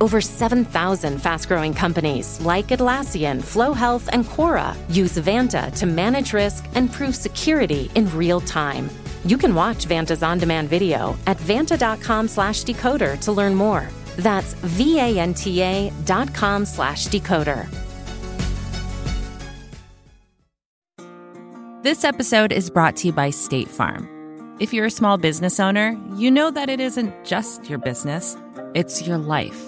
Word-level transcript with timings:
Over 0.00 0.20
7,000 0.20 1.18
fast 1.20 1.48
growing 1.48 1.74
companies 1.74 2.40
like 2.40 2.68
Atlassian, 2.68 3.42
Flo 3.42 3.72
Health, 3.72 4.08
and 4.12 4.24
Quora 4.24 4.76
use 4.94 5.18
Vanta 5.18 5.74
to 5.78 5.86
manage 5.86 6.32
risk 6.32 6.66
and 6.74 6.92
prove 6.92 7.16
security 7.16 7.90
in 7.94 8.08
real 8.16 8.40
time. 8.40 8.88
You 9.24 9.36
can 9.36 9.54
watch 9.54 9.86
Vanta's 9.86 10.22
on 10.22 10.38
demand 10.38 10.68
video 10.68 11.16
at 11.26 11.36
vanta.com 11.38 12.28
slash 12.28 12.62
decoder 12.64 13.18
to 13.20 13.32
learn 13.32 13.54
more. 13.54 13.88
That's 14.16 14.54
V-A-N-T-A 14.54 15.92
dot 16.04 16.32
com 16.34 16.64
slash 16.64 17.08
decoder. 17.08 17.66
This 21.82 22.04
episode 22.04 22.52
is 22.52 22.70
brought 22.70 22.96
to 22.96 23.06
you 23.06 23.12
by 23.12 23.30
State 23.30 23.68
Farm. 23.68 24.08
If 24.60 24.74
you're 24.74 24.86
a 24.86 24.90
small 24.90 25.16
business 25.16 25.60
owner, 25.60 25.96
you 26.16 26.30
know 26.30 26.50
that 26.50 26.68
it 26.68 26.80
isn't 26.80 27.24
just 27.24 27.70
your 27.70 27.78
business, 27.78 28.36
it's 28.74 29.06
your 29.06 29.16
life. 29.16 29.67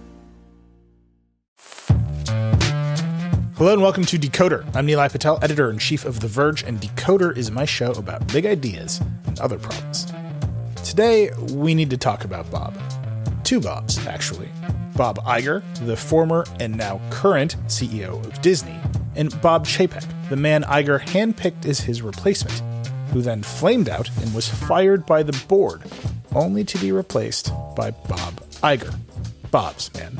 Hello 3.61 3.73
and 3.73 3.81
welcome 3.83 4.05
to 4.05 4.17
Decoder. 4.17 4.65
I'm 4.75 4.87
Nilay 4.87 5.11
Patel, 5.11 5.37
editor 5.43 5.69
in 5.69 5.77
chief 5.77 6.03
of 6.03 6.19
The 6.19 6.27
Verge, 6.27 6.63
and 6.63 6.81
Decoder 6.81 7.37
is 7.37 7.51
my 7.51 7.63
show 7.63 7.91
about 7.91 8.25
big 8.33 8.47
ideas 8.47 8.99
and 9.27 9.39
other 9.39 9.59
problems. 9.59 10.11
Today, 10.83 11.29
we 11.51 11.75
need 11.75 11.91
to 11.91 11.97
talk 11.97 12.25
about 12.25 12.49
Bob. 12.49 12.75
Two 13.43 13.59
Bobs, 13.61 14.03
actually. 14.07 14.49
Bob 14.95 15.19
Iger, 15.25 15.61
the 15.85 15.95
former 15.95 16.43
and 16.59 16.75
now 16.75 16.99
current 17.11 17.55
CEO 17.67 18.25
of 18.25 18.41
Disney, 18.41 18.79
and 19.15 19.39
Bob 19.43 19.67
Chapek, 19.67 20.07
the 20.29 20.35
man 20.35 20.63
Iger 20.63 20.99
handpicked 20.99 21.67
as 21.67 21.81
his 21.81 22.01
replacement, 22.01 22.63
who 23.11 23.21
then 23.21 23.43
flamed 23.43 23.89
out 23.89 24.09
and 24.23 24.33
was 24.33 24.49
fired 24.49 25.05
by 25.05 25.21
the 25.21 25.39
board, 25.47 25.83
only 26.33 26.63
to 26.63 26.79
be 26.79 26.91
replaced 26.91 27.51
by 27.75 27.91
Bob 27.91 28.41
Iger. 28.63 28.95
Bob's 29.51 29.93
man. 29.93 30.19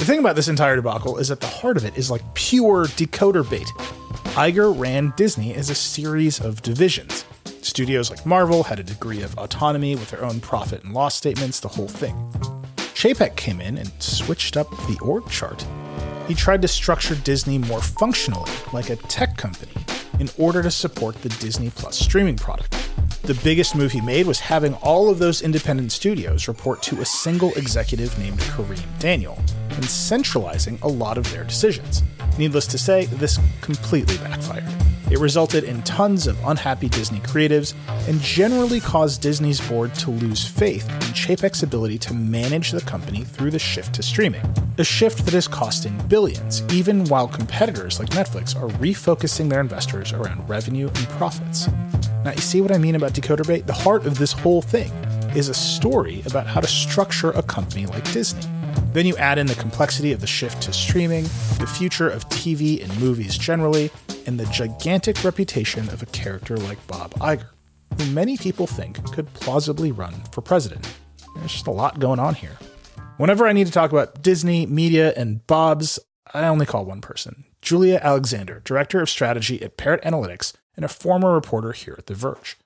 The 0.00 0.06
thing 0.06 0.18
about 0.18 0.34
this 0.34 0.48
entire 0.48 0.76
debacle 0.76 1.18
is 1.18 1.30
at 1.30 1.40
the 1.40 1.46
heart 1.46 1.76
of 1.76 1.84
it 1.84 1.94
is 1.94 2.10
like 2.10 2.22
pure 2.32 2.86
decoder 2.86 3.48
bait. 3.48 3.66
Iger 4.32 4.72
ran 4.74 5.12
Disney 5.14 5.52
as 5.52 5.68
a 5.68 5.74
series 5.74 6.40
of 6.40 6.62
divisions. 6.62 7.26
Studios 7.60 8.08
like 8.08 8.24
Marvel 8.24 8.62
had 8.62 8.80
a 8.80 8.82
degree 8.82 9.20
of 9.20 9.36
autonomy 9.36 9.96
with 9.96 10.10
their 10.10 10.24
own 10.24 10.40
profit 10.40 10.84
and 10.84 10.94
loss 10.94 11.16
statements, 11.16 11.60
the 11.60 11.68
whole 11.68 11.86
thing. 11.86 12.16
Chapek 12.94 13.36
came 13.36 13.60
in 13.60 13.76
and 13.76 13.92
switched 14.02 14.56
up 14.56 14.70
the 14.70 14.98
org 15.02 15.28
chart. 15.28 15.66
He 16.26 16.34
tried 16.34 16.62
to 16.62 16.68
structure 16.68 17.16
Disney 17.16 17.58
more 17.58 17.82
functionally, 17.82 18.50
like 18.72 18.88
a 18.88 18.96
tech 18.96 19.36
company, 19.36 19.74
in 20.18 20.30
order 20.38 20.62
to 20.62 20.70
support 20.70 21.20
the 21.20 21.28
Disney 21.28 21.68
Plus 21.68 21.98
streaming 21.98 22.36
product. 22.36 22.74
The 23.24 23.38
biggest 23.44 23.76
move 23.76 23.92
he 23.92 24.00
made 24.00 24.26
was 24.26 24.40
having 24.40 24.72
all 24.76 25.10
of 25.10 25.18
those 25.18 25.42
independent 25.42 25.92
studios 25.92 26.48
report 26.48 26.82
to 26.84 27.02
a 27.02 27.04
single 27.04 27.52
executive 27.52 28.18
named 28.18 28.38
Kareem 28.38 28.98
Daniel, 28.98 29.38
and 29.80 29.88
centralizing 29.88 30.78
a 30.82 30.88
lot 30.88 31.16
of 31.16 31.30
their 31.32 31.42
decisions. 31.42 32.02
Needless 32.36 32.66
to 32.66 32.76
say, 32.76 33.06
this 33.06 33.38
completely 33.62 34.18
backfired. 34.18 34.64
It 35.10 35.18
resulted 35.18 35.64
in 35.64 35.82
tons 35.82 36.26
of 36.26 36.38
unhappy 36.44 36.90
Disney 36.90 37.18
creatives 37.20 37.72
and 38.06 38.20
generally 38.20 38.78
caused 38.78 39.22
Disney's 39.22 39.60
board 39.68 39.94
to 39.96 40.10
lose 40.10 40.46
faith 40.46 40.88
in 40.88 41.14
Chapek's 41.14 41.62
ability 41.62 41.98
to 41.98 42.14
manage 42.14 42.72
the 42.72 42.82
company 42.82 43.24
through 43.24 43.50
the 43.50 43.58
shift 43.58 43.94
to 43.94 44.02
streaming. 44.02 44.42
A 44.76 44.84
shift 44.84 45.24
that 45.24 45.34
is 45.34 45.48
costing 45.48 45.96
billions, 46.08 46.62
even 46.72 47.06
while 47.06 47.26
competitors 47.26 47.98
like 47.98 48.10
Netflix 48.10 48.54
are 48.54 48.68
refocusing 48.78 49.48
their 49.48 49.60
investors 49.60 50.12
around 50.12 50.46
revenue 50.46 50.88
and 50.88 51.08
profits. 51.08 51.68
Now, 52.22 52.32
you 52.32 52.42
see 52.42 52.60
what 52.60 52.70
I 52.70 52.78
mean 52.78 52.96
about 52.96 53.14
Decoder 53.14 53.46
Bait? 53.46 53.66
The 53.66 53.72
heart 53.72 54.04
of 54.04 54.18
this 54.18 54.32
whole 54.32 54.60
thing 54.60 54.92
is 55.34 55.48
a 55.48 55.54
story 55.54 56.22
about 56.26 56.46
how 56.46 56.60
to 56.60 56.68
structure 56.68 57.30
a 57.30 57.42
company 57.42 57.86
like 57.86 58.04
Disney. 58.12 58.42
Then 58.92 59.06
you 59.06 59.16
add 59.18 59.38
in 59.38 59.46
the 59.46 59.54
complexity 59.54 60.10
of 60.10 60.20
the 60.20 60.26
shift 60.26 60.62
to 60.62 60.72
streaming, 60.72 61.22
the 61.58 61.72
future 61.78 62.10
of 62.10 62.28
TV 62.28 62.82
and 62.82 63.00
movies 63.00 63.38
generally, 63.38 63.90
and 64.26 64.38
the 64.38 64.46
gigantic 64.46 65.22
reputation 65.22 65.88
of 65.90 66.02
a 66.02 66.06
character 66.06 66.56
like 66.56 66.84
Bob 66.88 67.14
Iger, 67.14 67.46
who 67.96 68.10
many 68.10 68.36
people 68.36 68.66
think 68.66 69.02
could 69.12 69.32
plausibly 69.34 69.92
run 69.92 70.14
for 70.32 70.40
president. 70.40 70.92
There's 71.36 71.52
just 71.52 71.68
a 71.68 71.72
lot 71.72 72.00
going 72.00 72.18
on 72.18 72.34
here. 72.34 72.58
Whenever 73.16 73.46
I 73.46 73.52
need 73.52 73.68
to 73.68 73.72
talk 73.72 73.92
about 73.92 74.22
Disney, 74.22 74.66
media, 74.66 75.12
and 75.16 75.46
Bob's, 75.46 76.00
I 76.34 76.48
only 76.48 76.66
call 76.66 76.84
one 76.84 77.00
person 77.00 77.44
Julia 77.62 78.00
Alexander, 78.02 78.60
Director 78.64 79.00
of 79.00 79.08
Strategy 79.08 79.62
at 79.62 79.76
Parrot 79.76 80.02
Analytics 80.02 80.52
and 80.74 80.84
a 80.84 80.88
former 80.88 81.32
reporter 81.32 81.72
here 81.72 81.94
at 81.96 82.06
The 82.06 82.14
Verge. 82.14 82.56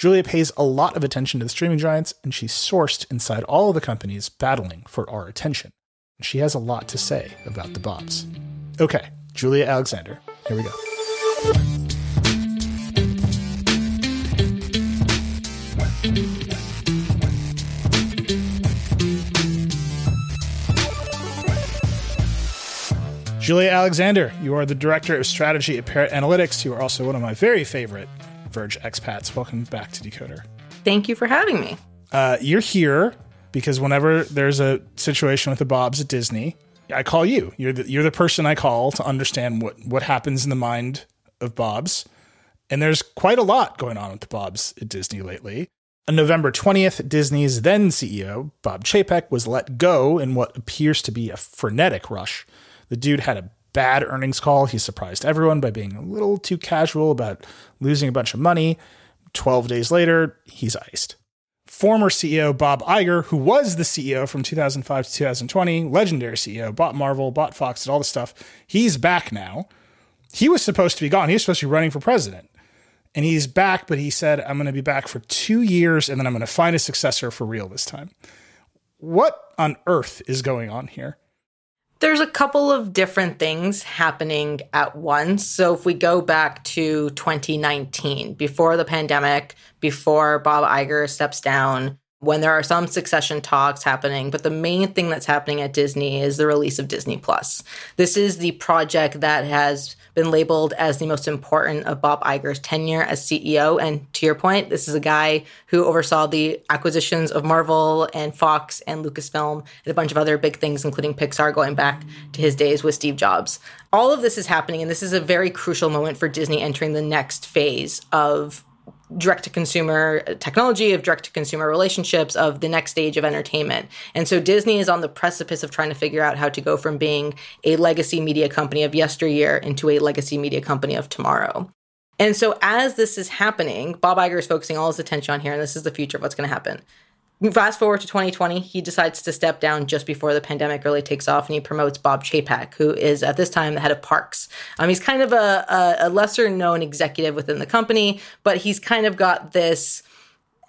Julia 0.00 0.24
pays 0.24 0.50
a 0.56 0.62
lot 0.62 0.96
of 0.96 1.04
attention 1.04 1.40
to 1.40 1.44
the 1.44 1.50
streaming 1.50 1.76
giants, 1.76 2.14
and 2.24 2.32
she's 2.32 2.54
sourced 2.54 3.04
inside 3.10 3.42
all 3.42 3.68
of 3.68 3.74
the 3.74 3.82
companies 3.82 4.30
battling 4.30 4.82
for 4.88 5.08
our 5.10 5.28
attention. 5.28 5.72
She 6.22 6.38
has 6.38 6.54
a 6.54 6.58
lot 6.58 6.88
to 6.88 6.96
say 6.96 7.32
about 7.44 7.74
the 7.74 7.80
Bobs. 7.80 8.24
Okay, 8.80 9.10
Julia 9.34 9.66
Alexander, 9.66 10.18
here 10.48 10.56
we 10.56 10.62
go. 10.62 10.70
Julia 23.38 23.68
Alexander, 23.68 24.32
you 24.40 24.54
are 24.54 24.64
the 24.64 24.74
director 24.74 25.18
of 25.18 25.26
strategy 25.26 25.76
at 25.76 25.84
Parrot 25.84 26.10
Analytics. 26.10 26.64
You 26.64 26.72
are 26.72 26.80
also 26.80 27.04
one 27.04 27.16
of 27.16 27.20
my 27.20 27.34
very 27.34 27.64
favorite 27.64 28.08
Verge 28.50 28.78
expats. 28.80 29.34
Welcome 29.34 29.64
back 29.64 29.92
to 29.92 30.02
Decoder. 30.02 30.44
Thank 30.84 31.08
you 31.08 31.14
for 31.14 31.26
having 31.26 31.60
me. 31.60 31.76
Uh, 32.12 32.36
you're 32.40 32.60
here 32.60 33.14
because 33.52 33.80
whenever 33.80 34.24
there's 34.24 34.60
a 34.60 34.80
situation 34.96 35.50
with 35.50 35.58
the 35.58 35.64
Bobs 35.64 36.00
at 36.00 36.08
Disney, 36.08 36.56
I 36.92 37.02
call 37.02 37.24
you. 37.24 37.52
You're 37.56 37.72
the, 37.72 37.88
you're 37.88 38.02
the 38.02 38.10
person 38.10 38.46
I 38.46 38.54
call 38.54 38.90
to 38.92 39.04
understand 39.04 39.62
what, 39.62 39.84
what 39.84 40.02
happens 40.02 40.44
in 40.44 40.50
the 40.50 40.56
mind 40.56 41.04
of 41.40 41.54
Bobs. 41.54 42.08
And 42.68 42.80
there's 42.80 43.02
quite 43.02 43.38
a 43.38 43.42
lot 43.42 43.78
going 43.78 43.96
on 43.96 44.12
with 44.12 44.20
the 44.20 44.26
Bobs 44.26 44.74
at 44.80 44.88
Disney 44.88 45.22
lately. 45.22 45.68
On 46.08 46.16
November 46.16 46.50
20th, 46.50 47.08
Disney's 47.08 47.62
then 47.62 47.88
CEO, 47.90 48.50
Bob 48.62 48.84
Chapek, 48.84 49.30
was 49.30 49.46
let 49.46 49.78
go 49.78 50.18
in 50.18 50.34
what 50.34 50.56
appears 50.56 51.02
to 51.02 51.12
be 51.12 51.30
a 51.30 51.36
frenetic 51.36 52.10
rush. 52.10 52.46
The 52.88 52.96
dude 52.96 53.20
had 53.20 53.36
a 53.36 53.50
bad 53.72 54.02
earnings 54.02 54.40
call. 54.40 54.66
He 54.66 54.78
surprised 54.78 55.24
everyone 55.24 55.60
by 55.60 55.70
being 55.70 55.94
a 55.94 56.02
little 56.02 56.38
too 56.38 56.58
casual 56.58 57.10
about 57.10 57.46
losing 57.80 58.08
a 58.08 58.12
bunch 58.12 58.34
of 58.34 58.40
money. 58.40 58.78
12 59.32 59.68
days 59.68 59.90
later, 59.90 60.38
he's 60.44 60.76
iced. 60.76 61.16
Former 61.66 62.08
CEO 62.08 62.56
Bob 62.56 62.82
Iger, 62.82 63.24
who 63.26 63.36
was 63.36 63.76
the 63.76 63.84
CEO 63.84 64.28
from 64.28 64.42
2005 64.42 65.06
to 65.06 65.12
2020, 65.12 65.84
legendary 65.84 66.36
CEO, 66.36 66.74
bought 66.74 66.94
Marvel, 66.94 67.30
bought 67.30 67.54
Fox, 67.54 67.84
did 67.84 67.90
all 67.90 67.98
this 67.98 68.08
stuff. 68.08 68.34
He's 68.66 68.96
back 68.96 69.30
now. 69.30 69.68
He 70.32 70.48
was 70.48 70.62
supposed 70.62 70.96
to 70.98 71.04
be 71.04 71.08
gone. 71.08 71.28
He 71.28 71.34
was 71.34 71.42
supposed 71.42 71.60
to 71.60 71.66
be 71.66 71.72
running 71.72 71.90
for 71.90 72.00
president. 72.00 72.50
And 73.14 73.24
he's 73.24 73.46
back, 73.46 73.86
but 73.86 73.98
he 73.98 74.10
said, 74.10 74.40
I'm 74.40 74.56
going 74.56 74.66
to 74.66 74.72
be 74.72 74.80
back 74.80 75.08
for 75.08 75.20
two 75.20 75.62
years 75.62 76.08
and 76.08 76.18
then 76.18 76.26
I'm 76.26 76.32
going 76.32 76.40
to 76.40 76.46
find 76.46 76.76
a 76.76 76.78
successor 76.78 77.30
for 77.30 77.44
real 77.44 77.68
this 77.68 77.84
time. 77.84 78.10
What 78.98 79.40
on 79.58 79.76
earth 79.86 80.22
is 80.28 80.42
going 80.42 80.70
on 80.70 80.86
here? 80.86 81.18
There's 82.00 82.20
a 82.20 82.26
couple 82.26 82.72
of 82.72 82.94
different 82.94 83.38
things 83.38 83.82
happening 83.82 84.60
at 84.72 84.96
once. 84.96 85.46
So 85.46 85.74
if 85.74 85.84
we 85.84 85.92
go 85.92 86.22
back 86.22 86.64
to 86.64 87.10
2019, 87.10 88.34
before 88.34 88.78
the 88.78 88.86
pandemic, 88.86 89.54
before 89.80 90.38
Bob 90.38 90.64
Iger 90.64 91.08
steps 91.10 91.42
down, 91.42 91.98
when 92.20 92.40
there 92.40 92.52
are 92.52 92.62
some 92.62 92.86
succession 92.86 93.42
talks 93.42 93.82
happening, 93.82 94.30
but 94.30 94.42
the 94.42 94.50
main 94.50 94.92
thing 94.92 95.10
that's 95.10 95.26
happening 95.26 95.60
at 95.60 95.74
Disney 95.74 96.22
is 96.22 96.38
the 96.38 96.46
release 96.46 96.78
of 96.78 96.88
Disney 96.88 97.18
Plus. 97.18 97.62
This 97.96 98.16
is 98.16 98.38
the 98.38 98.52
project 98.52 99.20
that 99.20 99.44
has 99.44 99.96
been 100.20 100.30
labeled 100.30 100.74
as 100.74 100.98
the 100.98 101.06
most 101.06 101.26
important 101.26 101.86
of 101.86 102.02
Bob 102.02 102.22
Iger's 102.22 102.58
tenure 102.58 103.02
as 103.02 103.22
CEO. 103.22 103.80
And 103.80 104.12
to 104.12 104.26
your 104.26 104.34
point, 104.34 104.68
this 104.68 104.86
is 104.86 104.94
a 104.94 105.00
guy 105.00 105.44
who 105.68 105.86
oversaw 105.86 106.26
the 106.26 106.60
acquisitions 106.68 107.30
of 107.30 107.42
Marvel 107.42 108.06
and 108.12 108.34
Fox 108.34 108.82
and 108.82 109.02
Lucasfilm 109.02 109.64
and 109.84 109.90
a 109.90 109.94
bunch 109.94 110.10
of 110.10 110.18
other 110.18 110.36
big 110.36 110.58
things, 110.58 110.84
including 110.84 111.14
Pixar, 111.14 111.54
going 111.54 111.74
back 111.74 112.02
to 112.32 112.42
his 112.42 112.54
days 112.54 112.84
with 112.84 112.94
Steve 112.94 113.16
Jobs. 113.16 113.60
All 113.94 114.12
of 114.12 114.20
this 114.20 114.36
is 114.36 114.46
happening, 114.46 114.82
and 114.82 114.90
this 114.90 115.02
is 115.02 115.14
a 115.14 115.20
very 115.20 115.48
crucial 115.48 115.88
moment 115.88 116.18
for 116.18 116.28
Disney 116.28 116.60
entering 116.60 116.92
the 116.92 117.00
next 117.00 117.46
phase 117.46 118.02
of 118.12 118.62
direct 119.18 119.44
to 119.44 119.50
consumer 119.50 120.20
technology, 120.36 120.92
of 120.92 121.02
direct 121.02 121.24
to 121.24 121.32
consumer 121.32 121.68
relationships, 121.68 122.36
of 122.36 122.60
the 122.60 122.68
next 122.68 122.92
stage 122.92 123.16
of 123.16 123.24
entertainment. 123.24 123.88
And 124.14 124.28
so 124.28 124.40
Disney 124.40 124.78
is 124.78 124.88
on 124.88 125.00
the 125.00 125.08
precipice 125.08 125.62
of 125.62 125.70
trying 125.70 125.88
to 125.88 125.94
figure 125.94 126.22
out 126.22 126.36
how 126.36 126.48
to 126.48 126.60
go 126.60 126.76
from 126.76 126.98
being 126.98 127.34
a 127.64 127.76
legacy 127.76 128.20
media 128.20 128.48
company 128.48 128.82
of 128.82 128.94
yesteryear 128.94 129.56
into 129.56 129.90
a 129.90 129.98
legacy 129.98 130.38
media 130.38 130.60
company 130.60 130.94
of 130.94 131.08
tomorrow. 131.08 131.70
And 132.18 132.36
so 132.36 132.58
as 132.60 132.96
this 132.96 133.16
is 133.16 133.28
happening, 133.28 133.94
Bob 133.94 134.18
Iger 134.18 134.38
is 134.38 134.46
focusing 134.46 134.76
all 134.76 134.88
his 134.88 134.98
attention 134.98 135.32
on 135.32 135.40
here, 135.40 135.54
and 135.54 135.62
this 135.62 135.74
is 135.74 135.84
the 135.84 135.90
future 135.90 136.18
of 136.18 136.22
what's 136.22 136.34
going 136.34 136.48
to 136.48 136.52
happen. 136.52 136.82
Fast 137.52 137.78
forward 137.78 138.02
to 138.02 138.06
2020, 138.06 138.60
he 138.60 138.82
decides 138.82 139.22
to 139.22 139.32
step 139.32 139.60
down 139.60 139.86
just 139.86 140.04
before 140.04 140.34
the 140.34 140.42
pandemic 140.42 140.84
really 140.84 141.00
takes 141.00 141.26
off, 141.26 141.48
and 141.48 141.54
he 141.54 141.60
promotes 141.60 141.96
Bob 141.96 142.22
Chapek, 142.22 142.74
who 142.74 142.92
is 142.92 143.22
at 143.22 143.38
this 143.38 143.48
time 143.48 143.72
the 143.72 143.80
head 143.80 143.90
of 143.90 144.02
Parks. 144.02 144.46
Um, 144.78 144.90
he's 144.90 145.00
kind 145.00 145.22
of 145.22 145.32
a, 145.32 145.64
a, 145.68 145.96
a 146.00 146.08
lesser 146.10 146.50
known 146.50 146.82
executive 146.82 147.34
within 147.34 147.58
the 147.58 147.64
company, 147.64 148.20
but 148.42 148.58
he's 148.58 148.78
kind 148.78 149.06
of 149.06 149.16
got 149.16 149.52
this 149.52 150.02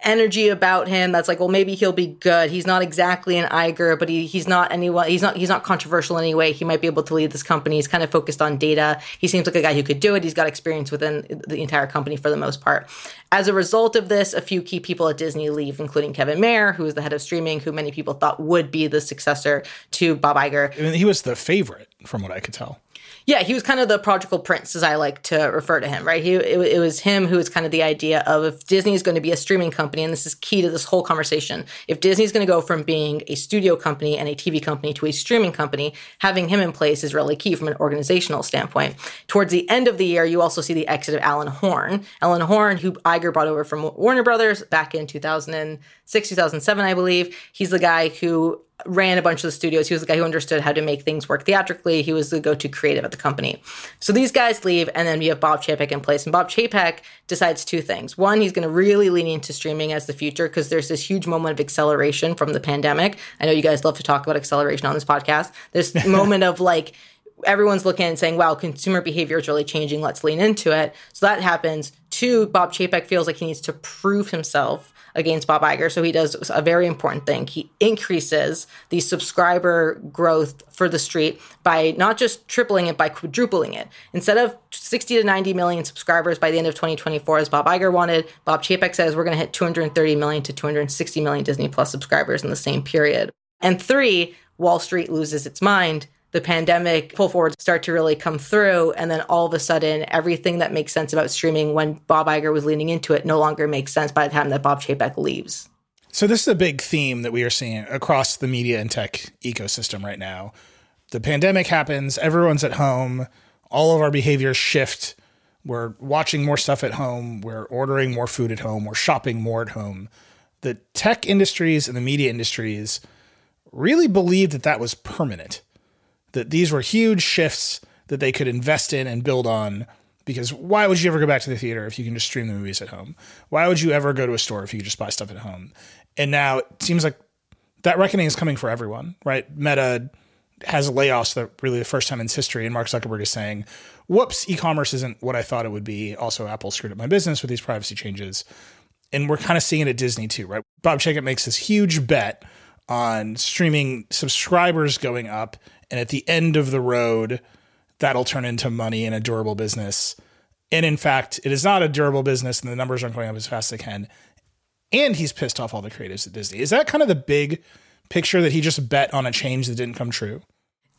energy 0.04 0.50
about 0.50 0.88
him 0.88 1.12
that's 1.12 1.28
like, 1.28 1.40
well, 1.40 1.50
maybe 1.50 1.76
he'll 1.76 1.92
be 1.92 2.08
good. 2.08 2.50
He's 2.50 2.68
not 2.68 2.82
exactly 2.82 3.38
an 3.38 3.50
Iger, 3.50 3.98
but 3.98 4.10
he, 4.10 4.26
he's 4.26 4.48
not 4.48 4.72
anyone. 4.72 5.08
He's 5.08 5.22
not 5.22 5.38
he's 5.38 5.50
not 5.50 5.64
controversial 5.64 6.18
in 6.18 6.24
any 6.24 6.36
way. 6.36 6.52
He 6.52 6.66
might 6.66 6.82
be 6.82 6.88
able 6.88 7.04
to 7.04 7.14
lead 7.14 7.32
this 7.32 7.44
company. 7.44 7.76
He's 7.76 7.88
kind 7.88 8.04
of 8.04 8.12
focused 8.12 8.42
on 8.42 8.58
data. 8.58 9.02
He 9.20 9.28
seems 9.28 9.46
like 9.46 9.56
a 9.56 9.62
guy 9.62 9.74
who 9.74 9.84
could 9.84 10.00
do 10.00 10.16
it. 10.16 10.24
He's 10.24 10.34
got 10.34 10.48
experience 10.48 10.92
within 10.92 11.42
the 11.48 11.62
entire 11.62 11.88
company 11.88 12.16
for 12.16 12.30
the 12.30 12.38
most 12.38 12.62
part. 12.62 12.90
As 13.32 13.48
a 13.48 13.54
result 13.54 13.96
of 13.96 14.10
this, 14.10 14.34
a 14.34 14.42
few 14.42 14.62
key 14.62 14.80
people 14.80 15.08
at 15.08 15.18
Disney 15.18 15.50
leave, 15.50 15.80
including 15.80 16.14
Kevin 16.14 16.40
Mayer, 16.40 16.74
who 16.74 16.86
is 16.86 16.96
the 16.96 17.02
head 17.02 17.14
of 17.14 17.22
streaming, 17.22 17.60
who 17.60 17.72
many 17.72 17.92
people 17.92 18.14
thought 18.14 18.40
would 18.40 18.72
be 18.72 18.88
the 18.88 19.02
successor 19.02 19.64
to 19.92 20.16
Bob 20.16 20.36
Iger. 20.36 20.78
I 20.78 20.82
mean, 20.82 20.94
he 20.94 21.06
was 21.06 21.22
the 21.22 21.36
favorite, 21.36 21.88
from 22.06 22.22
what 22.22 22.32
I 22.32 22.40
could 22.40 22.54
tell. 22.54 22.80
Yeah, 23.26 23.44
he 23.44 23.54
was 23.54 23.62
kind 23.64 23.80
of 23.80 23.88
the 23.88 24.00
prodigal 24.00 24.40
prince, 24.40 24.76
as 24.76 24.84
I 24.84 24.96
like 24.96 25.22
to 25.24 25.38
refer 25.46 25.80
to 25.80 25.88
him, 25.88 26.06
right? 26.06 26.24
He, 26.24 26.34
it, 26.34 26.60
it 26.60 26.80
was 26.80 27.00
him 27.00 27.28
who 27.28 27.38
was 27.38 27.50
kind 27.50 27.66
of 27.66 27.72
the 27.72 27.84
idea 27.84 28.22
of 28.26 28.44
if 28.44 28.66
Disney 28.66 28.94
is 28.94 29.04
going 29.04 29.16
to 29.16 29.22
be 29.22 29.32
a 29.32 29.38
streaming 29.38 29.72
company, 29.72 30.04
and 30.04 30.12
this 30.12 30.26
is 30.26 30.36
key 30.36 30.62
to 30.62 30.70
this 30.70 30.86
whole 30.86 31.04
conversation. 31.04 31.66
If 31.88 32.00
Disney 32.00 32.24
is 32.24 32.32
going 32.32 32.46
to 32.46 32.52
go 32.52 32.62
from 32.62 32.84
being 32.84 33.22
a 33.28 33.36
studio 33.36 33.76
company 33.76 34.18
and 34.18 34.28
a 34.28 34.36
TV 34.36 34.62
company 34.62 34.94
to 34.94 35.06
a 35.06 35.12
streaming 35.12 35.52
company, 35.52 35.94
having 36.20 36.50
him 36.50 36.60
in 36.60 36.72
place 36.72 37.04
is 37.04 37.14
really 37.14 37.36
key 37.36 37.56
from 37.56 37.68
an 37.68 37.76
organizational 37.80 38.44
standpoint. 38.44 38.96
Towards 39.28 39.52
the 39.52 39.70
end 39.70 39.88
of 39.88 39.98
the 39.98 40.06
year, 40.06 40.26
you 40.26 40.42
also 40.42 40.62
see 40.62 40.74
the 40.74 40.88
exit 40.88 41.16
of 41.16 41.22
Alan 41.22 41.48
Horn. 41.48 42.04
Alan 42.22 42.42
Horn, 42.42 42.78
who 42.78 42.94
Iger 42.94 43.32
brought 43.32 43.48
over 43.48 43.64
from 43.64 43.92
Warner 43.96 44.24
Brothers 44.24 44.64
back 44.64 44.96
in 44.96 45.06
2006, 45.06 46.30
2007, 46.30 46.86
I 46.86 46.94
believe. 46.94 47.38
He's 47.54 47.70
the 47.70 47.80
guy 47.80 48.10
who 48.10 48.62
ran 48.86 49.18
a 49.18 49.22
bunch 49.22 49.40
of 49.40 49.48
the 49.48 49.52
studios. 49.52 49.88
He 49.88 49.94
was 49.94 50.02
the 50.02 50.08
guy 50.08 50.18
who 50.18 50.24
understood 50.24 50.62
how 50.62 50.72
to 50.74 50.82
make 50.82 51.04
things 51.04 51.30
work 51.30 51.46
theatrically. 51.46 52.02
He 52.02 52.14
was 52.14 52.30
the 52.30 52.40
go-to 52.40 52.70
creative 52.70 53.04
at 53.04 53.12
the 53.12 53.18
company. 53.18 53.62
So 54.00 54.14
these 54.14 54.32
guys 54.32 54.66
leave, 54.66 54.90
and 54.96 55.08
then 55.08 55.20
we 55.20 55.28
have 55.28 55.40
Bob 55.40 55.62
Chapek 55.62 55.92
in 55.92 56.02
place. 56.02 56.26
And 56.26 56.32
Bob 56.32 56.50
Chapek 56.50 57.00
decides 57.28 57.64
two 57.66 57.82
things. 57.82 58.18
One, 58.18 58.42
he's 58.42 58.52
going 58.52 58.68
to 58.68 58.74
really 58.74 59.10
lean 59.10 59.28
into 59.28 59.54
streaming 59.54 59.94
as 59.94 60.06
the 60.06 60.14
future 60.14 60.48
because 60.48 60.70
there's 60.70 60.88
this 60.88 61.10
huge 61.10 61.28
moment 61.28 61.54
of 61.54 61.60
acceleration 61.60 62.36
from 62.36 62.54
the 62.54 62.60
pandemic. 62.60 63.18
I 63.40 63.46
know 63.46 63.52
you 63.52 63.62
guys 63.62 63.84
love 63.86 63.98
to 63.98 64.04
talk 64.04 64.26
about 64.26 64.36
acceleration 64.36 64.86
on 64.86 64.94
this 64.94 65.06
podcast. 65.06 65.52
This 65.72 66.06
moment 66.06 66.44
of 66.44 66.60
like 66.60 66.94
everyone's 67.46 67.86
looking 67.86 68.06
and 68.06 68.20
saying, 68.20 68.38
wow, 68.38 68.56
consumer 68.56 69.02
behavior 69.02 69.38
is 69.38 69.48
really 69.48 69.64
changing. 69.64 70.02
Let's 70.02 70.24
lean 70.24 70.40
into 70.40 70.72
it. 70.72 70.96
So 71.14 71.26
that 71.26 71.42
happens. 71.42 71.92
Two, 72.10 72.48
Bob 72.48 72.74
Chapek 72.74 73.06
feels 73.06 73.28
like 73.28 73.38
he 73.38 73.46
needs 73.46 73.62
to 73.62 73.74
prove 73.74 74.30
himself 74.30 74.94
against 75.16 75.48
Bob 75.48 75.62
Iger. 75.62 75.92
So 75.92 76.04
he 76.04 76.12
does 76.12 76.36
a 76.54 76.62
very 76.62 76.88
important 76.88 77.26
thing. 77.26 77.48
He 77.48 77.72
increases 77.80 78.68
the 78.90 79.00
subscriber 79.00 79.96
growth 80.12 80.64
for 80.74 80.88
the 80.90 81.00
street 81.00 81.40
by 81.64 81.94
not 81.98 82.18
just 82.18 82.48
tripling 82.48 82.88
it, 82.88 82.98
by 82.98 83.10
quadrupling 83.10 83.74
it. 83.74 83.88
Instead 84.14 84.38
of 84.38 84.56
60 84.72 85.18
to 85.18 85.24
90 85.24 85.54
million 85.54 85.86
subscribers 85.86 86.40
by 86.40 86.52
the 86.52 86.58
end 86.58 86.68
of 86.68 86.76
2024, 86.76 87.38
as 87.40 87.50
Bob 87.50 87.66
Iger 87.66 87.92
wanted, 87.92 88.28
Bob 88.46 88.64
Chapek 88.64 88.96
says 88.96 89.16
we're 89.16 89.24
going 89.24 89.38
to 89.38 89.42
hit 89.42 89.54
230 89.54 90.16
million 90.16 90.44
to 90.44 90.54
260 90.54 91.22
million 91.22 91.44
Disney 91.44 91.68
Plus 91.68 91.92
subscribers 91.92 92.44
in 92.44 92.50
the 92.50 92.56
same 92.56 92.84
period. 92.84 93.32
And 93.60 93.82
three, 93.82 94.36
Wall 94.58 94.80
Street 94.80 95.12
loses 95.12 95.46
its 95.46 95.62
mind 95.62 96.08
the 96.32 96.42
pandemic 96.42 97.14
pull 97.14 97.30
forwards 97.30 97.56
start 97.60 97.84
to 97.84 97.94
really 97.94 98.16
come 98.16 98.38
through. 98.38 98.92
And 98.94 99.12
then 99.12 99.22
all 99.22 99.46
of 99.46 99.54
a 99.54 99.60
sudden, 99.60 100.06
everything 100.08 100.60
that 100.60 100.74
makes 100.74 100.94
sense 100.94 101.14
about 101.14 101.30
streaming 101.30 101.74
when 101.74 101.94
Bob 102.08 102.28
Iger 102.28 102.54
was 102.54 102.66
leaning 102.66 102.90
into 102.90 103.14
it 103.14 103.26
no 103.26 103.38
longer 103.38 103.68
makes 103.68 103.92
sense 103.92 104.12
by 104.12 104.28
the 104.28 104.34
time 104.34 104.50
that 104.50 104.64
Bob 104.64 104.82
Chapek 104.82 105.18
leaves. 105.18 105.70
So, 106.14 106.28
this 106.28 106.42
is 106.42 106.48
a 106.50 106.56
big 106.56 106.82
theme 106.82 107.22
that 107.22 107.32
we 107.32 107.44
are 107.44 107.50
seeing 107.50 107.86
across 107.86 108.36
the 108.36 108.48
media 108.48 108.82
and 108.82 108.92
tech 108.92 109.32
ecosystem 109.44 110.04
right 110.04 110.20
now. 110.20 110.52
The 111.12 111.22
pandemic 111.22 111.68
happens, 111.68 112.18
everyone's 112.18 112.66
at 112.66 112.74
home, 112.74 113.28
all 113.70 113.96
of 113.96 114.02
our 114.02 114.12
behaviors 114.12 114.58
shift. 114.58 115.16
We're 115.64 115.94
watching 116.00 116.44
more 116.44 116.58
stuff 116.58 116.84
at 116.84 116.94
home, 116.94 117.40
we're 117.42 117.64
ordering 117.66 118.14
more 118.14 118.28
food 118.28 118.52
at 118.52 118.60
home, 118.60 118.84
we're 118.84 118.94
shopping 118.94 119.42
more 119.42 119.62
at 119.62 119.70
home. 119.70 120.10
The 120.62 120.76
tech 120.94 121.26
industries 121.28 121.88
and 121.88 121.96
the 121.96 122.02
media 122.02 122.30
industries 122.30 123.00
really 123.72 124.08
believed 124.08 124.52
that 124.52 124.64
that 124.64 124.80
was 124.80 124.94
permanent 124.94 125.62
that 126.34 126.50
these 126.50 126.72
were 126.72 126.82
huge 126.82 127.22
shifts 127.22 127.82
that 128.08 128.20
they 128.20 128.32
could 128.32 128.48
invest 128.48 128.94
in 128.94 129.08
and 129.08 129.24
build 129.24 129.48
on 129.48 129.86
because 130.26 130.54
why 130.54 130.88
would 130.88 131.02
you 131.02 131.10
ever 131.10 131.20
go 131.20 131.28
back 131.28 131.42
to 131.42 131.50
the 131.50 131.58
theater 131.58 131.86
if 131.86 131.98
you 131.98 132.06
can 132.06 132.14
just 132.14 132.28
stream 132.28 132.48
the 132.48 132.54
movies 132.54 132.82
at 132.82 132.90
home? 132.90 133.16
Why 133.50 133.68
would 133.68 133.82
you 133.82 133.92
ever 133.92 134.14
go 134.14 134.26
to 134.28 134.34
a 134.34 134.40
store 134.40 134.64
if 134.64 134.74
you 134.74 134.80
could 134.80 134.86
just 134.86 135.00
buy 135.00 135.10
stuff 135.10 135.32
at 135.32 135.38
home? 135.38 135.72
And 136.18 136.32
now 136.32 136.60
it 136.60 136.66
seems 136.80 137.04
like 137.04 137.20
that 137.84 137.98
reckoning 137.98 138.28
is 138.28 138.36
coming 138.36 138.56
for 138.56 138.70
everyone, 138.70 139.16
right? 139.26 139.46
Meta 139.58 140.10
has 140.66 140.90
layoffs 140.90 141.34
that 141.34 141.50
really 141.62 141.80
the 141.80 141.86
first 141.86 142.08
time 142.08 142.20
in 142.20 142.26
its 142.26 142.36
history, 142.36 142.66
and 142.66 142.74
Mark 142.74 142.88
Zuckerberg 142.88 143.22
is 143.22 143.30
saying, 143.30 143.66
"Whoops, 144.08 144.48
e-commerce 144.48 144.94
isn't 144.94 145.18
what 145.22 145.36
I 145.36 145.42
thought 145.42 145.66
it 145.66 145.72
would 145.72 145.84
be." 145.84 146.16
Also, 146.16 146.48
Apple 146.48 146.70
screwed 146.70 146.92
up 146.92 146.98
my 146.98 147.08
business 147.08 147.42
with 147.42 147.50
these 147.50 147.62
privacy 147.62 147.96
changes, 147.96 148.46
and 149.12 149.28
we're 149.28 149.38
kind 149.38 149.58
of 149.58 149.64
seeing 149.64 149.82
it 149.82 149.88
at 149.88 149.98
Disney 149.98 150.28
too, 150.28 150.46
right? 150.46 150.64
Bob 150.84 151.00
Chapek 151.00 151.24
makes 151.24 151.46
this 151.46 151.56
huge 151.56 152.06
bet 152.06 152.44
on 152.88 153.36
streaming 153.38 154.06
subscribers 154.12 154.98
going 155.00 155.28
up 155.28 155.58
and 155.92 156.00
at 156.00 156.10
the 156.10 156.28
end 156.28 156.56
of 156.56 156.72
the 156.72 156.82
road, 156.82 157.42
that'll 158.00 158.24
turn 158.24 158.46
into 158.46 158.70
money 158.70 159.06
and 159.06 159.14
a 159.14 159.20
durable 159.20 159.56
business. 159.56 160.16
And 160.72 160.86
in 160.86 160.98
fact, 160.98 161.40
it 161.44 161.52
is 161.52 161.64
not 161.64 161.84
a 161.84 161.90
durable 161.90 162.24
business, 162.24 162.62
and 162.62 162.72
the 162.72 162.76
numbers 162.76 163.04
aren't 163.04 163.16
going 163.16 163.30
up 163.30 163.36
as 163.36 163.46
fast 163.46 163.72
as 163.72 163.78
they 163.78 163.84
can. 163.84 164.08
And 164.94 165.16
he's 165.16 165.34
pissed 165.34 165.60
off 165.60 165.74
all 165.74 165.82
the 165.82 165.92
creatives 165.92 166.26
at 166.26 166.34
Disney. 166.34 166.60
Is 166.60 166.70
that 166.72 166.88
kind 166.88 167.02
of 167.02 167.08
the 167.08 167.16
big 167.16 167.62
picture 168.10 168.42
that 168.42 168.52
he 168.52 168.62
just 168.62 168.90
bet 168.90 169.14
on 169.14 169.26
a 169.26 169.32
change 169.32 169.68
that 169.68 169.76
didn't 169.76 169.96
come 169.96 170.10
true? 170.12 170.42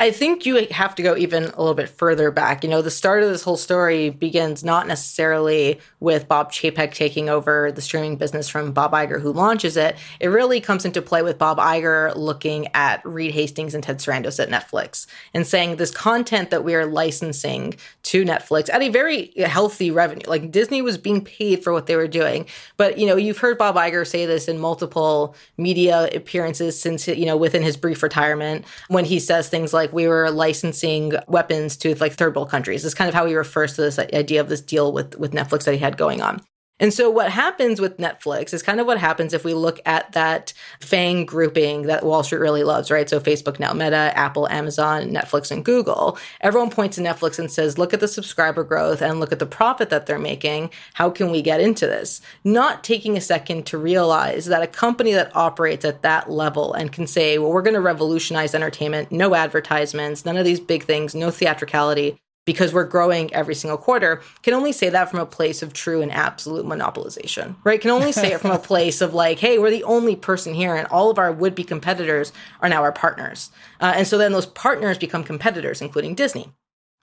I 0.03 0.11
think 0.11 0.45
you 0.47 0.67
have 0.73 0.97
to 0.97 1.03
go 1.05 1.17
even 1.17 1.45
a 1.45 1.63
little 1.63 1.75
bit 1.75 1.89
further 1.89 2.33
back. 2.33 2.65
You 2.65 2.71
know, 2.71 2.83
the 2.83 2.91
start 2.91 3.23
of 3.23 3.29
this 3.29 3.45
whole 3.45 3.57
story 3.57 4.11
begins 4.11 4.65
not 4.65 4.89
necessarily 4.89 5.79
with 6.01 6.27
Bob 6.27 6.51
Chapek 6.51 6.93
taking 6.93 7.29
over 7.29 7.71
the 7.71 7.81
streaming 7.81 8.17
business 8.17 8.49
from 8.49 8.73
Bob 8.73 8.91
Iger, 8.91 9.21
who 9.21 9.33
launches 9.33 9.77
it. 9.77 9.97
It 10.19 10.27
really 10.27 10.61
comes 10.61 10.85
into 10.85 11.01
play 11.03 11.23
with 11.23 11.39
Bob 11.39 11.59
Iger 11.59 12.17
looking 12.17 12.67
at 12.75 13.01
Reed 13.07 13.31
Hastings 13.31 13.77
and 13.77 13.85
Ted 13.85 13.99
Sarandos 13.99 14.43
at 14.43 14.49
Netflix 14.49 15.07
and 15.35 15.47
saying 15.47 15.77
this 15.77 15.93
content 15.93 16.51
that 16.51 16.65
we 16.65 16.75
are 16.75 16.85
licensing 16.85 17.77
to 18.03 18.25
Netflix 18.25 18.69
at 18.75 18.83
a 18.83 18.89
very 18.89 19.33
healthy 19.37 19.93
revenue. 19.93 20.27
Like 20.27 20.51
Disney 20.51 20.83
was 20.83 20.99
being 20.99 21.23
paid 21.23 21.63
for 21.63 21.73
what 21.73 21.87
they 21.87 21.95
were 21.95 22.09
doing. 22.09 22.47
But, 22.77 22.99
you 22.99 23.07
know, 23.07 23.15
you've 23.15 23.39
heard 23.39 23.57
Bob 23.57 23.77
Iger 23.77 24.05
say 24.05 24.27
this 24.27 24.49
in 24.49 24.59
multiple 24.59 25.37
media 25.57 26.09
appearances 26.13 26.81
since, 26.81 27.07
you 27.07 27.25
know, 27.25 27.37
within 27.37 27.63
his 27.63 27.77
brief 27.77 28.03
retirement 28.03 28.65
when 28.89 29.05
he 29.05 29.21
says 29.21 29.49
things 29.49 29.73
like, 29.73 29.92
we 29.93 30.09
were 30.09 30.31
licensing 30.31 31.13
weapons 31.29 31.77
to 31.79 31.95
like 31.97 32.13
third 32.13 32.35
world 32.35 32.51
countries. 32.51 32.85
Is 32.85 32.95
kind 32.95 33.09
of 33.09 33.15
how 33.15 33.27
he 33.27 33.35
refers 33.35 33.75
to 33.75 33.83
this 33.83 33.99
idea 33.99 34.41
of 34.41 34.49
this 34.49 34.61
deal 34.61 34.93
with 34.93 35.17
with 35.19 35.33
Netflix 35.33 35.65
that 35.65 35.73
he 35.73 35.79
had 35.79 35.97
going 35.97 36.23
on. 36.23 36.41
And 36.83 36.93
so 36.93 37.09
what 37.09 37.31
happens 37.31 37.81
with 37.81 37.99
Netflix 37.99 38.53
is 38.53 38.61
kind 38.61 38.81
of 38.81 38.89
what 38.89 38.99
happens 38.99 39.33
if 39.33 39.45
we 39.45 39.55
look 39.55 39.79
at 39.87 40.11
that 40.13 40.53
FANG 40.81 41.25
grouping 41.25 41.83
that 41.83 42.05
Wall 42.05 42.25
Street 42.25 42.41
really 42.41 42.65
loves, 42.65 42.91
right? 42.91 43.09
So 43.09 43.21
Facebook 43.21 43.61
now, 43.61 43.73
Meta, 43.73 44.13
Apple, 44.17 44.49
Amazon, 44.49 45.05
Netflix, 45.05 45.53
and 45.53 45.65
Google. 45.65 46.19
Everyone 46.41 46.71
points 46.71 46.97
to 46.97 47.03
Netflix 47.03 47.39
and 47.39 47.53
says, 47.53 47.79
look 47.79 47.95
at 47.95 48.01
the 48.01 48.09
subscriber 48.09 48.65
growth 48.65 49.01
and 49.01 49.21
look 49.21 49.31
at 49.31 49.39
the 49.39 49.47
profit 49.47 49.91
that 49.91 50.07
they're 50.07 50.19
making. 50.19 50.71
How 50.95 51.09
can 51.09 51.31
we 51.31 51.41
get 51.41 51.61
into 51.61 51.87
this? 51.87 52.21
Not 52.43 52.83
taking 52.83 53.17
a 53.17 53.21
second 53.21 53.65
to 53.67 53.79
realize 53.79 54.47
that 54.47 54.65
a 54.65 54.67
company 54.67 55.13
that 55.13 55.37
operates 55.37 55.85
at 55.85 56.03
that 56.03 56.33
level 56.33 56.73
and 56.75 56.91
can 56.91 57.07
say, 57.07 57.39
well, 57.39 57.53
we're 57.53 57.63
going 57.63 57.75
to 57.75 57.81
revolutionize 57.81 58.57
entertainment, 58.57 59.13
no 59.13 59.37
advertisements, 59.37 60.25
none 60.25 60.37
of 60.37 60.45
these 60.45 60.59
big 60.59 60.83
things, 60.83 61.15
no 61.15 61.31
theatricality 61.31 62.19
because 62.45 62.73
we're 62.73 62.85
growing 62.85 63.33
every 63.33 63.55
single 63.55 63.79
quarter 63.79 64.21
can 64.43 64.55
only 64.55 64.73
say 64.73 64.89
that 64.89 65.11
from 65.11 65.21
a 65.21 65.27
place 65.27 65.63
of 65.63 65.73
true 65.73 66.03
and 66.03 66.11
absolute 66.11 66.67
monopolization, 66.67 67.55
right? 67.65 67.81
Can 67.81 67.91
only 67.91 68.13
say 68.13 68.33
it 68.33 68.41
from 68.41 68.51
a 68.51 68.59
place 68.73 69.01
of 69.01 69.15
like, 69.15 69.39
hey, 69.39 69.59
we're 69.59 69.71
the 69.71 69.85
only 69.85 70.17
person 70.17 70.55
here, 70.55 70.75
and 70.75 70.89
all 70.89 71.11
of 71.11 71.19
our 71.19 71.33
would 71.33 71.55
be 71.55 71.65
competitors 71.65 72.33
are 72.61 72.69
now 72.69 72.83
our 72.83 72.93
partners. 72.93 73.51
Uh, 73.81 73.93
and 73.97 74.07
so 74.07 74.19
then 74.19 74.33
those 74.33 74.47
partners 74.47 74.99
become 74.99 75.23
competitors, 75.23 75.81
including 75.81 76.15
Disney. 76.15 76.53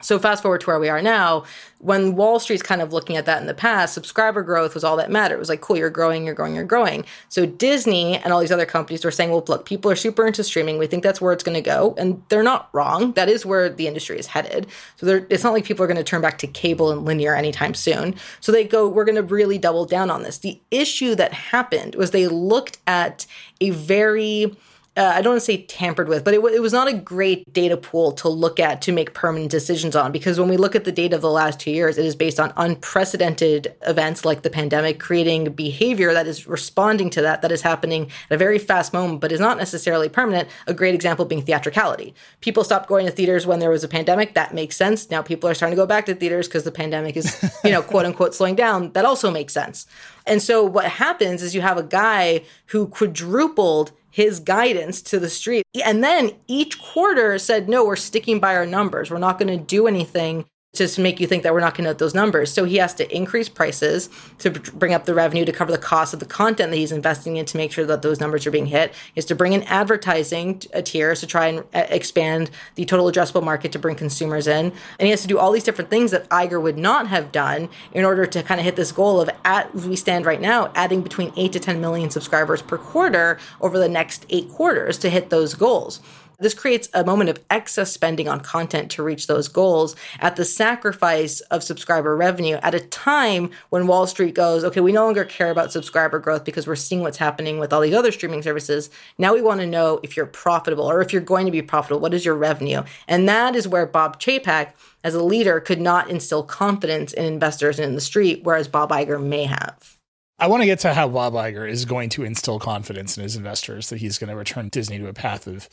So 0.02 0.18
fast 0.18 0.42
forward 0.42 0.62
to 0.62 0.68
where 0.68 0.80
we 0.80 0.88
are 0.88 1.02
now, 1.02 1.44
when 1.80 2.16
Wall 2.16 2.40
Street's 2.40 2.64
kind 2.64 2.82
of 2.82 2.94
looking 2.94 3.18
at 3.18 3.26
that 3.26 3.42
in 3.42 3.48
the 3.48 3.54
past, 3.54 3.94
subscriber 3.94 4.42
growth 4.42 4.74
was 4.74 4.86
all 4.86 4.96
that 4.96 5.12
mattered. 5.12 5.36
It 5.36 5.40
was 5.40 5.50
like, 5.50 5.60
cool, 5.60 5.76
you're 5.76 5.90
growing, 5.90 6.26
you're 6.26 6.34
growing, 6.34 6.56
you're 6.56 6.64
growing. 6.64 7.04
So 7.28 7.46
Disney 7.46 8.16
and 8.18 8.32
all 8.32 8.40
these 8.40 8.52
other 8.52 8.66
companies 8.66 9.04
were 9.04 9.12
saying, 9.12 9.30
well, 9.30 9.44
look, 9.50 9.66
people 9.66 9.92
are 9.92 9.98
super 9.98 10.26
into 10.26 10.42
streaming. 10.42 10.78
We 10.78 10.88
think 10.88 11.04
that's 11.04 11.20
where 11.20 11.34
it's 11.34 11.44
going 11.44 11.56
to 11.56 11.62
go. 11.62 11.96
And 11.98 12.24
they're 12.30 12.44
not 12.44 12.70
wrong. 12.72 13.12
That 13.14 13.28
is 13.28 13.46
where 13.46 13.68
the 13.68 13.88
industry 13.88 14.18
is 14.18 14.28
headed. 14.28 14.68
So 14.96 15.26
it's 15.30 15.44
not 15.44 15.52
like 15.52 15.66
people 15.66 15.84
are 15.84 15.88
going 15.88 15.98
to 15.98 16.04
turn 16.04 16.22
back 16.22 16.38
to 16.40 16.48
cable 16.48 16.92
and 16.92 17.04
linear 17.04 17.36
anytime 17.36 17.74
soon. 17.74 18.16
So 18.40 18.54
they 18.54 18.64
go, 18.64 18.88
we're 18.88 19.06
going 19.06 19.16
to 19.16 19.24
really 19.24 19.58
double 19.58 19.84
down 19.84 20.10
on 20.10 20.24
this. 20.24 20.38
The 20.38 20.62
issue 20.72 21.14
that 21.16 21.34
happened 21.34 21.96
was 21.96 22.12
they 22.12 22.28
looked 22.28 22.78
at 22.88 23.26
a 23.60 23.72
very 23.72 24.56
uh, 25.00 25.14
I 25.16 25.22
don't 25.22 25.32
want 25.32 25.42
to 25.42 25.46
say 25.46 25.62
tampered 25.64 26.10
with, 26.10 26.26
but 26.26 26.34
it, 26.34 26.38
w- 26.38 26.54
it 26.54 26.60
was 26.60 26.74
not 26.74 26.90
a 26.90 26.94
great 26.94 27.54
data 27.54 27.78
pool 27.78 28.12
to 28.12 28.28
look 28.28 28.60
at 28.60 28.82
to 28.82 28.92
make 28.92 29.14
permanent 29.14 29.50
decisions 29.50 29.96
on. 29.96 30.12
Because 30.12 30.38
when 30.38 30.50
we 30.50 30.58
look 30.58 30.76
at 30.76 30.84
the 30.84 30.92
data 30.92 31.16
of 31.16 31.22
the 31.22 31.32
last 31.32 31.58
two 31.58 31.72
years, 31.72 31.98
it 31.98 32.06
is 32.06 32.18
based 32.18 32.38
on 32.38 32.52
unprecedented 32.58 33.74
events 33.88 34.26
like 34.26 34.42
the 34.42 34.50
pandemic, 34.50 35.00
creating 35.00 35.54
behavior 35.54 36.14
that 36.14 36.28
is 36.28 36.48
responding 36.48 37.10
to 37.12 37.22
that, 37.22 37.42
that 37.42 37.52
is 37.52 37.62
happening 37.62 38.12
at 38.30 38.36
a 38.36 38.38
very 38.38 38.60
fast 38.60 38.92
moment, 38.92 39.22
but 39.22 39.32
is 39.32 39.40
not 39.40 39.58
necessarily 39.58 40.10
permanent. 40.10 40.50
A 40.68 40.74
great 40.74 40.94
example 40.94 41.24
being 41.24 41.44
theatricality. 41.44 42.14
People 42.42 42.66
stopped 42.66 42.90
going 42.90 43.06
to 43.06 43.12
theaters 43.14 43.48
when 43.48 43.60
there 43.60 43.70
was 43.70 43.86
a 43.86 43.88
pandemic. 43.88 44.34
That 44.34 44.54
makes 44.54 44.76
sense. 44.76 45.10
Now 45.10 45.22
people 45.22 45.50
are 45.50 45.54
starting 45.54 45.78
to 45.78 45.82
go 45.82 45.88
back 45.88 46.08
to 46.08 46.14
theaters 46.14 46.50
because 46.50 46.66
the 46.66 46.74
pandemic 46.74 47.16
is, 47.16 47.42
you 47.64 47.72
know, 47.72 47.82
quote 47.82 48.06
unquote 48.06 48.36
slowing 48.36 48.56
down. 48.56 48.92
That 48.92 49.06
also 49.06 49.32
makes 49.32 49.54
sense. 49.54 49.88
And 50.26 50.42
so 50.42 50.64
what 50.64 50.86
happens 50.86 51.42
is 51.42 51.56
you 51.56 51.62
have 51.62 51.78
a 51.78 51.84
guy 51.84 52.44
who 52.68 52.88
quadrupled 52.88 53.94
his 54.12 54.40
guidance 54.40 55.02
to 55.04 55.20
the 55.20 55.30
street. 55.30 55.64
And 55.86 56.04
then 56.04 56.32
each 56.48 56.82
quarter 56.82 57.38
said, 57.38 57.70
no, 57.70 57.86
we're 57.86 57.96
sticking 57.96 58.40
by 58.40 58.56
our 58.56 58.66
numbers. 58.66 59.12
We're 59.12 59.20
not 59.20 59.40
going 59.40 59.58
to 59.58 59.64
do 59.64 59.88
anything 59.88 60.46
just 60.76 61.00
make 61.00 61.20
you 61.20 61.26
think 61.26 61.42
that 61.42 61.52
we're 61.52 61.60
not 61.60 61.74
going 61.74 61.86
to 61.86 61.90
hit 61.90 61.98
those 61.98 62.14
numbers. 62.14 62.54
So 62.54 62.64
he 62.64 62.78
has 62.78 62.94
to 62.96 63.16
increase 63.16 63.50
prices 63.50 64.08
to 64.38 64.52
bring 64.52 64.94
up 64.94 65.06
the 65.06 65.16
revenue 65.16 65.44
to 65.46 65.52
cover 65.52 65.72
the 65.72 65.80
cost 65.80 66.14
of 66.14 66.20
the 66.20 66.28
content 66.28 66.70
that 66.70 66.78
he's 66.78 66.92
investing 66.92 67.38
in 67.38 67.46
to 67.48 67.58
make 67.58 67.72
sure 67.72 67.86
that 67.86 68.04
those 68.04 68.20
numbers 68.20 68.46
are 68.46 68.52
being 68.52 68.68
hit. 68.68 68.92
He 68.92 69.14
has 69.16 69.26
to 69.26 69.36
bring 69.36 69.54
in 69.54 69.64
advertising 69.64 70.62
a 70.72 70.84
tiers 70.84 71.22
to 71.22 71.28
try 71.28 71.48
and 71.48 71.60
uh, 71.74 71.86
expand 71.90 72.52
the 72.76 72.86
total 72.86 73.12
addressable 73.12 73.44
market 73.44 73.72
to 73.72 73.80
bring 73.80 73.96
consumers 73.96 74.46
in. 74.46 74.68
And 74.68 75.06
he 75.06 75.10
has 75.10 75.22
to 75.24 75.28
do 75.28 75.40
all 75.40 75.52
these 75.52 75.64
different 75.64 75.90
things 75.90 76.12
that 76.12 76.30
Iger 76.30 76.62
would 76.62 76.78
not 76.78 77.08
have 77.08 77.32
done 77.32 77.70
in 77.92 78.06
order 78.06 78.28
to 78.28 78.44
kind 78.44 78.60
of 78.60 78.66
hit 78.66 78.76
this 78.76 78.92
goal 78.92 79.20
of 79.20 79.30
at 79.46 79.74
we 79.74 79.96
stand 79.96 80.28
right 80.28 80.42
now 80.42 80.72
adding 80.76 81.02
between 81.02 81.34
8 81.36 81.52
to 81.54 81.60
10 81.60 81.82
million 81.82 82.12
subscribers 82.12 82.62
per 82.62 82.78
quarter 82.78 83.40
over 83.60 83.80
the 83.80 83.90
next 83.90 84.28
8 84.30 84.50
quarters 84.50 85.00
to 85.00 85.10
hit 85.10 85.32
those 85.32 85.56
goals. 85.56 86.00
This 86.40 86.54
creates 86.54 86.88
a 86.94 87.04
moment 87.04 87.30
of 87.30 87.40
excess 87.50 87.92
spending 87.92 88.30
on 88.30 88.40
content 88.40 88.90
to 88.92 89.04
reach 89.04 89.28
those 89.28 89.50
goals 89.50 89.98
at 90.20 90.38
the 90.38 90.46
sacrifice 90.46 91.42
of 91.42 91.64
subscriber 91.64 92.16
revenue 92.16 92.56
at 92.64 92.74
a 92.74 92.80
time 92.80 93.52
when 93.72 93.88
Wall 93.88 94.08
Street 94.08 94.36
goes, 94.36 94.64
okay, 94.64 94.80
we 94.80 94.94
no 94.94 95.04
longer 95.04 95.26
care 95.26 95.52
about 95.52 95.74
subscriber 95.74 96.18
growth 96.18 96.46
because 96.46 96.66
we're 96.66 96.78
seeing 96.78 97.02
what's 97.02 97.18
happening 97.18 97.60
with 97.60 97.74
all 97.74 97.82
these 97.82 97.94
other 97.94 98.12
streaming 98.12 98.42
services. 98.42 98.90
Now 99.18 99.34
we 99.34 99.42
want 99.42 99.60
to 99.60 99.68
know 99.68 100.00
if 100.02 100.16
you're 100.16 100.26
profitable 100.26 100.90
or 100.90 101.02
if 101.02 101.12
you're 101.12 101.22
going 101.22 101.46
to 101.46 101.52
be 101.52 101.62
profitable, 101.62 102.00
what 102.00 102.14
is 102.14 102.24
your 102.24 102.36
revenue? 102.36 102.84
And 103.10 103.28
that 103.28 103.54
is 103.54 103.68
where 103.68 103.86
Bob 103.86 104.18
Chapek, 104.22 104.72
as 105.04 105.14
a 105.14 105.24
leader, 105.24 105.60
could 105.60 105.82
not 105.82 106.10
instill 106.10 106.44
confidence 106.44 107.12
in 107.12 107.26
investors 107.26 107.80
and 107.80 107.90
in 107.90 107.96
the 107.96 108.02
street, 108.02 108.42
whereas 108.44 108.70
Bob 108.70 108.92
Iger 108.92 109.22
may 109.22 109.44
have. 109.44 109.98
I 110.42 110.48
want 110.48 110.62
to 110.62 110.68
get 110.68 110.80
to 110.80 110.94
how 110.94 111.10
Bob 111.10 111.34
Iger 111.34 111.70
is 111.70 111.84
going 111.84 112.08
to 112.12 112.24
instill 112.24 112.60
confidence 112.60 113.18
in 113.18 113.24
his 113.24 113.36
investors 113.36 113.90
that 113.90 113.98
he's 113.98 114.18
going 114.18 114.30
to 114.30 114.38
return 114.38 114.70
Disney 114.70 114.98
to 115.00 115.08
a 115.08 115.14
path 115.14 115.46
of 115.48 115.68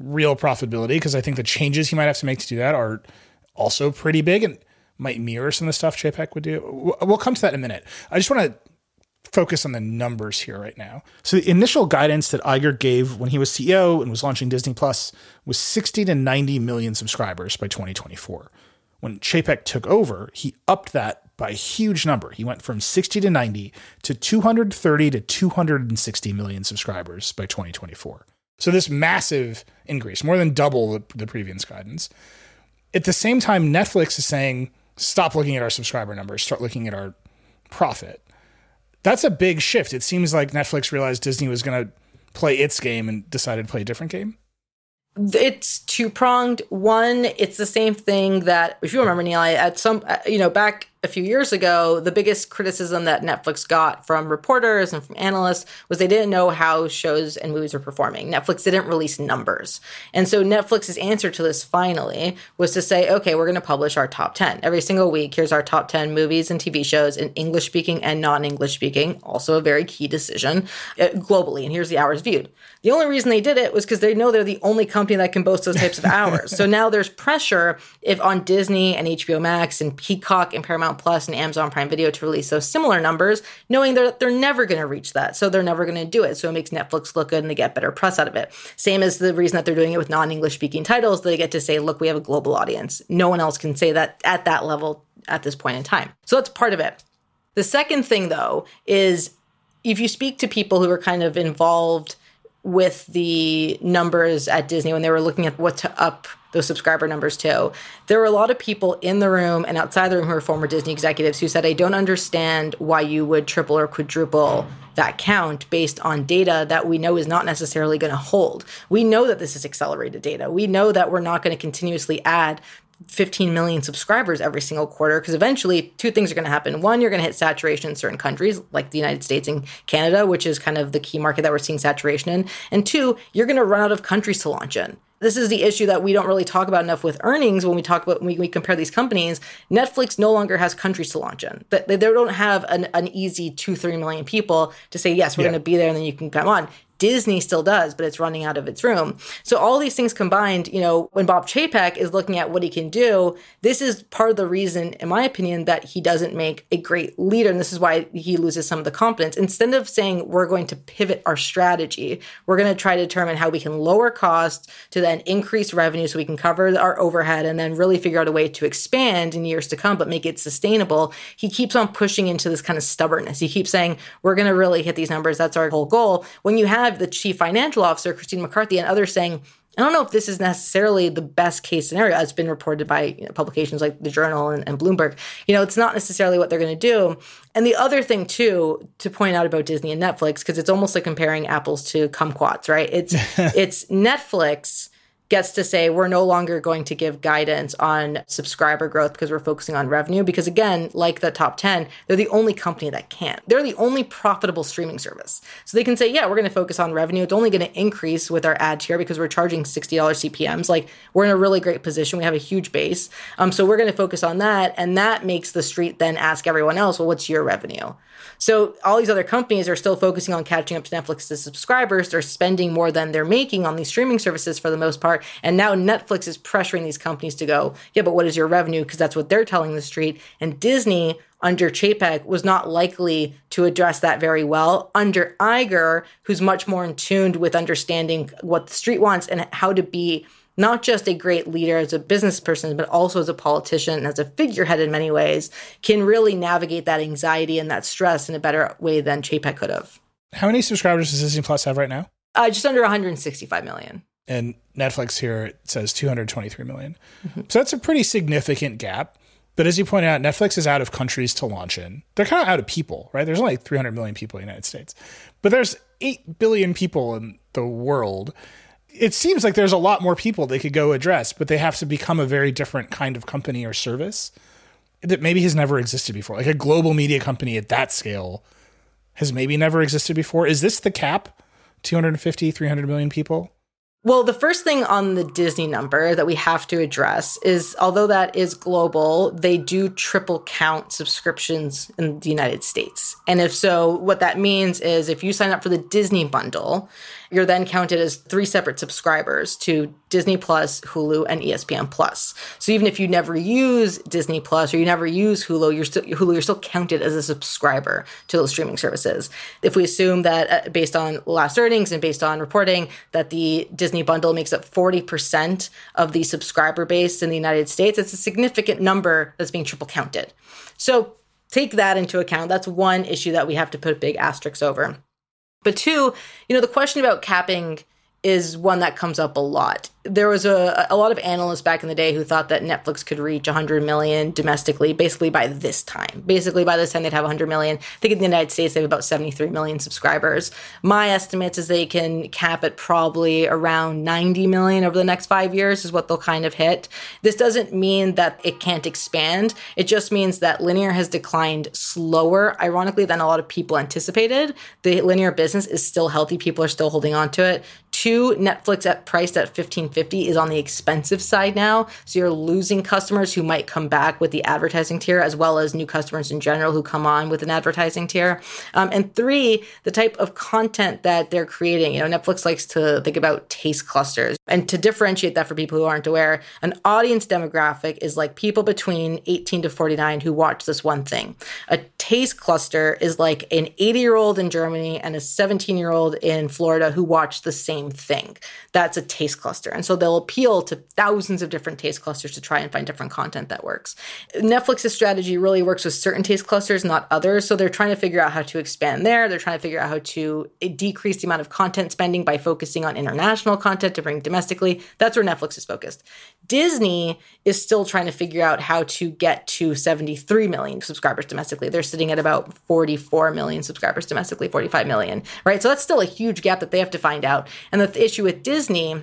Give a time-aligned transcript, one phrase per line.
[0.00, 2.74] real profitability because I think the changes he might have to make to do that
[2.74, 3.02] are
[3.54, 4.58] also pretty big and
[4.98, 6.96] might mirror some of the stuff Chapek would do.
[7.00, 7.84] We'll come to that in a minute.
[8.10, 8.58] I just want to
[9.32, 11.02] focus on the numbers here right now.
[11.22, 14.74] So the initial guidance that Iger gave when he was CEO and was launching Disney
[14.74, 15.12] Plus
[15.44, 18.50] was 60 to 90 million subscribers by 2024.
[19.00, 22.30] When Chapek took over, he upped that by a huge number.
[22.30, 23.72] He went from 60 to 90
[24.02, 28.26] to 230 to 260 million subscribers by 2024.
[28.58, 32.08] So this massive increase, more than double the, the previous guidance.
[32.94, 36.86] At the same time, Netflix is saying, stop looking at our subscriber numbers, start looking
[36.86, 37.14] at our
[37.70, 38.22] profit.
[39.02, 39.92] That's a big shift.
[39.92, 41.92] It seems like Netflix realized Disney was going to
[42.34, 44.38] play its game and decided to play a different game.
[45.16, 46.62] It's two pronged.
[46.68, 50.48] One, it's the same thing that, if you remember, Neil, at some, uh, you know,
[50.48, 55.16] back a few years ago, the biggest criticism that Netflix got from reporters and from
[55.18, 58.30] analysts was they didn't know how shows and movies were performing.
[58.30, 59.80] Netflix didn't release numbers.
[60.14, 63.96] And so Netflix's answer to this finally was to say, okay, we're going to publish
[63.96, 64.60] our top 10.
[64.62, 68.20] Every single week, here's our top 10 movies and TV shows in English speaking and
[68.20, 69.18] non English speaking.
[69.24, 70.68] Also a very key decision
[71.00, 71.64] uh, globally.
[71.64, 72.48] And here's the hours viewed.
[72.82, 75.32] The only reason they did it was because they know they're the only company that
[75.32, 76.56] can boast those types of hours.
[76.56, 80.98] so now there's pressure if on Disney and HBO Max and Peacock and Paramount Paramount
[80.98, 84.80] Plus and Amazon Prime Video to release those similar numbers, knowing that they're never going
[84.80, 85.36] to reach that.
[85.36, 86.36] So they're never going to do it.
[86.36, 88.52] So it makes Netflix look good and they get better press out of it.
[88.76, 91.50] Same as the reason that they're doing it with non English speaking titles, they get
[91.52, 93.02] to say, look, we have a global audience.
[93.08, 96.12] No one else can say that at that level at this point in time.
[96.26, 97.02] So that's part of it.
[97.54, 99.30] The second thing, though, is
[99.84, 102.16] if you speak to people who are kind of involved
[102.62, 107.08] with the numbers at Disney when they were looking at what to up those subscriber
[107.08, 107.72] numbers too.
[108.06, 110.40] There were a lot of people in the room and outside the room who were
[110.40, 115.18] former Disney executives who said, I don't understand why you would triple or quadruple that
[115.18, 118.64] count based on data that we know is not necessarily going to hold.
[118.90, 120.50] We know that this is accelerated data.
[120.50, 122.60] We know that we're not going to continuously add
[123.08, 126.80] 15 million subscribers every single quarter because eventually two things are going to happen.
[126.82, 130.26] One, you're going to hit saturation in certain countries like the United States and Canada,
[130.26, 132.48] which is kind of the key market that we're seeing saturation in.
[132.70, 135.62] And two, you're going to run out of countries to launch in this is the
[135.62, 138.26] issue that we don't really talk about enough with earnings when we talk about when
[138.26, 139.40] we, we compare these companies.
[139.70, 141.64] Netflix no longer has countries to launch in.
[141.70, 145.44] They, they don't have an, an easy two, three million people to say, yes, we're
[145.44, 145.50] yeah.
[145.50, 146.68] going to be there and then you can come on.
[147.02, 149.16] Disney still does, but it's running out of its room.
[149.42, 152.68] So all these things combined, you know, when Bob Chapek is looking at what he
[152.68, 156.64] can do, this is part of the reason, in my opinion, that he doesn't make
[156.70, 157.50] a great leader.
[157.50, 159.36] And this is why he loses some of the confidence.
[159.36, 163.36] Instead of saying we're going to pivot our strategy, we're going to try to determine
[163.36, 167.46] how we can lower costs to then increase revenue so we can cover our overhead
[167.46, 170.24] and then really figure out a way to expand in years to come, but make
[170.24, 171.12] it sustainable.
[171.36, 173.40] He keeps on pushing into this kind of stubbornness.
[173.40, 175.36] He keeps saying, we're going to really hit these numbers.
[175.36, 176.24] That's our whole goal.
[176.42, 179.42] When you have the chief financial officer, Christine McCarthy, and others saying,
[179.78, 182.18] I don't know if this is necessarily the best case scenario.
[182.18, 185.16] It's been reported by you know, publications like the Journal and, and, Bloomberg.
[185.46, 187.16] You know, it's not necessarily what they're going to do.
[187.54, 190.94] And the other thing too to point out about Disney and Netflix, because it's almost
[190.94, 192.88] like comparing apples to kumquats, right?
[192.92, 194.90] It's it's Netflix
[195.32, 199.38] gets to say we're no longer going to give guidance on subscriber growth because we're
[199.38, 200.22] focusing on revenue.
[200.22, 203.40] Because again, like the top 10, they're the only company that can't.
[203.46, 205.40] They're the only profitable streaming service.
[205.64, 207.22] So they can say, yeah, we're going to focus on revenue.
[207.22, 210.68] It's only going to increase with our ad tier because we're charging $60 CPMs.
[210.68, 212.18] Like we're in a really great position.
[212.18, 213.08] We have a huge base.
[213.38, 214.74] Um, so we're going to focus on that.
[214.76, 217.94] And that makes the street then ask everyone else, well, what's your revenue?
[218.42, 222.08] So all these other companies are still focusing on catching up to Netflix's subscribers.
[222.08, 225.21] They're spending more than they're making on these streaming services for the most part.
[225.42, 228.82] And now Netflix is pressuring these companies to go, yeah, but what is your revenue?
[228.82, 230.20] Because that's what they're telling the street.
[230.40, 234.90] And Disney under Chapek was not likely to address that very well.
[234.94, 239.72] Under Iger, who's much more in tuned with understanding what the street wants and how
[239.72, 240.26] to be
[240.56, 244.06] not just a great leader as a business person, but also as a politician and
[244.06, 245.50] as a figurehead in many ways,
[245.80, 249.70] can really navigate that anxiety and that stress in a better way than Chapek could
[249.70, 249.98] have.
[250.34, 252.10] How many subscribers does Disney Plus have right now?
[252.34, 254.02] Uh, just under 165 million.
[254.28, 256.96] And Netflix here says 223 million.
[257.26, 257.42] Mm-hmm.
[257.48, 259.18] So that's a pretty significant gap.
[259.54, 262.02] But as you point out, Netflix is out of countries to launch in.
[262.14, 263.24] They're kind of out of people, right?
[263.24, 264.94] There's only 300 million people in the United States,
[265.42, 268.32] but there's 8 billion people in the world
[268.94, 271.76] it seems like there's a lot more people they could go address, but they have
[271.76, 274.32] to become a very different kind of company or service
[275.00, 276.36] that maybe has never existed before.
[276.36, 278.44] Like a global media company at that scale
[279.14, 280.46] has maybe never existed before.
[280.46, 281.42] Is this the cap?
[281.82, 283.50] 250, 300 million people?
[284.04, 288.08] Well, the first thing on the Disney number that we have to address is although
[288.08, 293.14] that is global, they do triple count subscriptions in the United States.
[293.28, 296.88] And if so, what that means is if you sign up for the Disney bundle
[297.32, 302.34] you're then counted as three separate subscribers to Disney Plus, Hulu, and ESPN Plus.
[302.58, 306.02] So even if you never use Disney Plus or you never use Hulu, you're still
[306.02, 309.30] Hulu, you're still counted as a subscriber to those streaming services.
[309.62, 313.66] If we assume that uh, based on last earnings and based on reporting that the
[313.74, 318.18] Disney bundle makes up 40% of the subscriber base in the United States, it's a
[318.18, 320.34] significant number that's being triple counted.
[320.76, 321.14] So
[321.50, 322.50] take that into account.
[322.50, 324.98] That's one issue that we have to put big asterisks over.
[325.62, 326.14] But two,
[326.48, 327.80] you know, the question about capping
[328.22, 331.82] is one that comes up a lot there was a, a lot of analysts back
[331.82, 335.82] in the day who thought that Netflix could reach 100 million domestically basically by this
[335.84, 336.24] time.
[336.26, 337.76] Basically, by this time, they'd have 100 million.
[337.76, 340.50] I think in the United States, they have about 73 million subscribers.
[340.82, 345.54] My estimates is they can cap it probably around 90 million over the next five
[345.54, 346.88] years, is what they'll kind of hit.
[347.22, 349.54] This doesn't mean that it can't expand.
[349.76, 354.54] It just means that linear has declined slower, ironically, than a lot of people anticipated.
[354.82, 357.64] The linear business is still healthy, people are still holding on to it.
[357.92, 361.86] Two, Netflix at priced at 15 50 is on the expensive side now.
[362.04, 365.74] So you're losing customers who might come back with the advertising tier, as well as
[365.74, 368.40] new customers in general who come on with an advertising tier.
[368.74, 371.94] Um, and three, the type of content that they're creating.
[371.94, 374.36] You know, Netflix likes to think about taste clusters.
[374.48, 378.62] And to differentiate that for people who aren't aware, an audience demographic is like people
[378.62, 381.36] between 18 to 49 who watch this one thing.
[381.68, 385.90] A taste cluster is like an 80 year old in Germany and a 17 year
[385.90, 388.36] old in Florida who watch the same thing.
[388.72, 389.70] That's a taste cluster.
[389.70, 393.12] And so they'll appeal to thousands of different taste clusters to try and find different
[393.12, 393.94] content that works.
[394.36, 397.46] Netflix's strategy really works with certain taste clusters, not others.
[397.46, 399.28] So they're trying to figure out how to expand there.
[399.28, 402.38] They're trying to figure out how to eh, decrease the amount of content spending by
[402.38, 404.80] focusing on international content to bring domestically.
[404.98, 406.02] That's where Netflix is focused.
[406.46, 411.68] Disney is still trying to figure out how to get to 73 million subscribers domestically.
[411.68, 415.62] They're sitting at about 44 million subscribers domestically, 45 million, right?
[415.62, 417.48] So that's still a huge gap that they have to find out.
[417.70, 419.02] And the issue with Disney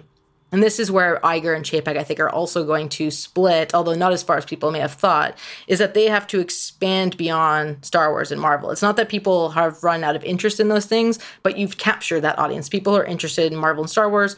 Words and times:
and 0.52 0.64
this 0.64 0.80
is 0.80 0.90
where 0.90 1.20
Iger 1.24 1.56
and 1.56 1.64
Chapek, 1.64 1.98
I 1.98 2.04
think, 2.04 2.20
are 2.20 2.30
also 2.30 2.64
going 2.66 2.90
to 2.90 3.12
split, 3.12 3.76
although 3.76 3.94
not 3.94 4.14
as 4.14 4.24
far 4.24 4.38
as 4.38 4.46
people 4.46 4.72
may 4.72 4.80
have 4.80 4.94
thought, 4.94 5.38
is 5.68 5.80
that 5.80 5.94
they 5.94 6.06
have 6.06 6.26
to 6.28 6.40
expand 6.40 7.18
beyond 7.18 7.86
Star 7.86 8.12
Wars 8.12 8.32
and 8.32 8.42
Marvel. 8.42 8.72
It's 8.72 8.82
not 8.82 8.96
that 8.98 9.10
people 9.10 9.50
have 9.52 9.84
run 9.84 10.04
out 10.04 10.16
of 10.16 10.24
interest 10.24 10.60
in 10.60 10.70
those 10.70 10.86
things, 10.86 11.20
but 11.44 11.58
you've 11.58 11.78
captured 11.78 12.22
that 12.22 12.40
audience. 12.40 12.68
People 12.68 12.94
who 12.94 13.00
are 13.00 13.06
interested 13.06 13.52
in 13.52 13.58
Marvel 13.58 13.84
and 13.84 13.90
Star 13.92 14.10
Wars 14.10 14.36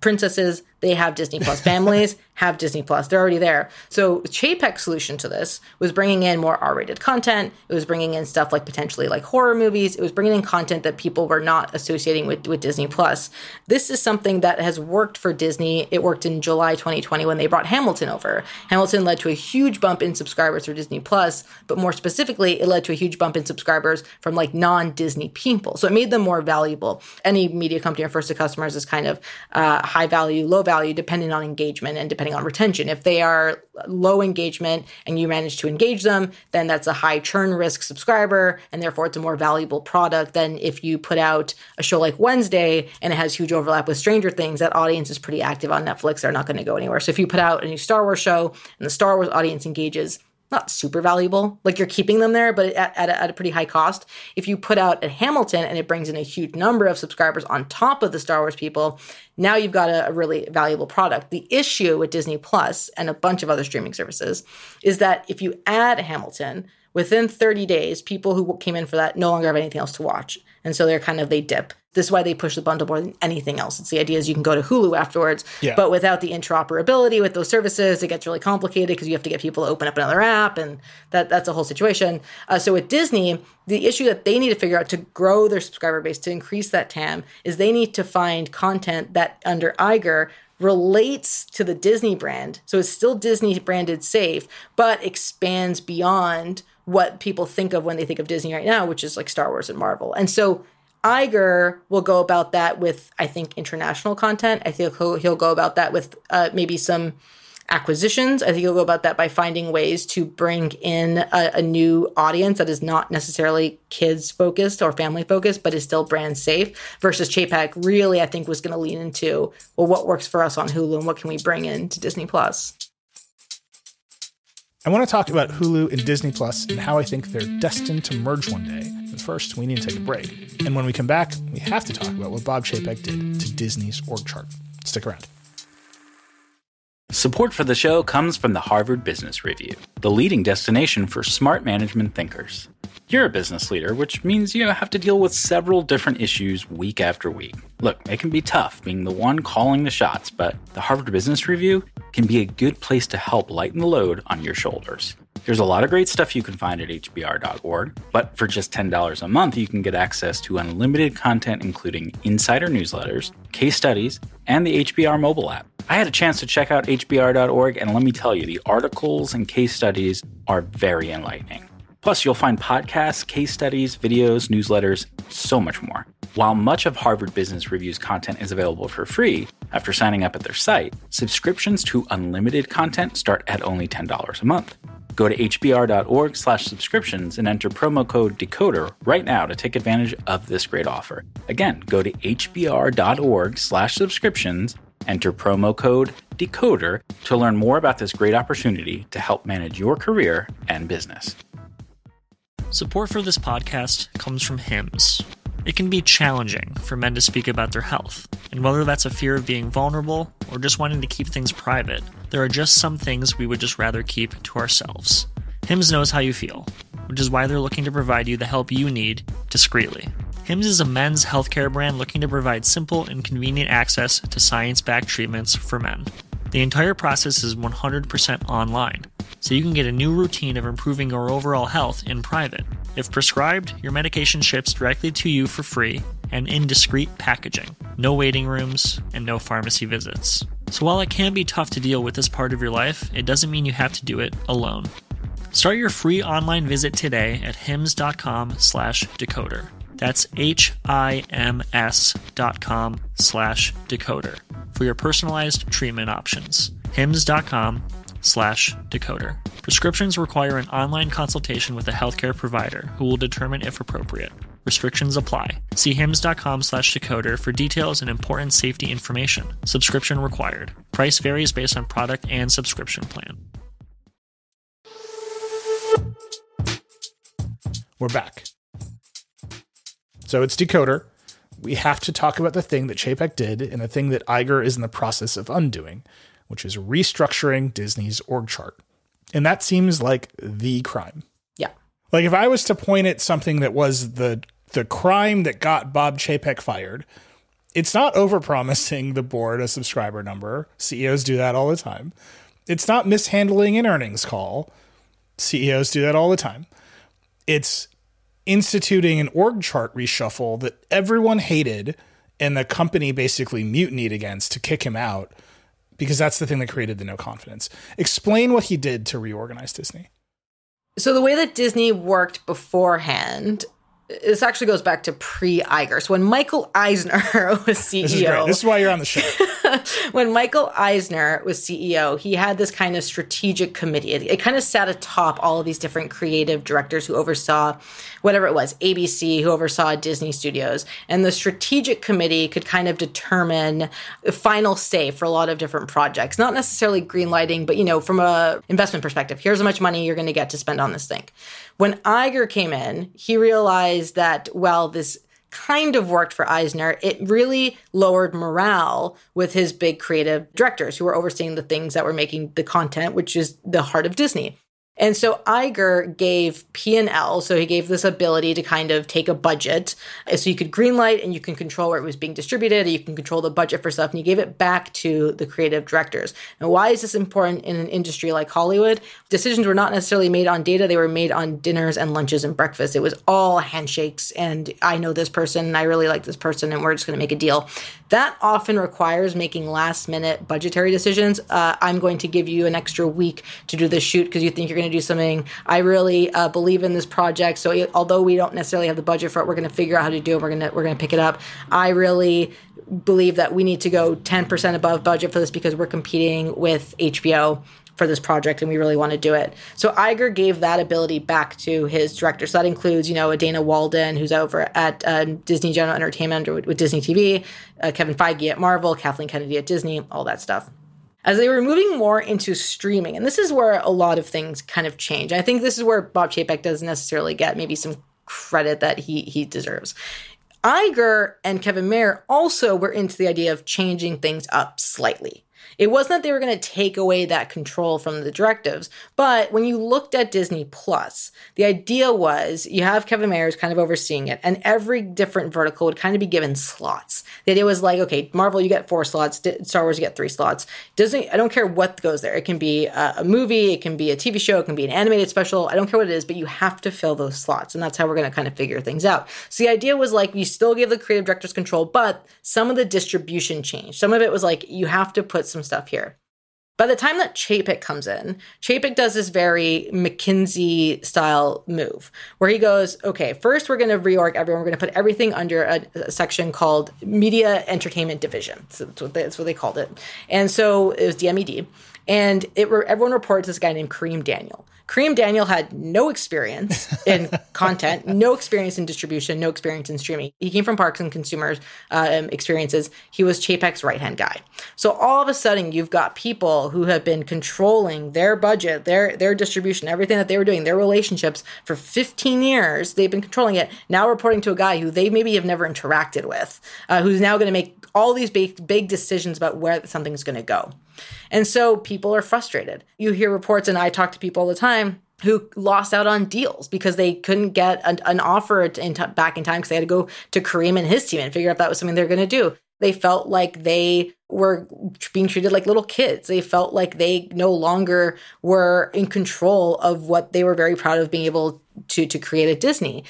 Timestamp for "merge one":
128.18-128.64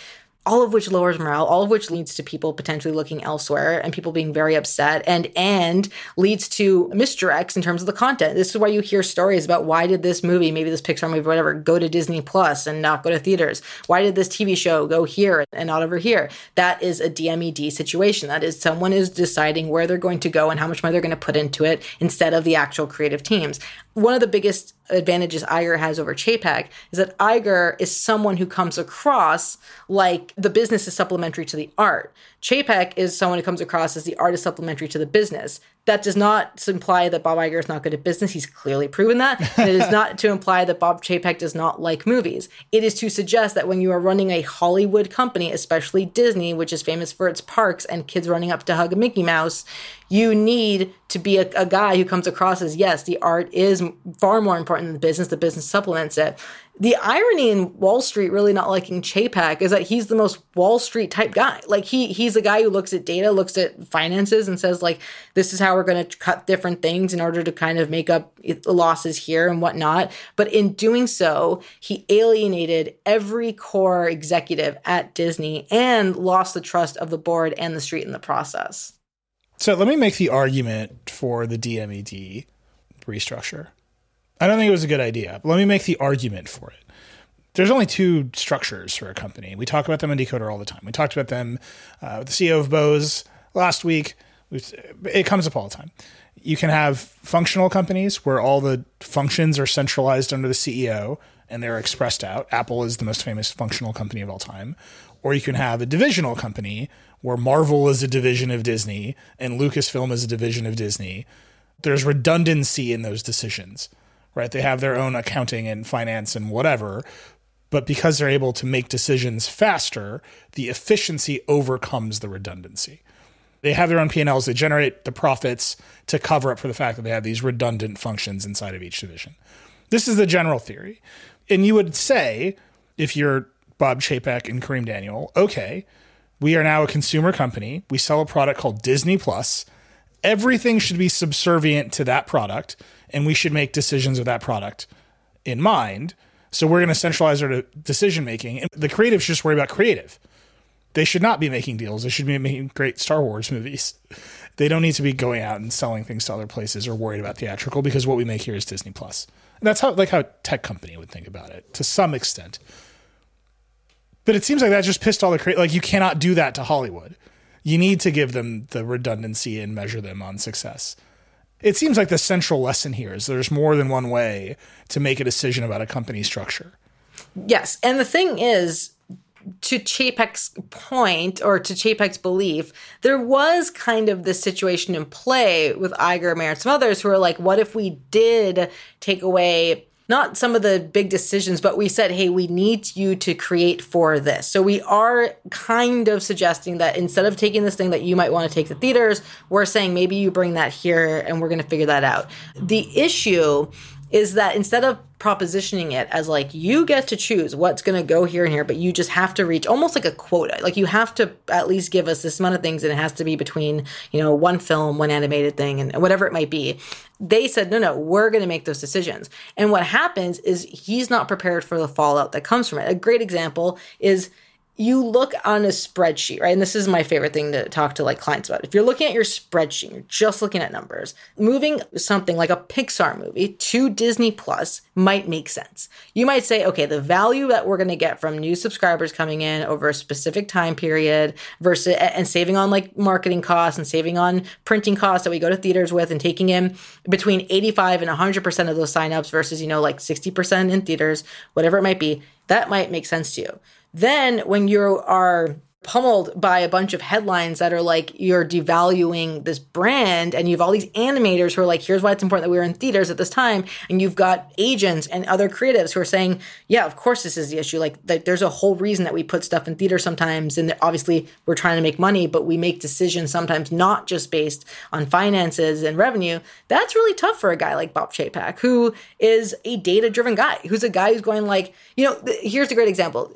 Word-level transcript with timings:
all 0.46 0.62
of 0.62 0.72
which 0.72 0.90
lowers 0.90 1.18
morale 1.18 1.44
all 1.44 1.62
of 1.62 1.70
which 1.70 1.90
leads 1.90 2.14
to 2.14 2.22
people 2.22 2.52
potentially 2.52 2.94
looking 2.94 3.22
elsewhere 3.24 3.80
and 3.82 3.92
people 3.92 4.12
being 4.12 4.32
very 4.32 4.54
upset 4.54 5.02
and 5.06 5.30
and 5.36 5.88
leads 6.16 6.48
to 6.48 6.88
misdirects 6.94 7.56
in 7.56 7.62
terms 7.62 7.82
of 7.82 7.86
the 7.86 7.92
content. 7.92 8.34
This 8.34 8.50
is 8.50 8.58
why 8.58 8.68
you 8.68 8.80
hear 8.80 9.02
stories 9.02 9.44
about 9.44 9.64
why 9.64 9.86
did 9.86 10.02
this 10.02 10.22
movie 10.22 10.50
maybe 10.50 10.70
this 10.70 10.82
pixar 10.82 11.08
movie 11.08 11.26
whatever 11.26 11.54
go 11.54 11.78
to 11.78 11.88
disney 11.88 12.20
plus 12.20 12.66
and 12.66 12.82
not 12.82 13.02
go 13.02 13.10
to 13.10 13.18
theaters? 13.18 13.62
Why 13.86 14.02
did 14.02 14.14
this 14.14 14.28
tv 14.28 14.56
show 14.56 14.86
go 14.86 15.04
here 15.04 15.44
and 15.52 15.66
not 15.66 15.82
over 15.82 15.98
here? 15.98 16.30
That 16.54 16.82
is 16.82 17.00
a 17.00 17.10
dmed 17.10 17.72
situation. 17.72 18.28
That 18.28 18.44
is 18.44 18.60
someone 18.60 18.92
is 18.92 19.10
deciding 19.10 19.68
where 19.68 19.86
they're 19.86 19.98
going 19.98 20.20
to 20.20 20.28
go 20.28 20.50
and 20.50 20.60
how 20.60 20.68
much 20.68 20.82
money 20.82 20.92
they're 20.92 21.00
going 21.00 21.10
to 21.10 21.16
put 21.16 21.36
into 21.36 21.64
it 21.64 21.82
instead 22.00 22.34
of 22.34 22.44
the 22.44 22.56
actual 22.56 22.86
creative 22.86 23.22
teams. 23.22 23.60
One 23.94 24.14
of 24.14 24.20
the 24.20 24.26
biggest 24.26 24.73
advantages 24.90 25.42
Iger 25.44 25.78
has 25.78 25.98
over 25.98 26.14
Chapek 26.14 26.68
is 26.92 26.98
that 26.98 27.16
Iger 27.18 27.76
is 27.80 27.94
someone 27.94 28.36
who 28.36 28.46
comes 28.46 28.78
across 28.78 29.58
like 29.88 30.32
the 30.36 30.50
business 30.50 30.86
is 30.86 30.94
supplementary 30.94 31.44
to 31.46 31.56
the 31.56 31.70
art. 31.78 32.12
Chapek 32.42 32.92
is 32.96 33.16
someone 33.16 33.38
who 33.38 33.44
comes 33.44 33.60
across 33.60 33.96
as 33.96 34.04
the 34.04 34.16
art 34.16 34.34
is 34.34 34.42
supplementary 34.42 34.88
to 34.88 34.98
the 34.98 35.06
business. 35.06 35.60
That 35.86 36.02
does 36.02 36.16
not 36.16 36.66
imply 36.66 37.10
that 37.10 37.22
Bob 37.22 37.38
Iger 37.38 37.58
is 37.58 37.68
not 37.68 37.82
good 37.82 37.94
at 37.94 38.04
business. 38.04 38.32
He's 38.32 38.46
clearly 38.46 38.88
proven 38.88 39.18
that. 39.18 39.40
it 39.58 39.68
is 39.68 39.90
not 39.90 40.18
to 40.18 40.30
imply 40.30 40.64
that 40.64 40.78
Bob 40.78 41.02
Chapek 41.02 41.38
does 41.38 41.54
not 41.54 41.80
like 41.80 42.06
movies. 42.06 42.48
It 42.72 42.84
is 42.84 42.94
to 42.96 43.08
suggest 43.10 43.54
that 43.54 43.68
when 43.68 43.80
you 43.80 43.90
are 43.92 44.00
running 44.00 44.30
a 44.30 44.42
Hollywood 44.42 45.10
company, 45.10 45.52
especially 45.52 46.06
Disney, 46.06 46.54
which 46.54 46.72
is 46.72 46.82
famous 46.82 47.12
for 47.12 47.28
its 47.28 47.40
parks 47.40 47.84
and 47.86 48.06
kids 48.06 48.28
running 48.28 48.50
up 48.50 48.64
to 48.64 48.76
hug 48.76 48.92
a 48.92 48.96
Mickey 48.96 49.22
Mouse, 49.22 49.64
you 50.14 50.34
need 50.34 50.94
to 51.08 51.18
be 51.18 51.38
a, 51.38 51.48
a 51.56 51.66
guy 51.66 51.96
who 51.96 52.04
comes 52.04 52.26
across 52.26 52.62
as 52.62 52.76
yes, 52.76 53.02
the 53.02 53.18
art 53.20 53.52
is 53.52 53.82
far 54.18 54.40
more 54.40 54.56
important 54.56 54.86
than 54.86 54.92
the 54.94 55.00
business. 55.00 55.28
The 55.28 55.36
business 55.36 55.64
supplements 55.64 56.18
it 56.18 56.38
the 56.78 56.96
irony 56.96 57.50
in 57.50 57.78
Wall 57.78 58.00
Street 58.00 58.32
really 58.32 58.52
not 58.52 58.68
liking 58.68 59.00
Chapek 59.00 59.62
is 59.62 59.70
that 59.70 59.82
he's 59.82 60.08
the 60.08 60.16
most 60.16 60.40
Wall 60.56 60.80
Street 60.80 61.10
type 61.10 61.32
guy. 61.32 61.60
Like 61.68 61.84
he 61.84 62.08
he's 62.08 62.34
a 62.34 62.42
guy 62.42 62.62
who 62.62 62.68
looks 62.68 62.92
at 62.92 63.06
data, 63.06 63.30
looks 63.30 63.56
at 63.56 63.86
finances, 63.86 64.48
and 64.48 64.58
says 64.58 64.82
like, 64.82 65.00
"This 65.34 65.52
is 65.52 65.60
how 65.60 65.74
we're 65.74 65.84
going 65.84 66.04
to 66.04 66.18
cut 66.18 66.48
different 66.48 66.82
things 66.82 67.14
in 67.14 67.20
order 67.20 67.44
to 67.44 67.52
kind 67.52 67.78
of 67.78 67.90
make 67.90 68.10
up 68.10 68.36
the 68.42 68.72
losses 68.72 69.16
here 69.16 69.48
and 69.48 69.62
whatnot." 69.62 70.10
But 70.34 70.52
in 70.52 70.72
doing 70.72 71.06
so, 71.06 71.62
he 71.78 72.04
alienated 72.08 72.96
every 73.06 73.52
core 73.52 74.08
executive 74.08 74.76
at 74.84 75.14
Disney 75.14 75.68
and 75.70 76.16
lost 76.16 76.54
the 76.54 76.60
trust 76.60 76.96
of 76.96 77.10
the 77.10 77.18
board 77.18 77.54
and 77.56 77.76
the 77.76 77.80
street 77.80 78.04
in 78.04 78.12
the 78.12 78.18
process. 78.18 78.94
So 79.56 79.74
let 79.74 79.88
me 79.88 79.96
make 79.96 80.16
the 80.16 80.28
argument 80.28 81.10
for 81.10 81.46
the 81.46 81.58
DMED 81.58 82.46
restructure. 83.06 83.68
I 84.40 84.46
don't 84.46 84.58
think 84.58 84.68
it 84.68 84.72
was 84.72 84.84
a 84.84 84.88
good 84.88 85.00
idea. 85.00 85.40
But 85.42 85.50
let 85.50 85.56
me 85.56 85.64
make 85.64 85.84
the 85.84 85.96
argument 85.98 86.48
for 86.48 86.70
it. 86.70 86.84
There's 87.54 87.70
only 87.70 87.86
two 87.86 88.30
structures 88.34 88.96
for 88.96 89.08
a 89.08 89.14
company. 89.14 89.54
We 89.54 89.64
talk 89.64 89.86
about 89.86 90.00
them 90.00 90.10
in 90.10 90.18
Decoder 90.18 90.50
all 90.50 90.58
the 90.58 90.64
time. 90.64 90.80
We 90.84 90.90
talked 90.90 91.16
about 91.16 91.28
them 91.28 91.60
uh, 92.02 92.16
with 92.18 92.28
the 92.28 92.32
CEO 92.32 92.58
of 92.58 92.68
Bose 92.68 93.24
last 93.54 93.84
week. 93.84 94.14
It 94.50 95.24
comes 95.24 95.46
up 95.46 95.54
all 95.54 95.68
the 95.68 95.76
time. 95.76 95.92
You 96.42 96.56
can 96.56 96.68
have 96.70 96.98
functional 96.98 97.70
companies 97.70 98.24
where 98.24 98.40
all 98.40 98.60
the 98.60 98.84
functions 99.00 99.58
are 99.58 99.66
centralized 99.66 100.32
under 100.32 100.48
the 100.48 100.54
CEO 100.54 101.18
and 101.48 101.62
they're 101.62 101.78
expressed 101.78 102.24
out. 102.24 102.48
Apple 102.50 102.82
is 102.82 102.96
the 102.96 103.04
most 103.04 103.22
famous 103.22 103.52
functional 103.52 103.92
company 103.92 104.20
of 104.20 104.28
all 104.28 104.40
time. 104.40 104.74
Or 105.22 105.32
you 105.32 105.40
can 105.40 105.54
have 105.54 105.80
a 105.80 105.86
divisional 105.86 106.34
company 106.34 106.90
where 107.24 107.36
Marvel 107.36 107.88
is 107.88 108.02
a 108.02 108.08
division 108.08 108.50
of 108.50 108.62
Disney 108.62 109.16
and 109.38 109.58
Lucasfilm 109.58 110.12
is 110.12 110.22
a 110.22 110.28
division 110.28 110.66
of 110.66 110.76
Disney. 110.76 111.26
There's 111.82 112.04
redundancy 112.04 112.92
in 112.92 113.02
those 113.02 113.22
decisions 113.22 113.88
right? 114.34 114.50
They 114.50 114.62
have 114.62 114.80
their 114.80 114.96
own 114.96 115.14
accounting 115.14 115.68
and 115.68 115.86
finance 115.86 116.36
and 116.36 116.50
whatever. 116.50 117.02
But 117.70 117.86
because 117.86 118.18
they're 118.18 118.28
able 118.28 118.52
to 118.54 118.66
make 118.66 118.88
decisions 118.88 119.48
faster, 119.48 120.22
the 120.52 120.68
efficiency 120.68 121.40
overcomes 121.48 122.20
the 122.20 122.28
redundancy. 122.28 123.02
They 123.62 123.72
have 123.72 123.88
their 123.88 123.98
own 123.98 124.10
P&Ls, 124.10 124.44
they 124.44 124.52
generate 124.52 125.04
the 125.04 125.12
profits 125.12 125.76
to 126.08 126.18
cover 126.18 126.52
up 126.52 126.58
for 126.58 126.68
the 126.68 126.74
fact 126.74 126.96
that 126.96 127.02
they 127.02 127.10
have 127.10 127.22
these 127.22 127.42
redundant 127.42 127.98
functions 127.98 128.44
inside 128.44 128.74
of 128.74 128.82
each 128.82 129.00
division. 129.00 129.36
This 129.88 130.06
is 130.06 130.16
the 130.16 130.26
general 130.26 130.58
theory. 130.58 131.00
And 131.48 131.64
you 131.64 131.74
would 131.74 131.94
say, 131.94 132.56
if 132.98 133.16
you're 133.16 133.48
Bob 133.78 134.02
Chapek 134.02 134.48
and 134.48 134.62
Kareem 134.62 134.84
Daniel, 134.84 135.32
okay, 135.34 135.86
we 136.40 136.56
are 136.56 136.62
now 136.62 136.82
a 136.82 136.86
consumer 136.86 137.32
company. 137.32 137.84
We 137.90 137.98
sell 137.98 138.20
a 138.20 138.26
product 138.26 138.60
called 138.60 138.82
Disney 138.82 139.16
Plus. 139.16 139.64
Everything 140.22 140.78
should 140.78 140.98
be 140.98 141.08
subservient 141.08 141.92
to 141.94 142.04
that 142.04 142.26
product 142.26 142.76
and 143.10 143.26
we 143.26 143.34
should 143.34 143.52
make 143.52 143.72
decisions 143.72 144.18
with 144.18 144.26
that 144.26 144.40
product 144.40 144.86
in 145.44 145.60
mind. 145.60 146.14
So 146.50 146.66
we're 146.66 146.80
going 146.80 146.88
to 146.88 146.94
centralize 146.94 147.42
our 147.42 147.62
decision 147.80 148.24
making. 148.24 148.60
And 148.60 148.70
the 148.72 148.88
creatives 148.88 149.22
should 149.22 149.34
just 149.34 149.44
worry 149.44 149.54
about 149.54 149.68
creative. 149.68 150.18
They 150.94 151.04
should 151.04 151.22
not 151.22 151.40
be 151.40 151.50
making 151.50 151.76
deals. 151.76 152.04
They 152.04 152.08
should 152.08 152.26
be 152.26 152.38
making 152.38 152.70
great 152.74 152.98
Star 152.98 153.22
Wars 153.22 153.50
movies. 153.50 153.94
They 154.56 154.68
don't 154.68 154.82
need 154.82 154.94
to 154.94 155.02
be 155.02 155.12
going 155.12 155.42
out 155.42 155.60
and 155.60 155.72
selling 155.72 156.04
things 156.04 156.26
to 156.26 156.32
other 156.32 156.46
places 156.46 156.86
or 156.86 156.94
worried 156.94 157.18
about 157.18 157.38
theatrical 157.38 157.82
because 157.82 158.06
what 158.06 158.16
we 158.16 158.24
make 158.24 158.42
here 158.42 158.54
is 158.54 158.64
Disney 158.64 158.92
Plus. 158.92 159.26
And 159.58 159.66
that's 159.66 159.80
how 159.80 159.90
like 159.90 160.10
how 160.10 160.26
tech 160.44 160.62
company 160.62 160.96
would 160.96 161.10
think 161.10 161.26
about 161.26 161.50
it 161.50 161.74
to 161.74 161.82
some 161.82 162.14
extent. 162.14 162.60
But 164.24 164.34
it 164.34 164.44
seems 164.44 164.62
like 164.62 164.70
that 164.70 164.84
just 164.84 165.00
pissed 165.00 165.22
all 165.22 165.30
the 165.30 165.38
creators. 165.38 165.60
Like 165.60 165.74
you 165.74 165.80
cannot 165.80 166.18
do 166.18 166.34
that 166.34 166.54
to 166.54 166.64
Hollywood. 166.64 167.16
You 167.62 167.78
need 167.78 168.00
to 168.00 168.10
give 168.10 168.32
them 168.32 168.66
the 168.70 168.84
redundancy 168.84 169.60
and 169.60 169.74
measure 169.74 170.00
them 170.00 170.22
on 170.22 170.38
success 170.38 170.96
it 171.64 171.78
seems 171.78 171.96
like 171.96 172.08
the 172.08 172.18
central 172.18 172.60
lesson 172.60 172.92
here 172.92 173.14
is 173.14 173.26
there's 173.26 173.50
more 173.50 173.74
than 173.74 173.88
one 173.88 174.10
way 174.10 174.56
to 174.90 175.00
make 175.00 175.18
a 175.18 175.24
decision 175.24 175.64
about 175.64 175.80
a 175.80 175.86
company 175.86 176.22
structure. 176.22 176.74
Yes. 177.46 177.78
And 177.82 177.98
the 177.98 178.04
thing 178.04 178.38
is, 178.38 178.90
to 179.62 179.78
Chapek's 179.78 180.50
point 180.70 181.42
or 181.42 181.58
to 181.58 181.74
Chapek's 181.74 182.18
belief, 182.18 182.72
there 183.00 183.18
was 183.18 183.70
kind 183.70 184.10
of 184.10 184.24
this 184.24 184.40
situation 184.40 184.94
in 184.94 185.06
play 185.06 185.72
with 185.74 185.92
Iger, 185.92 186.36
Mayer, 186.36 186.50
and 186.50 186.58
some 186.58 186.72
others 186.72 187.00
who 187.00 187.08
are 187.08 187.18
like, 187.18 187.38
what 187.38 187.58
if 187.58 187.74
we 187.74 187.98
did 188.10 188.70
take 189.00 189.22
away 189.22 189.86
not 190.08 190.36
some 190.36 190.54
of 190.54 190.62
the 190.62 190.78
big 190.92 191.08
decisions, 191.08 191.60
but 191.60 191.78
we 191.78 191.88
said, 191.88 192.10
hey, 192.10 192.28
we 192.28 192.46
need 192.46 192.94
you 192.94 193.16
to 193.16 193.34
create 193.34 193.80
for 193.80 194.20
this. 194.20 194.46
So 194.46 194.60
we 194.60 194.82
are 194.82 195.34
kind 195.50 196.08
of 196.08 196.22
suggesting 196.22 196.78
that 196.78 196.96
instead 196.96 197.24
of 197.24 197.36
taking 197.36 197.64
this 197.64 197.74
thing 197.74 197.90
that 197.90 198.02
you 198.02 198.14
might 198.14 198.30
want 198.30 198.48
to 198.48 198.54
take 198.54 198.68
to 198.68 198.74
theaters, 198.74 199.22
we're 199.48 199.64
saying 199.64 199.94
maybe 199.94 200.16
you 200.16 200.30
bring 200.30 200.54
that 200.54 200.72
here 200.72 201.20
and 201.26 201.40
we're 201.40 201.48
going 201.48 201.62
to 201.62 201.66
figure 201.66 201.86
that 201.86 202.04
out. 202.04 202.30
The 202.54 203.00
issue 203.00 203.70
is 204.10 204.34
that 204.34 204.54
instead 204.54 204.84
of 204.84 204.98
propositioning 205.18 205.92
it 205.92 206.06
as 206.10 206.28
like 206.28 206.52
you 206.52 206.84
get 206.84 207.08
to 207.08 207.16
choose 207.16 207.56
what's 207.56 207.80
going 207.80 208.00
to 208.00 208.06
go 208.06 208.24
here 208.24 208.44
and 208.44 208.52
here 208.52 208.64
but 208.64 208.76
you 208.76 208.92
just 208.92 209.10
have 209.10 209.32
to 209.32 209.46
reach 209.46 209.66
almost 209.66 209.94
like 209.94 210.04
a 210.04 210.10
quota 210.10 210.58
like 210.62 210.76
you 210.76 210.84
have 210.84 211.14
to 211.14 211.32
at 211.48 211.66
least 211.66 211.90
give 211.90 212.08
us 212.08 212.20
this 212.20 212.38
amount 212.38 212.54
of 212.54 212.60
things 212.60 212.82
and 212.82 212.92
it 212.92 212.96
has 212.96 213.12
to 213.12 213.24
be 213.24 213.34
between 213.34 213.84
you 214.12 214.20
know 214.20 214.34
one 214.34 214.58
film 214.58 214.98
one 214.98 215.10
animated 215.10 215.56
thing 215.56 215.80
and 215.80 216.02
whatever 216.02 216.26
it 216.26 216.32
might 216.32 216.50
be 216.50 216.78
they 217.20 217.48
said 217.48 217.70
no 217.70 217.78
no 217.78 217.96
we're 217.96 218.30
going 218.30 218.42
to 218.42 218.48
make 218.48 218.64
those 218.64 218.80
decisions. 218.80 219.30
And 219.56 219.70
what 219.70 219.84
happens 219.84 220.38
is 220.40 220.64
he's 220.70 221.10
not 221.10 221.28
prepared 221.28 221.64
for 221.64 221.78
the 221.78 221.88
fallout 221.88 222.32
that 222.32 222.44
comes 222.44 222.68
from 222.68 222.78
it. 222.78 222.90
A 222.90 222.94
great 222.94 223.22
example 223.22 223.78
is 223.98 224.30
you 224.76 225.04
look 225.04 225.34
on 225.44 225.64
a 225.64 225.68
spreadsheet, 225.68 226.40
right? 226.40 226.52
And 226.52 226.60
this 226.60 226.74
is 226.74 226.88
my 226.88 227.04
favorite 227.04 227.32
thing 227.32 227.52
to 227.52 227.68
talk 227.68 227.94
to 227.94 228.04
like 228.04 228.18
clients 228.18 228.48
about. 228.48 228.64
If 228.64 228.74
you're 228.74 228.82
looking 228.82 229.06
at 229.06 229.12
your 229.12 229.22
spreadsheet, 229.22 229.92
you're 229.92 230.00
just 230.08 230.42
looking 230.42 230.60
at 230.62 230.72
numbers, 230.72 231.14
moving 231.38 231.80
something 231.96 232.36
like 232.36 232.50
a 232.50 232.56
Pixar 232.56 233.16
movie 233.16 233.48
to 233.48 233.88
Disney 233.88 234.32
Plus 234.32 234.82
might 234.96 235.28
make 235.28 235.48
sense. 235.48 235.88
You 236.14 236.26
might 236.26 236.44
say, 236.44 236.64
okay, 236.64 236.86
the 236.86 237.00
value 237.00 237.46
that 237.48 237.68
we're 237.68 237.76
going 237.76 237.88
to 237.88 237.96
get 237.96 238.20
from 238.20 238.36
new 238.36 238.56
subscribers 238.56 239.12
coming 239.12 239.42
in 239.42 239.62
over 239.62 239.88
a 239.88 239.94
specific 239.94 240.48
time 240.48 240.74
period 240.74 241.34
versus 241.60 241.94
and 241.94 242.26
saving 242.26 242.56
on 242.56 242.70
like 242.70 242.96
marketing 242.98 243.42
costs 243.42 243.78
and 243.78 243.86
saving 243.86 244.18
on 244.18 244.42
printing 244.64 244.96
costs 244.96 245.24
that 245.24 245.30
we 245.30 245.38
go 245.38 245.50
to 245.50 245.56
theaters 245.56 245.92
with 245.92 246.10
and 246.10 246.20
taking 246.20 246.48
in 246.48 246.76
between 247.08 247.46
85 247.48 248.02
and 248.02 248.10
100% 248.10 248.70
of 248.70 248.76
those 248.76 248.92
signups 248.92 249.30
versus, 249.30 249.62
you 249.62 249.68
know, 249.68 249.80
like 249.80 249.98
60% 249.98 250.70
in 250.70 250.82
theaters, 250.82 251.22
whatever 251.52 251.78
it 251.78 251.82
might 251.82 252.00
be, 252.00 252.22
that 252.48 252.68
might 252.68 252.90
make 252.90 253.06
sense 253.06 253.36
to 253.36 253.42
you. 253.42 253.60
Then 253.94 254.40
when 254.40 254.66
you 254.68 255.00
are 255.06 255.56
pummeled 255.84 256.38
by 256.40 256.60
a 256.60 256.68
bunch 256.68 256.94
of 256.94 257.02
headlines 257.02 257.58
that 257.60 257.72
are 257.72 257.82
like 257.82 258.18
you're 258.18 258.44
devaluing 258.44 259.44
this 259.44 259.58
brand 259.58 260.34
and 260.34 260.48
you 260.48 260.54
have 260.54 260.60
all 260.60 260.72
these 260.72 260.86
animators 260.92 261.54
who 261.54 261.62
are 261.62 261.66
like 261.66 261.82
here's 261.82 262.02
why 262.02 262.10
it's 262.10 262.22
important 262.22 262.42
that 262.42 262.50
we 262.50 262.58
are 262.58 262.62
in 262.62 262.72
theaters 262.72 263.10
at 263.10 263.18
this 263.18 263.28
time 263.28 263.64
and 263.90 264.00
you've 264.00 264.14
got 264.14 264.50
agents 264.56 265.06
and 265.08 265.26
other 265.26 265.48
creatives 265.48 265.92
who 265.92 266.00
are 266.00 266.04
saying 266.04 266.40
yeah 266.68 266.86
of 266.86 266.96
course 266.96 267.22
this 267.22 267.36
is 267.36 267.50
the 267.50 267.58
issue. 267.58 267.78
Like 267.78 268.02
there's 268.06 268.42
a 268.42 268.48
whole 268.48 268.74
reason 268.74 269.04
that 269.04 269.12
we 269.12 269.22
put 269.22 269.44
stuff 269.44 269.68
in 269.68 269.76
theaters 269.76 270.02
sometimes 270.02 270.56
and 270.56 270.74
obviously 270.80 271.28
we're 271.44 271.54
trying 271.54 271.76
to 271.76 271.82
make 271.82 271.98
money 271.98 272.26
but 272.26 272.46
we 272.46 272.56
make 272.56 272.80
decisions 272.80 273.30
sometimes 273.30 273.70
not 273.70 274.06
just 274.06 274.30
based 274.30 274.64
on 274.90 275.04
finances 275.04 275.82
and 275.82 275.98
revenue. 275.98 276.40
That's 276.68 276.94
really 276.94 277.14
tough 277.14 277.38
for 277.38 277.50
a 277.50 277.56
guy 277.56 277.74
like 277.74 277.92
Bob 277.92 278.10
Chapek 278.10 278.58
who 278.60 278.94
is 279.18 279.54
a 279.66 279.76
data 279.76 280.08
driven 280.08 280.34
guy 280.34 280.58
who's 280.66 280.82
a 280.82 280.88
guy 280.88 281.12
who's 281.12 281.20
going 281.20 281.44
like 281.44 281.74
you 281.94 282.04
know 282.06 282.18
here's 282.40 282.72
a 282.72 282.74
great 282.74 282.88
example 282.88 283.30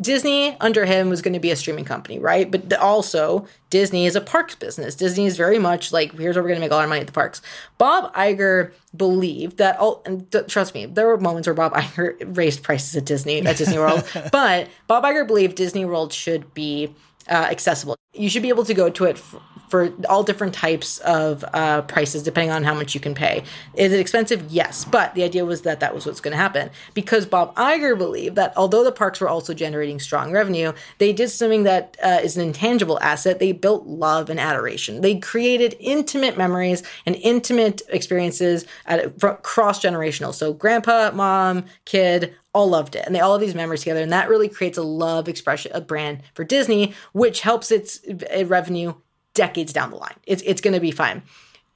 Disney 0.00 0.56
under 0.60 0.84
him 0.84 1.08
was 1.08 1.22
going 1.22 1.34
to 1.34 1.40
be 1.40 1.50
a 1.50 1.56
streaming 1.56 1.84
company, 1.84 2.18
right? 2.18 2.50
But 2.50 2.72
also, 2.74 3.46
Disney 3.70 4.06
is 4.06 4.16
a 4.16 4.20
parks 4.20 4.54
business. 4.54 4.94
Disney 4.94 5.26
is 5.26 5.36
very 5.36 5.58
much 5.58 5.92
like, 5.92 6.12
here's 6.12 6.34
where 6.34 6.42
we're 6.42 6.48
going 6.48 6.60
to 6.60 6.64
make 6.64 6.72
all 6.72 6.80
our 6.80 6.86
money 6.86 7.00
at 7.00 7.06
the 7.06 7.12
parks. 7.12 7.40
Bob 7.78 8.12
Iger 8.14 8.72
believed 8.96 9.58
that, 9.58 9.78
all, 9.78 10.02
and 10.04 10.26
trust 10.48 10.74
me, 10.74 10.86
there 10.86 11.06
were 11.06 11.18
moments 11.18 11.46
where 11.46 11.54
Bob 11.54 11.72
Iger 11.74 12.36
raised 12.36 12.62
prices 12.62 12.96
at 12.96 13.04
Disney, 13.04 13.40
at 13.46 13.56
Disney 13.56 13.78
World, 13.78 14.04
but 14.32 14.68
Bob 14.88 15.04
Iger 15.04 15.26
believed 15.26 15.56
Disney 15.56 15.84
World 15.84 16.12
should 16.12 16.52
be 16.54 16.94
uh, 17.30 17.48
accessible. 17.50 17.96
You 18.12 18.28
should 18.28 18.42
be 18.42 18.48
able 18.48 18.64
to 18.64 18.74
go 18.74 18.90
to 18.90 19.04
it 19.04 19.16
f- 19.16 19.36
for 19.74 19.92
all 20.08 20.22
different 20.22 20.54
types 20.54 20.98
of 20.98 21.44
uh, 21.52 21.82
prices 21.82 22.22
depending 22.22 22.52
on 22.52 22.62
how 22.62 22.72
much 22.72 22.94
you 22.94 23.00
can 23.00 23.12
pay. 23.12 23.42
Is 23.74 23.92
it 23.92 23.98
expensive? 23.98 24.44
Yes, 24.48 24.84
but 24.84 25.12
the 25.16 25.24
idea 25.24 25.44
was 25.44 25.62
that 25.62 25.80
that 25.80 25.92
was 25.92 26.06
what's 26.06 26.20
going 26.20 26.30
to 26.30 26.36
happen 26.36 26.70
because 26.94 27.26
Bob 27.26 27.52
Iger 27.56 27.98
believed 27.98 28.36
that 28.36 28.52
although 28.56 28.84
the 28.84 28.92
parks 28.92 29.20
were 29.20 29.28
also 29.28 29.52
generating 29.52 29.98
strong 29.98 30.30
revenue, 30.30 30.72
they 30.98 31.12
did 31.12 31.28
something 31.28 31.64
that 31.64 31.96
uh, 32.04 32.20
is 32.22 32.36
an 32.36 32.44
intangible 32.46 33.00
asset. 33.00 33.40
They 33.40 33.50
built 33.50 33.84
love 33.84 34.30
and 34.30 34.38
adoration. 34.38 35.00
They 35.00 35.18
created 35.18 35.74
intimate 35.80 36.38
memories 36.38 36.84
and 37.04 37.16
intimate 37.16 37.82
experiences 37.88 38.66
at 38.86 39.18
cross 39.42 39.82
generational. 39.82 40.32
So 40.32 40.52
grandpa, 40.52 41.10
mom, 41.12 41.64
kid, 41.84 42.32
all 42.52 42.68
loved 42.68 42.94
it 42.94 43.04
and 43.04 43.12
they 43.12 43.18
all 43.18 43.32
have 43.32 43.40
these 43.40 43.54
memories 43.54 43.80
together 43.80 44.00
and 44.00 44.12
that 44.12 44.28
really 44.28 44.48
creates 44.48 44.78
a 44.78 44.82
love 44.82 45.28
expression 45.28 45.72
a 45.74 45.80
brand 45.80 46.22
for 46.34 46.44
disney 46.44 46.94
which 47.12 47.40
helps 47.40 47.72
its 47.72 47.98
revenue 48.46 48.94
decades 49.34 49.72
down 49.72 49.90
the 49.90 49.96
line. 49.96 50.16
It's 50.26 50.42
it's 50.46 50.60
going 50.60 50.74
to 50.74 50.80
be 50.80 50.90
fine. 50.90 51.22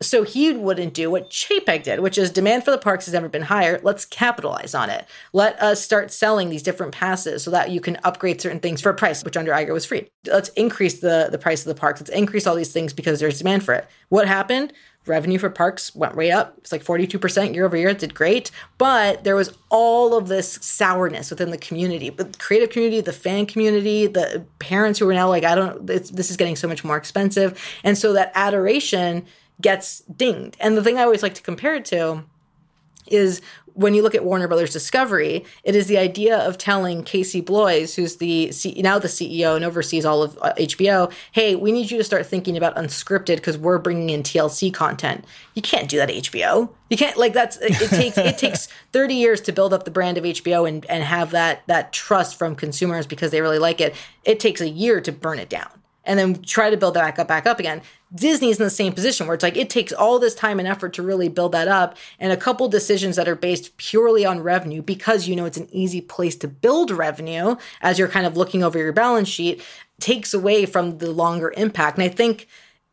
So 0.01 0.23
he 0.23 0.53
wouldn't 0.53 0.95
do 0.95 1.11
what 1.11 1.31
Chapek 1.31 1.83
did, 1.83 1.99
which 1.99 2.19
is 2.19 2.31
demand 2.31 2.65
for 2.65 2.71
the 2.71 2.79
parks 2.79 3.07
has 3.07 3.15
never 3.15 3.29
been 3.29 3.43
higher. 3.43 3.81
Let's 3.83 4.05
capitalize 4.05 4.73
on 4.73 4.91
it. 4.91 5.07
Let 5.33 5.61
us 5.61 5.83
start 5.83 6.13
selling 6.13 6.51
these 6.51 6.63
different 6.63 6.93
passes 6.93 7.43
so 7.43 7.51
that 7.51 7.71
you 7.71 7.81
can 7.81 7.99
upgrade 8.05 8.41
certain 8.41 8.61
things 8.61 8.81
for 8.81 8.91
a 8.91 8.95
price, 8.95 9.25
which 9.25 9.37
under 9.37 9.51
Iger 9.51 9.73
was 9.73 9.85
free. 9.85 10.09
Let's 10.25 10.51
increase 10.51 11.01
the, 11.01 11.29
the 11.33 11.39
price 11.39 11.63
of 11.63 11.75
the 11.75 11.81
parks. 11.81 12.01
Let's 12.01 12.11
increase 12.11 12.47
all 12.47 12.55
these 12.55 12.73
things 12.73 12.93
because 12.93 13.19
there's 13.19 13.39
demand 13.39 13.65
for 13.65 13.75
it. 13.75 13.89
What 14.09 14.29
happened? 14.29 14.73
Revenue 15.09 15.39
for 15.39 15.51
parks 15.51 15.95
went 15.95 16.17
way 16.17 16.31
up. 16.31 16.55
It's 16.59 16.73
like 16.73 16.85
42% 16.85 17.55
year 17.55 17.65
over 17.65 17.77
year. 17.77 17.89
It 17.89 17.99
did 17.99 18.15
great. 18.15 18.51
But 18.77 19.25
there 19.25 19.37
was 19.37 19.57
all 19.71 20.17
of 20.17 20.29
this 20.29 20.53
sourness 20.55 21.31
within 21.31 21.51
the 21.51 21.59
community, 21.59 22.11
the 22.11 22.27
creative 22.39 22.71
community, 22.71 23.01
the 23.01 23.13
fan 23.13 23.47
community, 23.47 24.07
the 24.07 24.45
parents 24.59 24.99
who 24.99 25.07
were 25.07 25.15
now 25.15 25.29
like, 25.29 25.45
I 25.45 25.55
don't, 25.55 25.87
this 25.87 26.31
is 26.31 26.37
getting 26.37 26.57
so 26.57 26.69
much 26.69 26.85
more 26.85 26.97
expensive. 26.97 27.61
And 27.83 27.97
so 27.97 28.13
that 28.13 28.33
adoration 28.35 29.25
gets 29.61 30.01
dinged. 30.01 30.57
And 30.61 30.77
the 30.77 30.83
thing 30.83 30.99
I 30.99 31.03
always 31.03 31.23
like 31.23 31.35
to 31.35 31.43
compare 31.43 31.75
it 31.75 31.85
to 31.87 32.25
is 33.13 33.41
when 33.79 33.95
you 33.95 34.03
look 34.03 34.17
at 34.17 34.25
Warner 34.25 34.49
Brothers 34.49 34.73
Discovery, 34.73 35.45
it 35.63 35.77
is 35.77 35.87
the 35.87 35.99
idea 35.99 36.37
of 36.37 36.59
telling 36.59 37.05
Casey 37.05 37.41
Bloys, 37.41 37.95
who's 37.95 38.17
the 38.17 38.51
C- 38.51 38.83
now 38.83 38.99
the 38.99 39.07
CEO 39.07 39.55
and 39.55 39.65
oversees 39.65 40.05
all 40.05 40.25
of 40.25 40.37
uh, 40.43 40.53
HBO, 40.59 41.13
hey, 41.31 41.55
we 41.55 41.71
need 41.71 41.89
you 41.89 41.97
to 41.97 42.03
start 42.03 42.27
thinking 42.27 42.57
about 42.57 42.75
unscripted 42.75 43.37
because 43.37 43.57
we're 43.57 43.79
bringing 43.79 44.11
in 44.11 44.25
TLC 44.25 44.75
content. 44.75 45.25
You 45.55 45.63
can't 45.63 45.89
do 45.89 45.97
that 45.99 46.09
HBO. 46.09 46.69
You 46.91 46.97
can't 46.97 47.17
like 47.17 47.33
that's 47.33 47.57
it, 47.59 47.81
it 47.81 47.91
takes 47.91 48.19
it 48.19 48.37
takes 48.37 48.67
30 48.93 49.15
years 49.15 49.41
to 49.43 49.53
build 49.53 49.73
up 49.73 49.85
the 49.85 49.93
brand 49.93 50.19
of 50.19 50.25
HBO 50.25 50.69
and 50.69 50.85
and 50.87 51.05
have 51.05 51.31
that 51.31 51.63
that 51.69 51.93
trust 51.93 52.37
from 52.37 52.57
consumers 52.57 53.07
because 53.07 53.31
they 53.31 53.41
really 53.41 53.61
like 53.61 53.81
it. 53.81 53.95
It 54.25 54.41
takes 54.41 54.61
a 54.61 54.69
year 54.69 55.01
to 55.03 55.13
burn 55.13 55.39
it 55.39 55.49
down 55.49 55.71
and 56.09 56.19
then 56.19 56.43
try 56.43 56.71
to 56.71 56.77
build 56.77 56.95
that 56.95 57.03
back 57.03 57.19
up 57.21 57.29
back 57.29 57.47
up 57.47 57.61
again. 57.61 57.83
Disney's 58.15 58.59
in 58.59 58.65
the 58.65 58.71
same 58.71 58.93
position 58.93 59.27
where 59.27 59.35
it's 59.35 59.43
like 59.43 59.57
it 59.57 59.69
takes 59.69 59.93
all 59.93 60.19
this 60.19 60.35
time 60.35 60.59
and 60.59 60.67
effort 60.67 60.95
to 60.95 61.03
really 61.03 61.29
build 61.29 61.53
that 61.53 61.69
up 61.69 61.97
and 62.19 62.33
a 62.33 62.37
couple 62.37 62.69
decisions 62.69 63.17
that 63.17 63.29
are 63.29 63.35
based 63.35 63.77
purely 63.77 64.25
on 64.25 64.41
revenue 64.41 64.81
because 64.81 65.29
you 65.29 65.37
know 65.37 65.45
it's 65.45 65.59
an 65.59 65.69
easy 65.71 66.01
place 66.01 66.37
to 66.37 66.49
build 66.49 66.91
revenue 66.91 67.57
as 67.83 67.99
you're 67.99 68.09
kind 68.09 68.27
of 68.27 68.37
looking 68.37 68.63
over 68.63 68.79
your 68.79 68.93
balance 68.93 69.29
sheet 69.29 69.63
takes 70.01 70.33
away 70.33 70.65
from 70.65 70.99
the 70.99 71.11
longer 71.11 71.53
impact. 71.57 71.99
And 71.99 72.05
I 72.05 72.09
think 72.09 72.47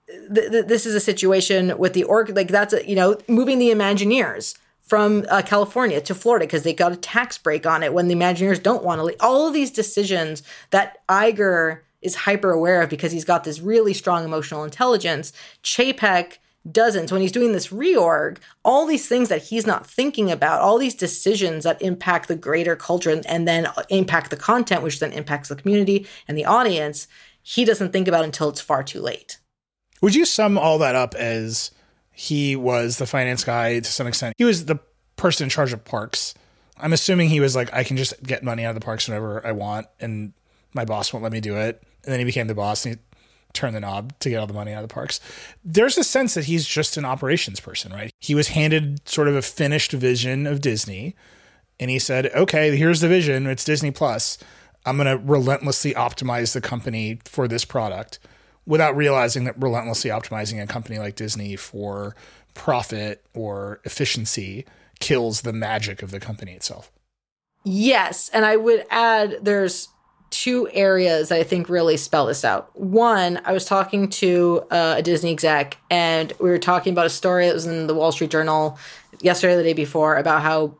th- 0.08 0.52
th- 0.52 0.66
this 0.66 0.86
is 0.86 0.96
a 0.96 1.00
situation 1.00 1.78
with 1.78 1.94
the 1.94 2.04
org 2.04 2.36
like 2.36 2.50
that's 2.50 2.74
a, 2.74 2.88
you 2.88 2.96
know 2.96 3.18
moving 3.28 3.60
the 3.60 3.70
Imagineers 3.70 4.58
from 4.82 5.26
uh, 5.30 5.42
California 5.44 6.00
to 6.00 6.14
Florida 6.14 6.46
because 6.46 6.64
they 6.64 6.74
got 6.74 6.92
a 6.92 6.98
tax 6.98 7.38
break 7.38 7.66
on 7.66 7.82
it 7.84 7.94
when 7.94 8.08
the 8.08 8.16
Imagineers 8.16 8.62
don't 8.62 8.84
want 8.84 9.00
to 9.00 9.04
leave. 9.04 9.18
All 9.20 9.48
of 9.48 9.54
these 9.54 9.72
decisions 9.72 10.44
that 10.70 10.98
Iger 11.08 11.80
is 12.06 12.16
hyper 12.16 12.52
aware 12.52 12.82
of 12.82 12.90
because 12.90 13.12
he's 13.12 13.26
got 13.26 13.44
this 13.44 13.60
really 13.60 13.94
strong 13.94 14.24
emotional 14.24 14.64
intelligence. 14.64 15.34
Chapek 15.64 16.38
doesn't. 16.72 17.10
So 17.10 17.16
when 17.16 17.22
he's 17.22 17.32
doing 17.32 17.52
this 17.52 17.68
reorg, 17.68 18.38
all 18.64 18.86
these 18.86 19.08
things 19.08 19.30
that 19.30 19.44
he's 19.44 19.68
not 19.68 19.86
thinking 19.86 20.32
about, 20.32 20.62
all 20.62 20.78
these 20.78 20.96
decisions 20.96 21.64
that 21.64 21.82
impact 21.82 22.28
the 22.28 22.36
greater 22.36 22.76
culture 22.76 23.10
and, 23.10 23.26
and 23.28 23.48
then 23.48 23.68
impact 23.90 24.30
the 24.30 24.38
content, 24.38 24.82
which 24.82 25.00
then 25.00 25.12
impacts 25.12 25.50
the 25.50 25.56
community 25.56 26.08
and 26.28 26.38
the 26.38 26.46
audience, 26.46 27.08
he 27.42 27.66
doesn't 27.66 27.92
think 27.92 28.08
about 28.08 28.24
until 28.24 28.50
it's 28.50 28.62
far 28.62 28.84
too 28.84 29.02
late. 29.02 29.38
Would 30.02 30.16
you 30.16 30.26
sum 30.26 30.58
all 30.58 30.80
that 30.80 30.96
up 30.96 31.14
as 31.16 31.72
he 32.12 32.56
was 32.56 32.98
the 32.98 33.06
finance 33.06 33.44
guy 33.44 33.80
to 33.80 33.92
some 33.92 34.08
extent? 34.08 34.36
He 34.38 34.44
was 34.44 34.66
the 34.66 34.80
person 35.16 35.46
in 35.46 35.50
charge 35.50 35.74
of 35.74 35.86
parks. 35.86 36.34
I'm 36.78 36.94
assuming 36.94 37.30
he 37.30 37.40
was 37.40 37.56
like, 37.56 37.74
I 37.74 37.84
can 37.84 37.96
just 37.96 38.22
get 38.24 38.44
money 38.44 38.66
out 38.66 38.70
of 38.70 38.76
the 38.76 38.86
parks 38.86 39.08
whenever 39.08 39.46
I 39.46 39.52
want, 39.54 39.88
and 40.00 40.34
my 40.74 40.84
boss 40.84 41.14
won't 41.14 41.24
let 41.24 41.32
me 41.32 41.40
do 41.40 41.56
it 41.56 41.82
and 42.06 42.14
then 42.14 42.20
he 42.20 42.26
became 42.26 42.48
the 42.48 42.56
boss 42.56 42.86
and 42.86 42.96
he 42.96 43.02
turned 43.54 43.76
the 43.76 43.80
knob 43.80 44.18
to 44.20 44.30
get 44.30 44.38
all 44.38 44.48
the 44.48 44.54
money 44.54 44.74
out 44.74 44.84
of 44.84 44.90
the 44.90 44.94
parks. 44.94 45.20
There's 45.64 45.98
a 45.98 46.04
sense 46.04 46.34
that 46.34 46.46
he's 46.46 46.66
just 46.66 46.98
an 46.98 47.06
operations 47.06 47.60
person, 47.60 47.92
right? 47.92 48.12
He 48.20 48.36
was 48.36 48.50
handed 48.50 49.08
sort 49.08 49.28
of 49.28 49.36
a 49.36 49.42
finished 49.42 49.92
vision 49.92 50.46
of 50.46 50.62
Disney 50.62 51.16
and 51.80 51.90
he 51.90 52.00
said, 52.00 52.28
"Okay, 52.28 52.76
here's 52.76 53.02
the 53.02 53.08
vision. 53.08 53.48
It's 53.48 53.66
Disney 53.66 53.92
Plus. 53.92 54.38
I'm 54.86 54.98
going 54.98 55.08
to 55.08 55.18
relentlessly 55.26 55.94
optimize 55.94 56.54
the 56.54 56.62
company 56.62 57.20
for 57.26 57.48
this 57.48 57.66
product." 57.66 58.20
Without 58.68 58.96
realizing 58.96 59.44
that 59.44 59.62
relentlessly 59.62 60.10
optimizing 60.10 60.60
a 60.60 60.66
company 60.66 60.98
like 60.98 61.16
Disney 61.16 61.56
for 61.56 62.16
profit 62.56 63.24
or 63.36 63.80
efficiency 63.84 64.66
kills 65.00 65.42
the 65.42 65.54
magic 65.54 66.02
of 66.02 66.10
the 66.10 66.20
company 66.20 66.54
itself. 66.54 66.92
Yes, 67.64 68.30
and 68.34 68.44
I 68.44 68.56
would 68.56 68.86
add 68.90 69.38
there's 69.42 69.90
two 70.30 70.68
areas 70.72 71.30
that 71.30 71.40
I 71.40 71.44
think 71.44 71.70
really 71.70 71.98
spell 71.98 72.26
this 72.26 72.44
out. 72.44 72.78
One, 72.80 73.40
I 73.46 73.54
was 73.54 73.66
talking 73.66 74.10
to 74.10 74.66
uh, 74.72 74.96
a 74.98 75.02
Disney 75.02 75.32
exec, 75.32 75.78
and 75.90 76.34
we 76.40 76.50
were 76.50 76.58
talking 76.58 76.94
about 76.94 77.06
a 77.06 77.10
story 77.10 77.46
that 77.48 77.54
was 77.54 77.66
in 77.66 77.88
the 77.88 77.94
Wall 77.94 78.12
Street 78.12 78.32
Journal 78.32 78.78
yesterday 79.22 79.54
or 79.54 79.58
the 79.58 79.64
day 79.64 79.74
before 79.74 80.18
about 80.18 80.42
how 80.42 80.76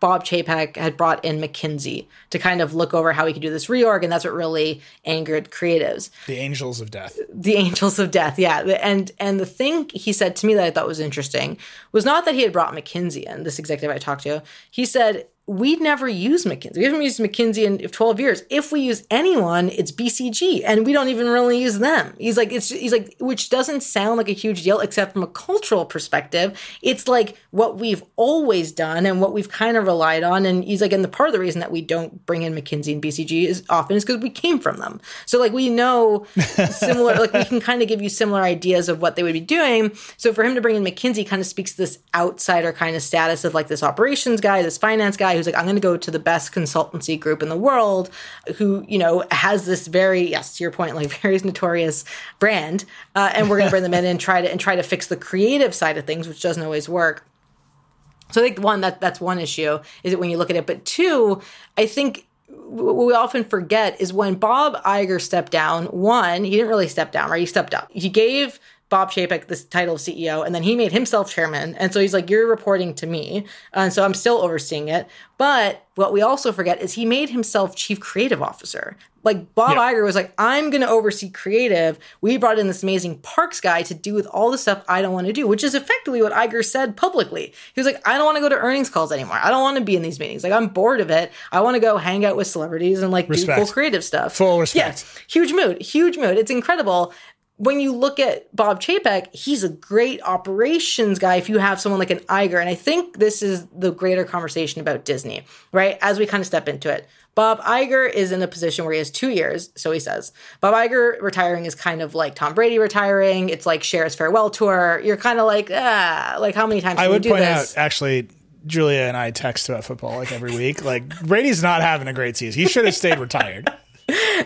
Bob 0.00 0.24
Chapek 0.24 0.76
had 0.76 0.96
brought 0.96 1.24
in 1.24 1.40
McKinsey 1.40 2.06
to 2.30 2.38
kind 2.38 2.60
of 2.60 2.74
look 2.74 2.92
over 2.92 3.12
how 3.12 3.24
we 3.24 3.32
could 3.32 3.42
do 3.42 3.50
this 3.50 3.66
reorg, 3.66 4.02
and 4.02 4.12
that's 4.12 4.24
what 4.24 4.34
really 4.34 4.82
angered 5.04 5.50
creatives. 5.50 6.10
The 6.26 6.36
angels 6.36 6.80
of 6.80 6.90
death. 6.90 7.18
The 7.32 7.54
angels 7.54 7.98
of 7.98 8.10
death, 8.10 8.38
yeah. 8.38 8.58
And 8.82 9.10
and 9.18 9.40
the 9.40 9.46
thing 9.46 9.90
he 9.94 10.12
said 10.12 10.36
to 10.36 10.46
me 10.46 10.54
that 10.54 10.64
I 10.64 10.70
thought 10.70 10.86
was 10.86 11.00
interesting 11.00 11.56
was 11.92 12.04
not 12.04 12.24
that 12.26 12.34
he 12.34 12.42
had 12.42 12.52
brought 12.52 12.74
McKinsey 12.74 13.24
in, 13.24 13.44
this 13.44 13.58
executive 13.58 13.94
I 13.94 13.98
talked 13.98 14.24
to. 14.24 14.42
He 14.70 14.84
said 14.84 15.26
we 15.48 15.74
never 15.76 16.08
use 16.08 16.44
McKinsey. 16.44 16.76
We 16.76 16.84
haven't 16.84 17.02
used 17.02 17.18
McKinsey 17.18 17.64
in 17.64 17.78
12 17.78 18.20
years. 18.20 18.44
If 18.48 18.70
we 18.70 18.80
use 18.80 19.04
anyone, 19.10 19.70
it's 19.70 19.90
BCG, 19.90 20.62
and 20.64 20.86
we 20.86 20.92
don't 20.92 21.08
even 21.08 21.28
really 21.28 21.60
use 21.60 21.80
them. 21.80 22.14
He's 22.16 22.36
like, 22.36 22.52
it's 22.52 22.68
he's 22.68 22.92
like, 22.92 23.16
which 23.18 23.50
doesn't 23.50 23.82
sound 23.82 24.18
like 24.18 24.28
a 24.28 24.32
huge 24.32 24.62
deal, 24.62 24.78
except 24.78 25.12
from 25.12 25.24
a 25.24 25.26
cultural 25.26 25.84
perspective. 25.84 26.60
It's 26.80 27.08
like 27.08 27.36
what 27.50 27.78
we've 27.78 28.04
always 28.14 28.70
done 28.70 29.04
and 29.04 29.20
what 29.20 29.32
we've 29.32 29.48
kind 29.48 29.76
of 29.76 29.84
relied 29.84 30.22
on. 30.22 30.46
And 30.46 30.62
he's 30.62 30.80
like, 30.80 30.92
and 30.92 31.02
the 31.02 31.08
part 31.08 31.28
of 31.28 31.32
the 31.32 31.40
reason 31.40 31.58
that 31.60 31.72
we 31.72 31.82
don't 31.82 32.24
bring 32.24 32.42
in 32.42 32.54
McKinsey 32.54 32.92
and 32.92 33.02
BCG 33.02 33.44
is 33.44 33.64
often 33.68 33.96
is 33.96 34.04
because 34.04 34.22
we 34.22 34.30
came 34.30 34.60
from 34.60 34.76
them. 34.76 35.00
So 35.26 35.40
like 35.40 35.52
we 35.52 35.68
know 35.68 36.24
similar, 36.70 37.16
like 37.16 37.32
we 37.32 37.44
can 37.44 37.60
kind 37.60 37.82
of 37.82 37.88
give 37.88 38.00
you 38.00 38.08
similar 38.08 38.42
ideas 38.42 38.88
of 38.88 39.02
what 39.02 39.16
they 39.16 39.24
would 39.24 39.32
be 39.32 39.40
doing. 39.40 39.90
So 40.16 40.32
for 40.32 40.44
him 40.44 40.54
to 40.54 40.60
bring 40.60 40.76
in 40.76 40.84
McKinsey 40.84 41.26
kind 41.26 41.40
of 41.40 41.46
speaks 41.46 41.72
to 41.72 41.78
this 41.78 41.98
outsider 42.14 42.72
kind 42.72 42.94
of 42.94 43.02
status 43.02 43.44
of 43.44 43.54
like 43.54 43.66
this 43.66 43.82
operations 43.82 44.40
guy, 44.40 44.62
this 44.62 44.78
finance 44.78 45.16
guy 45.16 45.31
guy 45.32 45.36
who's 45.36 45.46
like, 45.46 45.56
I'm 45.56 45.64
going 45.64 45.76
to 45.76 45.80
go 45.80 45.96
to 45.96 46.10
the 46.10 46.18
best 46.18 46.52
consultancy 46.52 47.18
group 47.18 47.42
in 47.42 47.48
the 47.48 47.56
world 47.56 48.10
who, 48.56 48.84
you 48.88 48.98
know, 48.98 49.24
has 49.30 49.66
this 49.66 49.86
very, 49.86 50.28
yes, 50.30 50.56
to 50.56 50.64
your 50.64 50.70
point, 50.70 50.94
like 50.94 51.10
very 51.22 51.38
notorious 51.38 52.04
brand. 52.38 52.84
Uh, 53.14 53.30
and 53.34 53.48
we're 53.48 53.58
going 53.58 53.68
to 53.68 53.70
bring 53.70 53.82
them 53.82 53.94
in 53.94 54.04
and 54.04 54.20
try 54.20 54.42
to, 54.42 54.50
and 54.50 54.60
try 54.60 54.76
to 54.76 54.82
fix 54.82 55.06
the 55.06 55.16
creative 55.16 55.74
side 55.74 55.98
of 55.98 56.06
things, 56.06 56.28
which 56.28 56.42
doesn't 56.42 56.62
always 56.62 56.88
work. 56.88 57.26
So 58.30 58.40
I 58.40 58.44
think 58.44 58.60
one, 58.60 58.80
that 58.80 59.00
that's 59.00 59.20
one 59.20 59.38
issue 59.38 59.78
is 60.02 60.12
it 60.12 60.18
when 60.18 60.30
you 60.30 60.38
look 60.38 60.48
at 60.48 60.56
it. 60.56 60.66
But 60.66 60.84
two, 60.84 61.42
I 61.76 61.86
think 61.86 62.26
what 62.48 62.94
we 62.94 63.12
often 63.12 63.44
forget 63.44 64.00
is 64.00 64.12
when 64.12 64.34
Bob 64.34 64.82
Iger 64.84 65.20
stepped 65.20 65.52
down, 65.52 65.86
one, 65.86 66.44
he 66.44 66.50
didn't 66.52 66.68
really 66.68 66.88
step 66.88 67.12
down, 67.12 67.30
right? 67.30 67.40
He 67.40 67.46
stepped 67.46 67.74
up. 67.74 67.90
He 67.92 68.08
gave 68.08 68.58
Bob 68.92 69.10
Chapek 69.10 69.46
this 69.46 69.64
title 69.64 69.94
of 69.94 70.02
CEO, 70.02 70.44
and 70.44 70.54
then 70.54 70.62
he 70.62 70.76
made 70.76 70.92
himself 70.92 71.32
chairman. 71.32 71.74
And 71.76 71.94
so 71.94 71.98
he's 71.98 72.12
like, 72.12 72.28
"You're 72.28 72.46
reporting 72.46 72.92
to 72.96 73.06
me," 73.06 73.46
and 73.72 73.90
so 73.90 74.04
I'm 74.04 74.12
still 74.12 74.42
overseeing 74.42 74.88
it. 74.88 75.08
But 75.38 75.86
what 75.94 76.12
we 76.12 76.20
also 76.20 76.52
forget 76.52 76.78
is 76.82 76.92
he 76.92 77.06
made 77.06 77.30
himself 77.30 77.74
chief 77.74 78.00
creative 78.00 78.42
officer. 78.42 78.96
Like 79.24 79.54
Bob 79.54 79.76
yeah. 79.76 79.92
Iger 79.92 80.04
was 80.04 80.14
like, 80.14 80.34
"I'm 80.36 80.68
going 80.68 80.82
to 80.82 80.88
oversee 80.88 81.30
creative." 81.30 81.98
We 82.20 82.36
brought 82.36 82.58
in 82.58 82.66
this 82.66 82.82
amazing 82.82 83.18
parks 83.20 83.60
guy 83.60 83.82
to 83.82 83.94
do 83.94 84.12
with 84.12 84.26
all 84.26 84.50
the 84.50 84.58
stuff 84.58 84.84
I 84.88 85.00
don't 85.00 85.12
want 85.12 85.26
to 85.26 85.32
do, 85.32 85.46
which 85.46 85.64
is 85.64 85.74
effectively 85.74 86.20
what 86.20 86.32
Iger 86.32 86.62
said 86.62 86.96
publicly. 86.96 87.54
He 87.74 87.80
was 87.80 87.86
like, 87.86 88.06
"I 88.06 88.18
don't 88.18 88.26
want 88.26 88.36
to 88.36 88.42
go 88.42 88.50
to 88.50 88.56
earnings 88.56 88.90
calls 88.90 89.10
anymore. 89.10 89.38
I 89.42 89.50
don't 89.50 89.62
want 89.62 89.78
to 89.78 89.84
be 89.84 89.96
in 89.96 90.02
these 90.02 90.18
meetings. 90.20 90.44
Like 90.44 90.52
I'm 90.52 90.68
bored 90.68 91.00
of 91.00 91.10
it. 91.10 91.32
I 91.50 91.60
want 91.60 91.76
to 91.76 91.80
go 91.80 91.96
hang 91.96 92.26
out 92.26 92.36
with 92.36 92.46
celebrities 92.46 93.00
and 93.00 93.10
like 93.10 93.28
respect. 93.28 93.58
do 93.58 93.64
cool 93.64 93.72
creative 93.72 94.04
stuff." 94.04 94.34
Full 94.34 94.60
respect. 94.60 95.04
Yeah, 95.06 95.22
huge 95.28 95.52
mood, 95.52 95.80
huge 95.80 96.18
mood. 96.18 96.36
It's 96.36 96.50
incredible 96.50 97.14
when 97.62 97.78
you 97.78 97.94
look 97.94 98.18
at 98.18 98.54
Bob 98.56 98.80
Chapek, 98.80 99.32
he's 99.32 99.62
a 99.62 99.68
great 99.68 100.20
operations 100.24 101.20
guy 101.20 101.36
if 101.36 101.48
you 101.48 101.58
have 101.58 101.80
someone 101.80 102.00
like 102.00 102.10
an 102.10 102.18
Iger. 102.18 102.58
And 102.58 102.68
I 102.68 102.74
think 102.74 103.20
this 103.20 103.40
is 103.40 103.66
the 103.66 103.92
greater 103.92 104.24
conversation 104.24 104.80
about 104.80 105.04
Disney, 105.04 105.44
right? 105.70 105.96
As 106.02 106.18
we 106.18 106.26
kind 106.26 106.40
of 106.40 106.46
step 106.48 106.68
into 106.68 106.92
it. 106.92 107.06
Bob 107.36 107.60
Iger 107.60 108.12
is 108.12 108.32
in 108.32 108.42
a 108.42 108.48
position 108.48 108.84
where 108.84 108.94
he 108.94 108.98
has 108.98 109.12
two 109.12 109.30
years, 109.30 109.70
so 109.76 109.92
he 109.92 110.00
says. 110.00 110.32
Bob 110.60 110.74
Iger 110.74 111.22
retiring 111.22 111.64
is 111.64 111.76
kind 111.76 112.02
of 112.02 112.16
like 112.16 112.34
Tom 112.34 112.52
Brady 112.52 112.80
retiring. 112.80 113.48
It's 113.48 113.64
like 113.64 113.84
Cher's 113.84 114.16
farewell 114.16 114.50
tour. 114.50 115.00
You're 115.04 115.16
kind 115.16 115.38
of 115.38 115.46
like, 115.46 115.70
ah, 115.72 116.38
like 116.40 116.56
how 116.56 116.66
many 116.66 116.80
times 116.80 116.98
I 116.98 117.06
would 117.06 117.22
point 117.22 117.38
this? 117.38 117.76
out, 117.76 117.80
actually, 117.80 118.26
Julia 118.66 119.02
and 119.02 119.16
I 119.16 119.30
text 119.30 119.68
about 119.68 119.84
football 119.84 120.16
like 120.16 120.32
every 120.32 120.50
week. 120.56 120.84
Like 120.84 121.08
Brady's 121.22 121.62
not 121.62 121.80
having 121.80 122.08
a 122.08 122.12
great 122.12 122.36
season. 122.36 122.60
He 122.60 122.66
should 122.66 122.86
have 122.86 122.94
stayed 122.96 123.20
retired. 123.20 123.72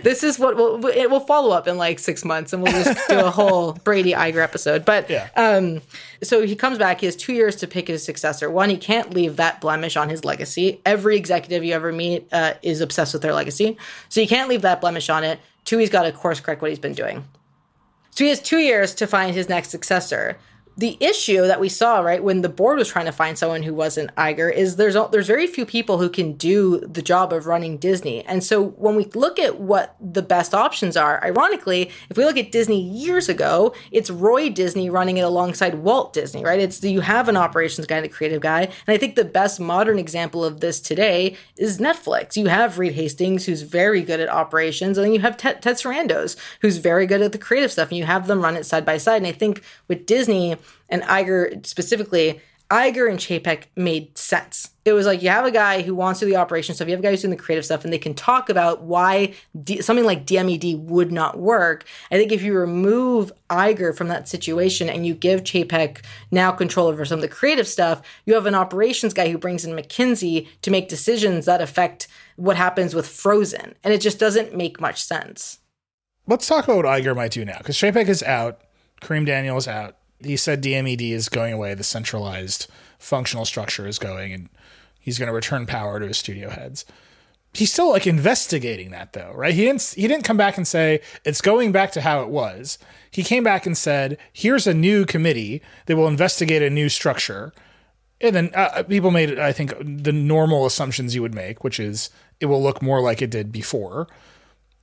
This 0.03 0.22
is 0.22 0.38
what 0.38 0.57
we'll 0.57 0.84
it 0.86 1.11
will 1.11 1.20
follow 1.20 1.51
up 1.51 1.66
in 1.68 1.76
like 1.76 1.99
six 1.99 2.24
months, 2.24 2.53
and 2.53 2.62
we'll 2.62 2.72
just 2.72 3.09
do 3.09 3.18
a 3.18 3.30
whole 3.30 3.72
Brady 3.84 4.12
Iger 4.12 4.42
episode. 4.42 4.84
But 4.84 5.09
yeah. 5.11 5.28
um, 5.36 5.80
so 6.22 6.47
he 6.47 6.57
comes 6.57 6.78
back. 6.78 7.01
He 7.01 7.07
has 7.07 7.16
two 7.16 7.32
years 7.32 7.57
to 7.57 7.66
pick 7.66 7.88
his 7.88 8.05
successor. 8.05 8.51
One, 8.51 8.70
he 8.70 8.76
can't 8.76 9.12
leave 9.14 9.36
that 9.36 9.61
blemish 9.61 9.97
on 9.97 10.09
his 10.09 10.24
legacy. 10.24 10.80
Every 10.84 11.16
executive 11.16 11.64
you 11.64 11.74
ever 11.74 11.92
meet 11.92 12.26
uh, 12.32 12.55
is 12.62 12.80
obsessed 12.80 13.12
with 13.12 13.22
their 13.22 13.34
legacy, 13.34 13.76
so 14.09 14.20
you 14.20 14.28
can't 14.28 14.49
leave 14.49 14.62
that 14.62 14.80
blemish 14.80 15.09
on 15.11 15.24
it. 15.24 15.40
Two, 15.64 15.78
he's 15.78 15.90
got 15.90 16.03
to 16.03 16.12
course 16.12 16.40
correct 16.40 16.62
what 16.62 16.70
he's 16.70 16.78
been 16.78 16.94
doing. 16.94 17.24
So 18.11 18.24
he 18.24 18.30
has 18.30 18.40
two 18.40 18.59
years 18.59 18.94
to 18.94 19.07
find 19.07 19.34
his 19.34 19.49
next 19.49 19.68
successor 19.68 20.38
the 20.79 20.97
issue 21.01 21.47
that 21.47 21.59
we 21.59 21.68
saw 21.68 22.01
right 22.01 22.22
when 22.22 22.43
the 22.43 22.49
board 22.49 22.79
was 22.79 22.89
trying 22.89 23.07
to 23.07 23.12
find 23.12 23.39
someone 23.39 23.62
who 23.62 23.72
wasn't 23.72 24.14
Iger 24.16 24.53
is 24.53 24.77
there's 24.77 24.97
there's 25.11 25.27
very 25.27 25.47
few 25.47 25.64
people 25.64 25.99
who 25.99 26.11
can 26.11 26.35
do 26.35 26.81
the 26.81 27.01
job 27.01 27.33
of 27.33 27.47
running 27.47 27.79
Disney. 27.79 28.24
And 28.24 28.45
so 28.45 28.62
when 28.62 28.95
we 28.95 29.05
look 29.14 29.39
at 29.39 29.59
what 29.59 29.97
the 30.01 30.22
best 30.22 30.55
options 30.55 30.97
are, 30.97 31.22
ironically, 31.24 31.91
if 32.11 32.16
we 32.18 32.24
look 32.24 32.37
at 32.37 32.53
Disney 32.53 32.81
years 32.81 33.29
ago, 33.29 33.74
it's 33.91 34.11
Roy 34.11 34.51
Disney 34.51 34.91
running 34.91 35.16
it 35.16 35.22
alongside 35.22 35.77
Walt 35.77 36.12
Disney, 36.12 36.45
right? 36.45 36.61
It's 36.61 36.83
you 36.85 37.01
have 37.01 37.29
an 37.29 37.37
operations 37.37 37.87
guy, 37.87 37.97
and 37.97 38.07
a 38.07 38.11
creative 38.11 38.43
guy, 38.43 38.62
and 38.62 38.72
I 38.89 38.99
think 38.99 39.14
the 39.14 39.24
best 39.24 39.59
modern 39.59 39.99
example 39.99 40.45
of 40.45 40.61
this 40.61 40.81
today 40.81 41.37
is 41.57 41.79
Netflix. 41.79 42.37
You 42.37 42.49
have 42.49 42.79
Reed 42.79 42.93
Hastings, 42.93 43.47
who's 43.47 43.62
very 43.62 44.03
good 44.03 44.20
at 44.20 44.29
operations, 44.29 44.99
and 44.99 45.07
then 45.07 45.14
you 45.14 45.20
have 45.20 45.39
Ted, 45.39 45.62
Ted 45.62 45.77
Sarandos, 45.77 46.37
who's 46.61 46.77
very 46.77 47.07
good 47.07 47.22
at 47.22 47.33
the 47.33 47.39
creative 47.39 47.72
stuff, 47.72 47.89
and 47.89 47.97
you 47.97 48.05
have 48.05 48.27
them 48.27 48.43
run 48.43 48.57
it 48.57 48.66
side 48.66 48.85
by 48.85 48.99
side. 48.99 49.16
And 49.16 49.27
I 49.27 49.33
think 49.33 49.62
with 49.89 50.05
Disney 50.05 50.57
and 50.89 51.03
Iger 51.03 51.64
specifically, 51.67 52.41
Iger 52.71 53.09
and 53.09 53.19
Chapek 53.19 53.64
made 53.77 54.19
sense. 54.19 54.71
It 54.85 54.93
was 54.93 55.07
like 55.07 55.23
you 55.23 55.29
have 55.29 55.45
a 55.45 55.53
guy 55.53 55.83
who 55.83 55.95
wants 55.95 56.19
to 56.19 56.27
do 56.27 56.33
the 56.33 56.37
operation 56.37 56.75
stuff, 56.75 56.89
you 56.89 56.93
have 56.93 57.01
a 57.01 57.03
guy 57.03 57.11
who's 57.11 57.23
doing 57.23 57.31
the 57.31 57.37
creative 57.37 57.64
stuff, 57.64 57.85
and 57.85 57.93
they 57.93 57.99
can 57.99 58.14
talk 58.14 58.49
about 58.49 58.83
why 58.83 59.35
D- 59.62 59.83
something 59.83 60.05
like 60.05 60.27
DMED 60.27 60.81
would 60.81 61.12
not 61.12 61.39
work. 61.39 61.85
I 62.11 62.17
think 62.17 62.33
if 62.33 62.43
you 62.43 62.55
remove 62.55 63.31
Iger 63.51 63.97
from 63.97 64.09
that 64.09 64.29
situation 64.29 64.89
and 64.89 65.07
you 65.07 65.14
give 65.14 65.45
Chapek 65.45 66.05
now 66.33 66.51
control 66.51 66.89
over 66.89 67.05
some 67.05 67.19
of 67.19 67.23
the 67.23 67.29
creative 67.29 67.69
stuff, 67.69 68.03
you 68.25 68.35
have 68.35 68.47
an 68.47 68.57
operations 68.57 69.14
guy 69.14 69.29
who 69.31 69.39
brings 69.39 69.64
in 69.64 69.77
McKinsey 69.77 70.49
to 70.62 70.71
make 70.73 70.89
decisions 70.89 71.47
that 71.47 71.62
affect 71.62 72.09
what 72.35 72.57
happens 72.57 72.97
with 72.97 73.07
Frozen. 73.07 73.77
And 73.85 73.95
it 73.95 74.01
just 74.01 74.19
doesn't 74.19 74.57
make 74.57 74.81
much 74.81 75.03
sense. 75.05 75.61
Let's 76.27 76.49
talk 76.49 76.64
about 76.64 76.79
what 76.79 76.87
Iger 76.87 77.14
might 77.14 77.31
do 77.31 77.45
now, 77.45 77.59
because 77.59 77.77
Chapek 77.77 78.09
is 78.09 78.25
out, 78.25 78.62
Kareem 79.01 79.25
Daniel 79.25 79.57
is 79.57 79.69
out 79.69 79.97
he 80.23 80.37
said 80.37 80.62
DMED 80.62 81.11
is 81.11 81.29
going 81.29 81.53
away, 81.53 81.75
the 81.75 81.85
centralized 81.85 82.67
functional 82.99 83.45
structure 83.45 83.87
is 83.87 83.99
going, 83.99 84.33
and 84.33 84.49
he's 84.99 85.19
going 85.19 85.29
to 85.29 85.35
return 85.35 85.67
power 85.67 86.01
to 86.01 86.07
his 86.07 86.19
studio 86.19 86.51
heads. 86.51 86.85
He's 87.53 87.73
still 87.73 87.91
like 87.91 88.07
investigating 88.07 88.91
that 88.91 89.14
though, 89.14 89.33
right? 89.35 89.55
He 89.55 89.64
didn't 89.64 89.95
he 89.97 90.07
didn't 90.07 90.25
come 90.25 90.37
back 90.37 90.59
and 90.59 90.69
say 90.69 91.01
it's 91.25 91.41
going 91.41 91.73
back 91.73 91.91
to 91.93 92.03
how 92.03 92.21
it 92.21 92.29
was. 92.29 92.79
He 93.11 93.23
came 93.23 93.45
back 93.45 93.64
and 93.64 93.77
said, 93.77 94.19
"Here's 94.31 94.67
a 94.67 94.75
new 94.75 95.07
committee 95.07 95.62
that 95.87 95.97
will 95.97 96.09
investigate 96.09 96.62
a 96.62 96.69
new 96.69 96.91
structure." 96.91 97.55
And 98.21 98.35
then 98.35 98.51
uh, 98.55 98.83
people 98.83 99.11
made, 99.11 99.39
I 99.39 99.53
think, 99.53 99.75
the 99.79 100.12
normal 100.12 100.64
assumptions 100.67 101.14
you 101.14 101.23
would 101.23 101.35
make, 101.35 101.64
which 101.64 101.79
is 101.79 102.11
it 102.41 102.47
will 102.47 102.62
look 102.62 102.83
more 102.83 103.01
like 103.01 103.23
it 103.23 103.31
did 103.31 103.53
before. 103.53 104.07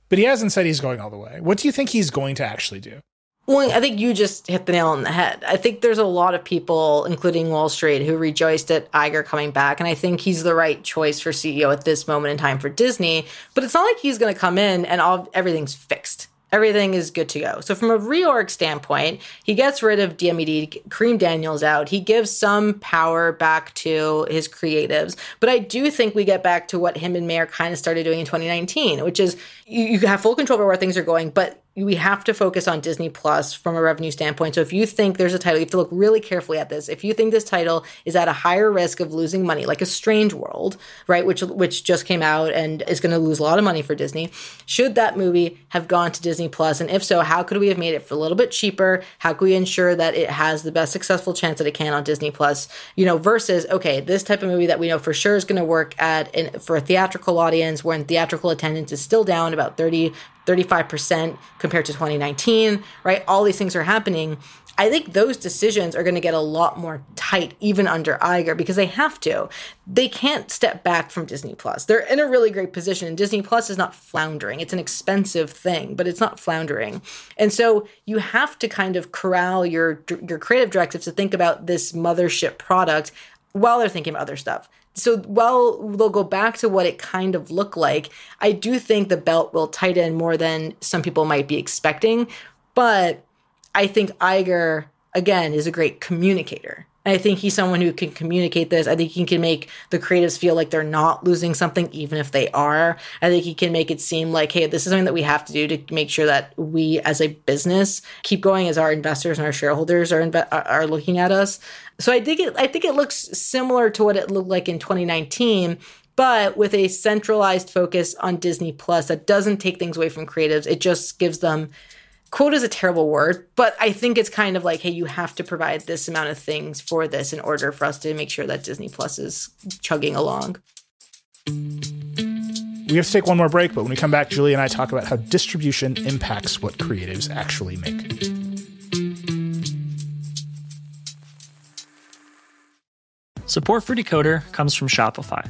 But 0.08 0.18
he 0.18 0.24
hasn't 0.24 0.52
said 0.52 0.66
he's 0.66 0.80
going 0.80 1.00
all 1.00 1.10
the 1.10 1.18
way. 1.18 1.40
What 1.40 1.58
do 1.58 1.68
you 1.68 1.72
think 1.72 1.90
he's 1.90 2.10
going 2.10 2.34
to 2.36 2.44
actually 2.44 2.80
do? 2.80 3.00
Well, 3.46 3.70
I 3.70 3.80
think 3.80 4.00
you 4.00 4.14
just 4.14 4.46
hit 4.46 4.64
the 4.64 4.72
nail 4.72 4.88
on 4.88 5.02
the 5.02 5.12
head. 5.12 5.44
I 5.46 5.58
think 5.58 5.82
there's 5.82 5.98
a 5.98 6.04
lot 6.04 6.34
of 6.34 6.42
people, 6.42 7.04
including 7.04 7.50
Wall 7.50 7.68
Street, 7.68 8.06
who 8.06 8.16
rejoiced 8.16 8.70
at 8.70 8.90
Iger 8.92 9.22
coming 9.22 9.50
back, 9.50 9.80
and 9.80 9.86
I 9.86 9.94
think 9.94 10.20
he's 10.20 10.42
the 10.42 10.54
right 10.54 10.82
choice 10.82 11.20
for 11.20 11.30
CEO 11.30 11.70
at 11.70 11.84
this 11.84 12.08
moment 12.08 12.32
in 12.32 12.38
time 12.38 12.58
for 12.58 12.70
Disney. 12.70 13.26
But 13.54 13.64
it's 13.64 13.74
not 13.74 13.84
like 13.84 13.98
he's 13.98 14.16
going 14.16 14.32
to 14.32 14.40
come 14.40 14.56
in 14.56 14.86
and 14.86 15.00
all 15.00 15.28
everything's 15.34 15.74
fixed 15.74 16.28
everything 16.54 16.94
is 16.94 17.10
good 17.10 17.28
to 17.28 17.40
go. 17.40 17.60
So 17.60 17.74
from 17.74 17.90
a 17.90 17.98
reorg 17.98 18.48
standpoint, 18.48 19.20
he 19.42 19.54
gets 19.54 19.82
rid 19.82 19.98
of 19.98 20.16
DMED, 20.16 20.86
Kareem 20.88 21.18
Daniels 21.18 21.64
out. 21.64 21.88
He 21.88 21.98
gives 21.98 22.30
some 22.30 22.74
power 22.74 23.32
back 23.32 23.74
to 23.74 24.24
his 24.30 24.46
creatives. 24.46 25.16
But 25.40 25.48
I 25.48 25.58
do 25.58 25.90
think 25.90 26.14
we 26.14 26.22
get 26.24 26.44
back 26.44 26.68
to 26.68 26.78
what 26.78 26.96
him 26.96 27.16
and 27.16 27.26
Mayer 27.26 27.46
kind 27.46 27.72
of 27.72 27.78
started 27.80 28.04
doing 28.04 28.20
in 28.20 28.24
2019, 28.24 29.02
which 29.02 29.18
is 29.18 29.36
you, 29.66 29.82
you 29.82 29.98
have 30.06 30.20
full 30.20 30.36
control 30.36 30.60
over 30.60 30.66
where 30.68 30.76
things 30.76 30.96
are 30.96 31.02
going, 31.02 31.30
but 31.30 31.60
we 31.76 31.96
have 31.96 32.22
to 32.24 32.32
focus 32.32 32.68
on 32.68 32.80
Disney 32.80 33.08
Plus 33.08 33.52
from 33.52 33.74
a 33.74 33.82
revenue 33.82 34.12
standpoint. 34.12 34.54
So 34.54 34.60
if 34.60 34.72
you 34.72 34.86
think 34.86 35.18
there's 35.18 35.34
a 35.34 35.40
title, 35.40 35.58
you 35.58 35.64
have 35.64 35.70
to 35.72 35.76
look 35.78 35.88
really 35.90 36.20
carefully 36.20 36.58
at 36.58 36.68
this. 36.68 36.88
If 36.88 37.02
you 37.02 37.12
think 37.12 37.32
this 37.32 37.42
title 37.42 37.84
is 38.04 38.14
at 38.14 38.28
a 38.28 38.32
higher 38.32 38.70
risk 38.70 39.00
of 39.00 39.12
losing 39.12 39.44
money, 39.44 39.66
like 39.66 39.82
a 39.82 39.86
Strange 39.86 40.32
World, 40.32 40.76
right, 41.08 41.26
which 41.26 41.42
which 41.42 41.82
just 41.82 42.06
came 42.06 42.22
out 42.22 42.52
and 42.52 42.82
is 42.86 43.00
going 43.00 43.10
to 43.10 43.18
lose 43.18 43.40
a 43.40 43.42
lot 43.42 43.58
of 43.58 43.64
money 43.64 43.82
for 43.82 43.96
Disney, 43.96 44.30
should 44.66 44.94
that 44.94 45.16
movie 45.16 45.58
have 45.70 45.88
gone 45.88 46.12
to 46.12 46.22
Disney 46.22 46.48
Plus? 46.48 46.80
And 46.80 46.90
if 46.90 47.02
so, 47.02 47.22
how 47.22 47.42
could 47.42 47.58
we 47.58 47.68
have 47.68 47.78
made 47.78 47.94
it 47.94 48.06
for 48.06 48.14
a 48.14 48.18
little 48.18 48.36
bit 48.36 48.52
cheaper? 48.52 49.02
How 49.18 49.32
could 49.32 49.46
we 49.46 49.54
ensure 49.54 49.96
that 49.96 50.14
it 50.14 50.30
has 50.30 50.62
the 50.62 50.72
best 50.72 50.92
successful 50.92 51.34
chance 51.34 51.58
that 51.58 51.66
it 51.66 51.74
can 51.74 51.92
on 51.92 52.04
Disney 52.04 52.30
Plus? 52.30 52.68
You 52.94 53.04
know, 53.04 53.18
versus 53.18 53.66
okay, 53.66 54.00
this 54.00 54.22
type 54.22 54.44
of 54.44 54.48
movie 54.48 54.66
that 54.66 54.78
we 54.78 54.86
know 54.86 55.00
for 55.00 55.12
sure 55.12 55.34
is 55.34 55.44
going 55.44 55.58
to 55.58 55.64
work 55.64 56.00
at 56.00 56.32
in, 56.36 56.60
for 56.60 56.76
a 56.76 56.80
theatrical 56.80 57.38
audience, 57.38 57.82
where 57.82 57.96
in 57.96 58.04
theatrical 58.04 58.50
attendance 58.50 58.92
is 58.92 59.00
still 59.00 59.24
down 59.24 59.52
about 59.52 59.76
30 59.76 60.12
35% 60.46 61.38
compared 61.58 61.84
to 61.86 61.92
2019, 61.92 62.82
right? 63.02 63.24
All 63.26 63.44
these 63.44 63.58
things 63.58 63.74
are 63.74 63.84
happening. 63.84 64.38
I 64.76 64.90
think 64.90 65.12
those 65.12 65.36
decisions 65.36 65.94
are 65.94 66.02
going 66.02 66.16
to 66.16 66.20
get 66.20 66.34
a 66.34 66.40
lot 66.40 66.78
more 66.78 67.02
tight 67.14 67.54
even 67.60 67.86
under 67.86 68.18
Iger 68.18 68.56
because 68.56 68.74
they 68.74 68.86
have 68.86 69.20
to. 69.20 69.48
They 69.86 70.08
can't 70.08 70.50
step 70.50 70.82
back 70.82 71.12
from 71.12 71.26
Disney 71.26 71.54
Plus. 71.54 71.84
They're 71.84 72.00
in 72.00 72.18
a 72.18 72.26
really 72.26 72.50
great 72.50 72.72
position 72.72 73.06
and 73.06 73.16
Disney 73.16 73.40
Plus 73.40 73.70
is 73.70 73.78
not 73.78 73.94
floundering. 73.94 74.58
It's 74.60 74.72
an 74.72 74.80
expensive 74.80 75.50
thing, 75.50 75.94
but 75.94 76.08
it's 76.08 76.20
not 76.20 76.40
floundering. 76.40 77.02
And 77.36 77.52
so 77.52 77.86
you 78.04 78.18
have 78.18 78.58
to 78.58 78.68
kind 78.68 78.96
of 78.96 79.12
corral 79.12 79.64
your 79.64 80.02
your 80.28 80.38
creative 80.38 80.70
directives 80.70 81.04
to 81.04 81.12
think 81.12 81.34
about 81.34 81.66
this 81.66 81.92
mothership 81.92 82.58
product 82.58 83.12
while 83.52 83.78
they're 83.78 83.88
thinking 83.88 84.12
about 84.12 84.22
other 84.22 84.36
stuff 84.36 84.68
so 84.94 85.18
while 85.18 85.76
they'll 85.88 86.08
go 86.08 86.24
back 86.24 86.56
to 86.58 86.68
what 86.68 86.86
it 86.86 86.98
kind 86.98 87.34
of 87.34 87.50
looked 87.50 87.76
like, 87.76 88.10
I 88.40 88.52
do 88.52 88.78
think 88.78 89.08
the 89.08 89.16
belt 89.16 89.52
will 89.52 89.66
tighten 89.66 90.14
more 90.14 90.36
than 90.36 90.74
some 90.80 91.02
people 91.02 91.24
might 91.24 91.48
be 91.48 91.56
expecting. 91.56 92.28
But 92.74 93.24
I 93.74 93.88
think 93.88 94.10
Iger, 94.18 94.86
again, 95.12 95.52
is 95.52 95.66
a 95.66 95.72
great 95.72 96.00
communicator. 96.00 96.86
I 97.06 97.18
think 97.18 97.38
he's 97.38 97.54
someone 97.54 97.82
who 97.82 97.92
can 97.92 98.10
communicate 98.12 98.70
this. 98.70 98.86
I 98.86 98.96
think 98.96 99.10
he 99.10 99.26
can 99.26 99.40
make 99.40 99.68
the 99.90 99.98
creatives 99.98 100.38
feel 100.38 100.54
like 100.54 100.70
they're 100.70 100.82
not 100.82 101.22
losing 101.22 101.52
something, 101.52 101.90
even 101.92 102.18
if 102.18 102.32
they 102.32 102.48
are. 102.50 102.96
I 103.20 103.28
think 103.28 103.44
he 103.44 103.54
can 103.54 103.72
make 103.72 103.90
it 103.90 104.00
seem 104.00 104.32
like, 104.32 104.52
hey, 104.52 104.66
this 104.66 104.86
is 104.86 104.90
something 104.90 105.04
that 105.04 105.12
we 105.12 105.22
have 105.22 105.44
to 105.44 105.52
do 105.52 105.68
to 105.68 105.94
make 105.94 106.08
sure 106.08 106.24
that 106.24 106.54
we, 106.56 107.00
as 107.00 107.20
a 107.20 107.28
business, 107.28 108.00
keep 108.22 108.40
going 108.40 108.68
as 108.68 108.78
our 108.78 108.90
investors 108.90 109.38
and 109.38 109.44
our 109.44 109.52
shareholders 109.52 110.12
are 110.12 110.24
are 110.50 110.86
looking 110.86 111.18
at 111.18 111.30
us. 111.30 111.60
So 112.00 112.10
I 112.10 112.20
think 112.20 112.40
it, 112.40 112.54
I 112.56 112.66
think 112.66 112.84
it 112.84 112.94
looks 112.94 113.16
similar 113.16 113.90
to 113.90 114.04
what 114.04 114.16
it 114.16 114.30
looked 114.30 114.48
like 114.48 114.68
in 114.68 114.78
2019 114.78 115.78
but 116.16 116.56
with 116.56 116.74
a 116.74 116.86
centralized 116.86 117.70
focus 117.70 118.14
on 118.20 118.36
Disney 118.36 118.72
Plus 118.72 119.08
that 119.08 119.26
doesn't 119.26 119.56
take 119.56 119.80
things 119.80 119.96
away 119.96 120.08
from 120.08 120.26
creatives. 120.26 120.64
It 120.64 120.80
just 120.80 121.18
gives 121.18 121.40
them 121.40 121.70
quote 122.34 122.52
is 122.52 122.64
a 122.64 122.68
terrible 122.68 123.08
word, 123.10 123.46
but 123.54 123.76
I 123.80 123.92
think 123.92 124.18
it's 124.18 124.28
kind 124.28 124.56
of 124.56 124.64
like, 124.64 124.80
hey, 124.80 124.90
you 124.90 125.04
have 125.04 125.36
to 125.36 125.44
provide 125.44 125.82
this 125.82 126.08
amount 126.08 126.30
of 126.30 126.36
things 126.36 126.80
for 126.80 127.06
this 127.06 127.32
in 127.32 127.38
order 127.38 127.70
for 127.70 127.84
us 127.84 128.00
to 128.00 128.12
make 128.12 128.28
sure 128.28 128.44
that 128.44 128.64
Disney 128.64 128.88
Plus 128.88 129.20
is 129.20 129.50
chugging 129.82 130.16
along. 130.16 130.56
We 131.46 132.96
have 132.96 133.06
to 133.06 133.12
take 133.12 133.28
one 133.28 133.36
more 133.36 133.48
break, 133.48 133.72
but 133.72 133.82
when 133.82 133.90
we 133.90 133.94
come 133.94 134.10
back, 134.10 134.30
Julie 134.30 134.52
and 134.52 134.60
I 134.60 134.66
talk 134.66 134.90
about 134.90 135.04
how 135.04 135.14
distribution 135.14 135.96
impacts 135.96 136.60
what 136.60 136.76
creatives 136.78 137.30
actually 137.30 137.76
make. 137.76 138.00
Support 143.46 143.84
for 143.84 143.94
Decoder 143.94 144.50
comes 144.50 144.74
from 144.74 144.88
Shopify. 144.88 145.48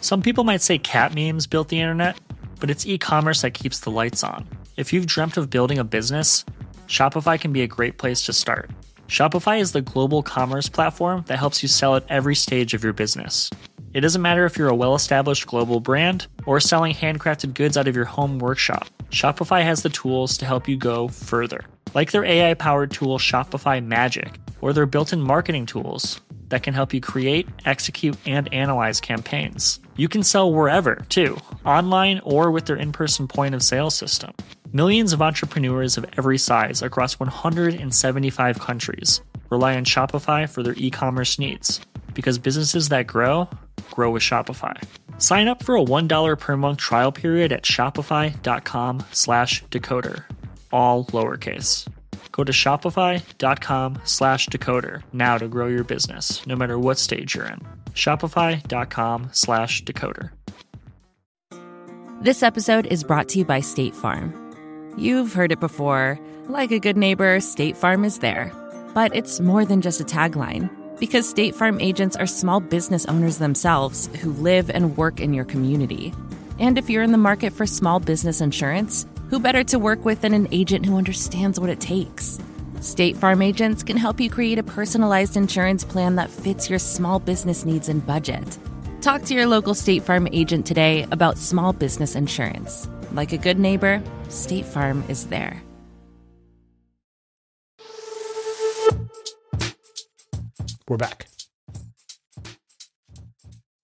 Some 0.00 0.22
people 0.22 0.44
might 0.44 0.62
say 0.62 0.78
cat 0.78 1.14
memes 1.14 1.46
built 1.46 1.68
the 1.68 1.78
internet, 1.78 2.18
but 2.58 2.70
it's 2.70 2.86
e 2.86 2.96
commerce 2.96 3.42
that 3.42 3.52
keeps 3.52 3.80
the 3.80 3.90
lights 3.90 4.24
on. 4.24 4.46
If 4.82 4.92
you've 4.92 5.06
dreamt 5.06 5.36
of 5.36 5.48
building 5.48 5.78
a 5.78 5.84
business, 5.84 6.44
Shopify 6.88 7.40
can 7.40 7.52
be 7.52 7.62
a 7.62 7.68
great 7.68 7.98
place 7.98 8.26
to 8.26 8.32
start. 8.32 8.68
Shopify 9.06 9.60
is 9.60 9.70
the 9.70 9.80
global 9.80 10.24
commerce 10.24 10.68
platform 10.68 11.22
that 11.28 11.38
helps 11.38 11.62
you 11.62 11.68
sell 11.68 11.94
at 11.94 12.04
every 12.08 12.34
stage 12.34 12.74
of 12.74 12.82
your 12.82 12.92
business. 12.92 13.48
It 13.94 14.00
doesn't 14.00 14.22
matter 14.22 14.44
if 14.44 14.58
you're 14.58 14.70
a 14.70 14.74
well 14.74 14.96
established 14.96 15.46
global 15.46 15.78
brand 15.78 16.26
or 16.46 16.58
selling 16.58 16.92
handcrafted 16.94 17.54
goods 17.54 17.76
out 17.76 17.86
of 17.86 17.94
your 17.94 18.06
home 18.06 18.40
workshop, 18.40 18.88
Shopify 19.10 19.62
has 19.62 19.84
the 19.84 19.88
tools 19.88 20.36
to 20.38 20.46
help 20.46 20.66
you 20.66 20.76
go 20.76 21.06
further. 21.06 21.60
Like 21.94 22.10
their 22.10 22.24
AI 22.24 22.54
powered 22.54 22.90
tool 22.90 23.18
Shopify 23.18 23.80
Magic, 23.86 24.40
or 24.60 24.72
their 24.72 24.86
built 24.86 25.12
in 25.12 25.22
marketing 25.22 25.66
tools 25.66 26.20
that 26.52 26.62
can 26.62 26.74
help 26.74 26.92
you 26.92 27.00
create, 27.00 27.48
execute, 27.64 28.14
and 28.26 28.52
analyze 28.52 29.00
campaigns. 29.00 29.80
You 29.96 30.06
can 30.06 30.22
sell 30.22 30.52
wherever, 30.52 30.96
too, 31.08 31.38
online 31.64 32.20
or 32.24 32.50
with 32.50 32.66
their 32.66 32.76
in 32.76 32.92
person 32.92 33.26
point 33.26 33.54
of 33.54 33.62
sale 33.62 33.88
system. 33.88 34.34
Millions 34.70 35.14
of 35.14 35.22
entrepreneurs 35.22 35.96
of 35.96 36.04
every 36.18 36.36
size 36.36 36.82
across 36.82 37.18
175 37.18 38.60
countries 38.60 39.22
rely 39.48 39.76
on 39.76 39.86
Shopify 39.86 40.46
for 40.46 40.62
their 40.62 40.74
e 40.76 40.90
commerce 40.90 41.38
needs 41.38 41.80
because 42.12 42.38
businesses 42.38 42.90
that 42.90 43.06
grow, 43.06 43.48
grow 43.90 44.10
with 44.10 44.22
Shopify. 44.22 44.76
Sign 45.16 45.48
up 45.48 45.62
for 45.62 45.74
a 45.74 45.82
$1 45.82 46.38
per 46.38 46.56
month 46.58 46.78
trial 46.78 47.12
period 47.12 47.50
at 47.50 47.62
shopify.com 47.62 49.04
slash 49.12 49.64
decoder, 49.70 50.24
all 50.70 51.06
lowercase. 51.06 51.88
Go 52.32 52.44
to 52.44 52.52
shopify.com 52.52 54.00
slash 54.04 54.48
decoder 54.48 55.02
now 55.12 55.38
to 55.38 55.46
grow 55.48 55.68
your 55.68 55.84
business, 55.84 56.44
no 56.46 56.56
matter 56.56 56.78
what 56.78 56.98
stage 56.98 57.34
you're 57.34 57.46
in. 57.46 57.60
Shopify.com 57.92 59.28
slash 59.32 59.84
decoder. 59.84 60.30
This 62.22 62.42
episode 62.42 62.86
is 62.86 63.04
brought 63.04 63.28
to 63.30 63.38
you 63.38 63.44
by 63.44 63.60
State 63.60 63.94
Farm. 63.94 64.32
You've 64.96 65.32
heard 65.32 65.52
it 65.52 65.60
before. 65.60 66.18
Like 66.48 66.70
a 66.70 66.78
good 66.78 66.96
neighbor, 66.96 67.40
State 67.40 67.76
Farm 67.76 68.04
is 68.04 68.18
there. 68.18 68.52
But 68.94 69.14
it's 69.14 69.40
more 69.40 69.64
than 69.64 69.80
just 69.80 70.00
a 70.00 70.04
tagline, 70.04 70.70
because 70.98 71.28
State 71.28 71.54
Farm 71.54 71.80
agents 71.80 72.16
are 72.16 72.26
small 72.26 72.60
business 72.60 73.06
owners 73.06 73.38
themselves 73.38 74.08
who 74.20 74.32
live 74.34 74.70
and 74.70 74.96
work 74.96 75.20
in 75.20 75.34
your 75.34 75.44
community. 75.44 76.12
And 76.58 76.78
if 76.78 76.88
you're 76.88 77.02
in 77.02 77.12
the 77.12 77.18
market 77.18 77.52
for 77.52 77.66
small 77.66 78.00
business 78.00 78.40
insurance, 78.40 79.04
who 79.32 79.40
better 79.40 79.64
to 79.64 79.78
work 79.78 80.04
with 80.04 80.20
than 80.20 80.34
an 80.34 80.46
agent 80.52 80.84
who 80.84 80.98
understands 80.98 81.58
what 81.58 81.70
it 81.70 81.80
takes? 81.80 82.38
State 82.82 83.16
Farm 83.16 83.40
agents 83.40 83.82
can 83.82 83.96
help 83.96 84.20
you 84.20 84.28
create 84.28 84.58
a 84.58 84.62
personalized 84.62 85.38
insurance 85.38 85.84
plan 85.84 86.16
that 86.16 86.28
fits 86.28 86.68
your 86.68 86.78
small 86.78 87.18
business 87.18 87.64
needs 87.64 87.88
and 87.88 88.06
budget. 88.06 88.58
Talk 89.00 89.22
to 89.22 89.34
your 89.34 89.46
local 89.46 89.72
State 89.72 90.02
Farm 90.02 90.28
agent 90.32 90.66
today 90.66 91.06
about 91.10 91.38
small 91.38 91.72
business 91.72 92.14
insurance. 92.14 92.90
Like 93.12 93.32
a 93.32 93.38
good 93.38 93.58
neighbor, 93.58 94.02
State 94.28 94.66
Farm 94.66 95.02
is 95.08 95.26
there. 95.28 95.62
We're 100.86 100.98
back. 100.98 101.26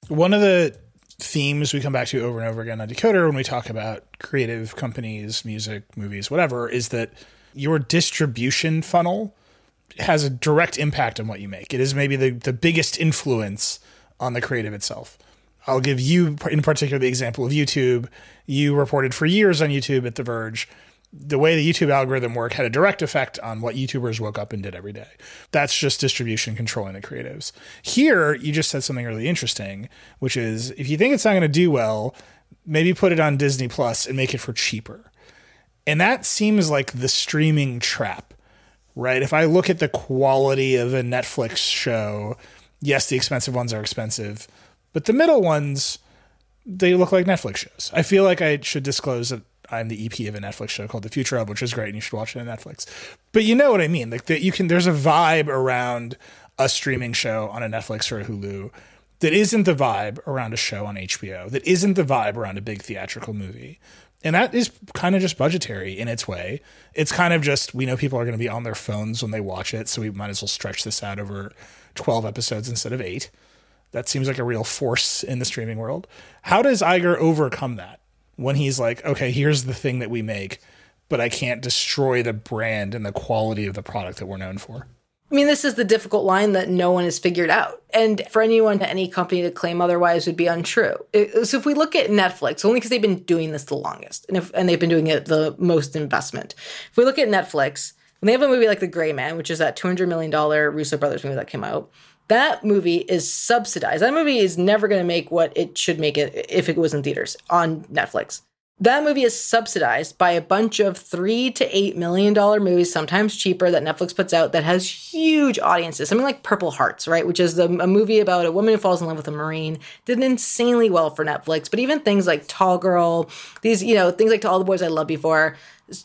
One 0.09 0.35
of 0.35 0.43
the 0.43 0.79
themes 1.19 1.75
we 1.75 1.81
come 1.81 1.93
back 1.93 2.07
to 2.09 2.25
over 2.25 2.39
and 2.39 2.49
over 2.49 2.61
again 2.63 2.81
on 2.81 2.89
Decoder 2.89 3.27
when 3.27 3.35
we 3.35 3.43
talk 3.43 3.69
about 3.69 4.05
creative 4.19 4.77
companies, 4.77 5.45
music, 5.45 5.83
movies, 5.97 6.31
whatever, 6.31 6.69
is 6.69 6.89
that 6.89 7.11
your 7.55 7.79
distribution 7.79 8.83
funnel 8.83 9.35
has 9.99 10.23
a 10.23 10.31
direct 10.31 10.79
impact 10.79 11.19
on 11.19 11.27
what 11.27 11.41
you 11.41 11.49
make. 11.49 11.75
It 11.75 11.81
is 11.81 11.93
maybe 11.93 12.15
the, 12.15 12.31
the 12.31 12.53
biggest 12.53 13.01
influence 13.01 13.81
on 14.21 14.33
the 14.33 14.41
creative 14.41 14.73
itself. 14.73 15.19
I'll 15.67 15.81
give 15.81 16.01
you, 16.01 16.37
in 16.51 16.63
particular, 16.63 16.99
the 16.99 17.09
example 17.09 17.45
of 17.45 17.53
YouTube. 17.53 18.09
You 18.47 18.75
reported 18.75 19.13
for 19.13 19.27
years 19.27 19.61
on 19.61 19.71
YouTube 19.71 20.07
at 20.07 20.15
The 20.15 20.23
Verge. 20.23 20.69
The 21.13 21.39
way 21.39 21.57
the 21.57 21.67
YouTube 21.67 21.91
algorithm 21.91 22.35
worked 22.35 22.55
had 22.55 22.67
a 22.67 22.71
direct 22.71 23.01
effect 23.01 23.39
on 23.41 23.63
what 23.63 23.77
YouTubers 23.77 24.21
woke 24.21 24.39
up 24.39 24.53
and 24.53 24.63
did 24.63 24.75
every 24.75 24.93
day. 24.93 25.09
That's 25.53 25.77
just 25.77 26.01
distribution 26.01 26.55
controlling 26.55 26.93
the 26.93 27.01
creatives. 27.01 27.53
Here, 27.83 28.35
you 28.35 28.53
just 28.53 28.71
said 28.71 28.85
something 28.85 29.07
really 29.07 29.27
interesting, 29.27 29.89
which 30.19 30.37
is 30.37 30.71
if 30.73 30.89
you 30.89 30.99
think 30.99 31.15
it's 31.15 31.25
not 31.25 31.33
going 31.33 31.41
to 31.43 31.49
do 31.49 31.71
well, 31.71 32.15
maybe 32.67 32.93
put 32.93 33.13
it 33.13 33.21
on 33.21 33.39
Disney 33.39 33.69
Plus 33.69 34.07
and 34.07 34.17
make 34.17 34.35
it 34.35 34.39
for 34.39 34.53
cheaper. 34.53 35.11
And 35.87 35.99
that 36.01 36.27
seems 36.27 36.69
like 36.69 36.93
the 36.93 37.09
streaming 37.09 37.81
trap, 37.81 38.35
right? 38.95 39.23
If 39.23 39.33
I 39.33 39.47
look 39.47 39.71
at 39.71 39.79
the 39.79 39.89
quality 39.89 40.77
of 40.77 40.93
a 40.93 41.01
Netflix 41.01 41.57
show, 41.57 42.37
yes, 42.83 43.09
the 43.09 43.17
expensive 43.17 43.55
ones 43.55 43.73
are 43.73 43.81
expensive, 43.81 44.47
but 44.93 45.07
the 45.07 45.15
middle 45.15 45.41
ones, 45.41 45.99
they 46.67 46.93
look 46.93 47.13
like 47.13 47.25
Netflix 47.25 47.57
shows. 47.57 47.91
I 47.95 48.03
feel 48.03 48.25
like 48.25 48.43
I 48.43 48.61
should 48.61 48.83
disclose 48.83 49.31
that 49.31 49.41
I'm 49.71 49.89
the 49.89 50.07
EP 50.07 50.29
of 50.29 50.35
a 50.35 50.41
Netflix 50.41 50.71
show 50.71 50.89
called 50.89 51.03
The 51.03 51.09
Future 51.09 51.37
of, 51.37 51.49
which 51.49 51.63
is 51.63 51.75
great, 51.75 51.89
and 51.89 51.95
you 51.95 52.01
should 52.01 52.17
watch 52.17 52.35
it 52.35 52.41
on 52.41 52.47
Netflix. 52.47 52.87
But 53.33 53.45
you 53.45 53.55
know 53.55 53.71
what 53.71 53.81
I 53.81 53.89
mean? 53.89 54.11
Like 54.11 54.27
that, 54.27 54.41
you 54.41 54.53
can. 54.53 54.69
There's 54.69 54.87
a 54.87 54.93
vibe 54.93 55.49
around 55.49 56.17
a 56.59 56.69
streaming 56.69 57.13
show 57.13 57.49
on 57.49 57.63
a 57.63 57.69
Netflix 57.69 58.11
or 58.11 58.21
a 58.21 58.25
Hulu 58.25 58.71
that 59.21 59.33
isn't 59.33 59.65
the 59.65 59.75
vibe 59.75 60.19
around 60.27 60.55
a 60.55 60.57
show 60.57 60.87
on 60.87 60.97
HBO. 60.97 61.51
That 61.51 61.67
isn't 61.67 61.95
the 61.95 62.05
vibe 62.05 62.37
around 62.37 62.59
a 62.59 62.63
big 62.63 62.83
theatrical 62.83 63.35
movie. 63.35 63.79
And 64.25 64.35
that 64.35 64.55
is 64.55 64.71
kind 64.95 65.15
of 65.15 65.21
just 65.21 65.39
budgetary 65.39 65.97
in 65.99 66.09
its 66.09 66.27
way. 66.27 66.61
It's 66.95 67.13
kind 67.13 67.33
of 67.33 67.43
just 67.43 67.75
we 67.75 67.87
know 67.87 67.97
people 67.97 68.19
are 68.19 68.25
going 68.25 68.33
to 68.33 68.39
be 68.39 68.49
on 68.49 68.65
their 68.65 68.75
phones 68.75 69.23
when 69.23 69.31
they 69.31 69.41
watch 69.41 69.75
it, 69.75 69.89
so 69.89 70.03
we 70.03 70.11
might 70.11 70.31
as 70.31 70.43
well 70.43 70.49
stretch 70.49 70.83
this 70.83 71.03
out 71.03 71.21
over 71.21 71.53
12 71.95 72.25
episodes 72.25 72.69
instead 72.69 72.93
of 72.93 73.01
8. 73.01 73.31
That 73.93 74.09
seems 74.09 74.27
like 74.29 74.39
a 74.39 74.45
real 74.45 74.65
force 74.65 75.23
in 75.23 75.39
the 75.39 75.45
streaming 75.45 75.79
world. 75.79 76.07
How 76.43 76.63
does 76.63 76.83
Iger 76.83 77.17
overcome 77.17 77.77
that 77.77 77.98
when 78.39 78.57
he's 78.57 78.79
like, 78.79 79.05
okay, 79.05 79.31
here's 79.31 79.65
the 79.65 79.75
thing 79.75 79.99
that 79.99 80.11
we 80.11 80.23
make, 80.23 80.61
but 81.09 81.21
I 81.21 81.29
can't 81.29 81.61
destroy 81.61 82.23
the 82.23 82.33
brand 82.33 82.95
and 82.95 83.05
the 83.05 83.13
quality 83.13 83.67
of 83.67 83.75
the 83.75 83.83
product 83.83 84.19
that 84.19 84.27
we're 84.27 84.37
known 84.37 84.59
for? 84.59 84.87
I 85.31 85.35
mean, 85.35 85.47
this 85.47 85.65
is 85.65 85.75
the 85.75 85.85
difficult 85.85 86.25
line 86.25 86.53
that 86.53 86.71
no 86.71 86.91
one 86.91 87.05
has 87.05 87.19
figured 87.19 87.51
out. 87.51 87.83
And 87.91 88.23
for 88.31 88.41
anyone, 88.41 88.79
to 88.79 88.89
any 88.89 89.09
company 89.09 89.43
to 89.43 89.51
claim 89.51 89.83
otherwise 89.83 90.27
would 90.27 90.37
be 90.37 90.47
untrue. 90.47 90.95
So 91.45 91.59
if 91.59 91.67
we 91.67 91.75
look 91.75 91.95
at 91.95 92.11
Netflix, 92.11 92.65
only 92.65 92.79
because 92.79 92.91
they've 92.91 93.03
been 93.03 93.25
doing 93.25 93.53
this 93.53 93.65
the 93.65 93.77
longest 93.77 94.25
and, 94.29 94.39
if, 94.39 94.51
and 94.55 94.69
they've 94.69 94.81
been 94.81 94.89
doing 94.89 95.09
it 95.09 95.27
the 95.27 95.55
most 95.59 95.97
investment. 95.97 96.55
If 96.91 96.97
we 96.97 97.05
look 97.05 97.19
at 97.19 97.29
Netflix, 97.29 97.93
when 98.21 98.27
they 98.27 98.33
have 98.33 98.43
a 98.43 98.49
movie 98.49 98.69
like 98.69 98.81
The 98.81 98.87
Gray 98.87 99.13
Man, 99.13 99.37
which 99.37 99.51
is 99.51 99.59
that 99.59 99.77
$200 99.77 100.09
million 100.09 100.31
Russo 100.31 100.97
Brothers 100.97 101.25
movie 101.25 101.37
that 101.37 101.49
came 101.49 101.65
out, 101.65 101.91
that 102.29 102.65
movie 102.65 102.99
is 102.99 103.31
subsidized. 103.31 104.03
That 104.03 104.13
movie 104.13 104.39
is 104.39 104.57
never 104.57 104.87
going 104.87 105.01
to 105.01 105.07
make 105.07 105.31
what 105.31 105.53
it 105.57 105.77
should 105.77 105.99
make 105.99 106.17
it 106.17 106.47
if 106.49 106.69
it 106.69 106.77
was 106.77 106.95
in 106.95 107.03
theaters 107.03 107.37
on 107.51 107.85
Netflix. 107.85 108.43
That 108.81 109.03
movie 109.03 109.25
is 109.25 109.39
subsidized 109.39 110.19
by 110.19 110.31
a 110.31 110.41
bunch 110.41 110.79
of 110.79 110.97
three 110.97 111.51
to 111.51 111.77
eight 111.77 111.97
million 111.97 112.33
dollar 112.33 112.61
movies, 112.61 112.93
sometimes 112.93 113.35
cheaper, 113.35 113.73
that 113.73 113.83
Netflix 113.83 114.15
puts 114.15 114.33
out 114.33 114.53
that 114.53 114.63
has 114.63 114.89
huge 114.89 115.59
audiences. 115.59 116.09
Something 116.09 116.25
like 116.25 116.45
Purple 116.45 116.71
Hearts, 116.71 117.09
right? 117.09 117.27
Which 117.27 117.41
is 117.41 117.57
the, 117.57 117.65
a 117.65 117.89
movie 117.89 118.21
about 118.21 118.47
a 118.47 118.53
woman 118.53 118.73
who 118.73 118.79
falls 118.79 119.01
in 119.01 119.09
love 119.09 119.17
with 119.17 119.27
a 119.27 119.33
Marine. 119.33 119.81
Did 120.05 120.23
insanely 120.23 120.91
well 120.91 121.11
for 121.11 121.25
Netflix. 121.25 121.69
But 121.69 121.81
even 121.81 121.99
things 121.99 122.29
like 122.29 122.45
Tall 122.47 122.79
Girl, 122.79 123.29
these, 123.63 123.83
you 123.83 123.97
know, 123.97 124.13
things 124.13 124.31
like 124.31 124.43
To 124.43 124.51
All 124.51 124.61
the 124.61 124.65
Boys 124.65 124.81
I 124.81 124.87
Loved 124.87 125.09
Before, 125.09 125.57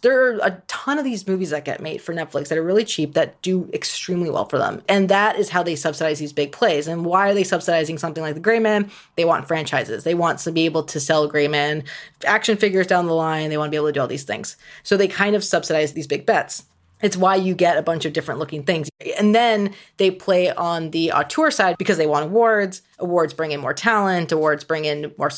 there 0.01 0.27
are 0.27 0.39
a 0.41 0.61
ton 0.67 0.97
of 0.97 1.03
these 1.03 1.27
movies 1.27 1.49
that 1.49 1.65
get 1.65 1.81
made 1.81 2.01
for 2.01 2.13
Netflix 2.13 2.47
that 2.47 2.57
are 2.57 2.63
really 2.63 2.85
cheap 2.85 3.13
that 3.13 3.41
do 3.41 3.69
extremely 3.73 4.29
well 4.29 4.45
for 4.45 4.57
them. 4.57 4.81
And 4.87 5.09
that 5.09 5.37
is 5.37 5.49
how 5.49 5.61
they 5.61 5.75
subsidize 5.75 6.19
these 6.19 6.31
big 6.31 6.51
plays. 6.53 6.87
And 6.87 7.05
why 7.05 7.29
are 7.29 7.33
they 7.33 7.43
subsidizing 7.43 7.97
something 7.97 8.23
like 8.23 8.35
The 8.35 8.39
Gray 8.39 8.59
Man? 8.59 8.89
They 9.15 9.25
want 9.25 9.47
franchises. 9.47 10.03
They 10.05 10.13
want 10.15 10.39
to 10.39 10.51
be 10.51 10.65
able 10.65 10.83
to 10.83 10.99
sell 10.99 11.27
Gray 11.27 11.47
Man 11.49 11.83
action 12.25 12.57
figures 12.57 12.87
down 12.87 13.07
the 13.07 13.13
line. 13.13 13.49
They 13.49 13.57
want 13.57 13.67
to 13.67 13.71
be 13.71 13.77
able 13.77 13.87
to 13.87 13.93
do 13.93 14.01
all 14.01 14.07
these 14.07 14.23
things. 14.23 14.55
So 14.83 14.95
they 14.95 15.07
kind 15.07 15.35
of 15.35 15.43
subsidize 15.43 15.93
these 15.93 16.07
big 16.07 16.25
bets. 16.25 16.63
It's 17.03 17.15
why 17.15 17.35
you 17.35 17.53
get 17.53 17.77
a 17.77 17.83
bunch 17.83 18.05
of 18.05 18.13
different 18.13 18.39
looking 18.39 18.63
things. 18.63 18.89
And 19.19 19.35
then 19.35 19.75
they 19.97 20.09
play 20.09 20.49
on 20.51 20.89
the 20.89 21.11
auteur 21.11 21.51
side 21.51 21.77
because 21.77 21.97
they 21.97 22.07
want 22.07 22.25
awards. 22.25 22.81
Awards 22.97 23.33
bring 23.33 23.51
in 23.51 23.59
more 23.59 23.73
talent. 23.73 24.31
Awards 24.31 24.63
bring 24.63 24.85
in 24.85 25.13
more 25.17 25.29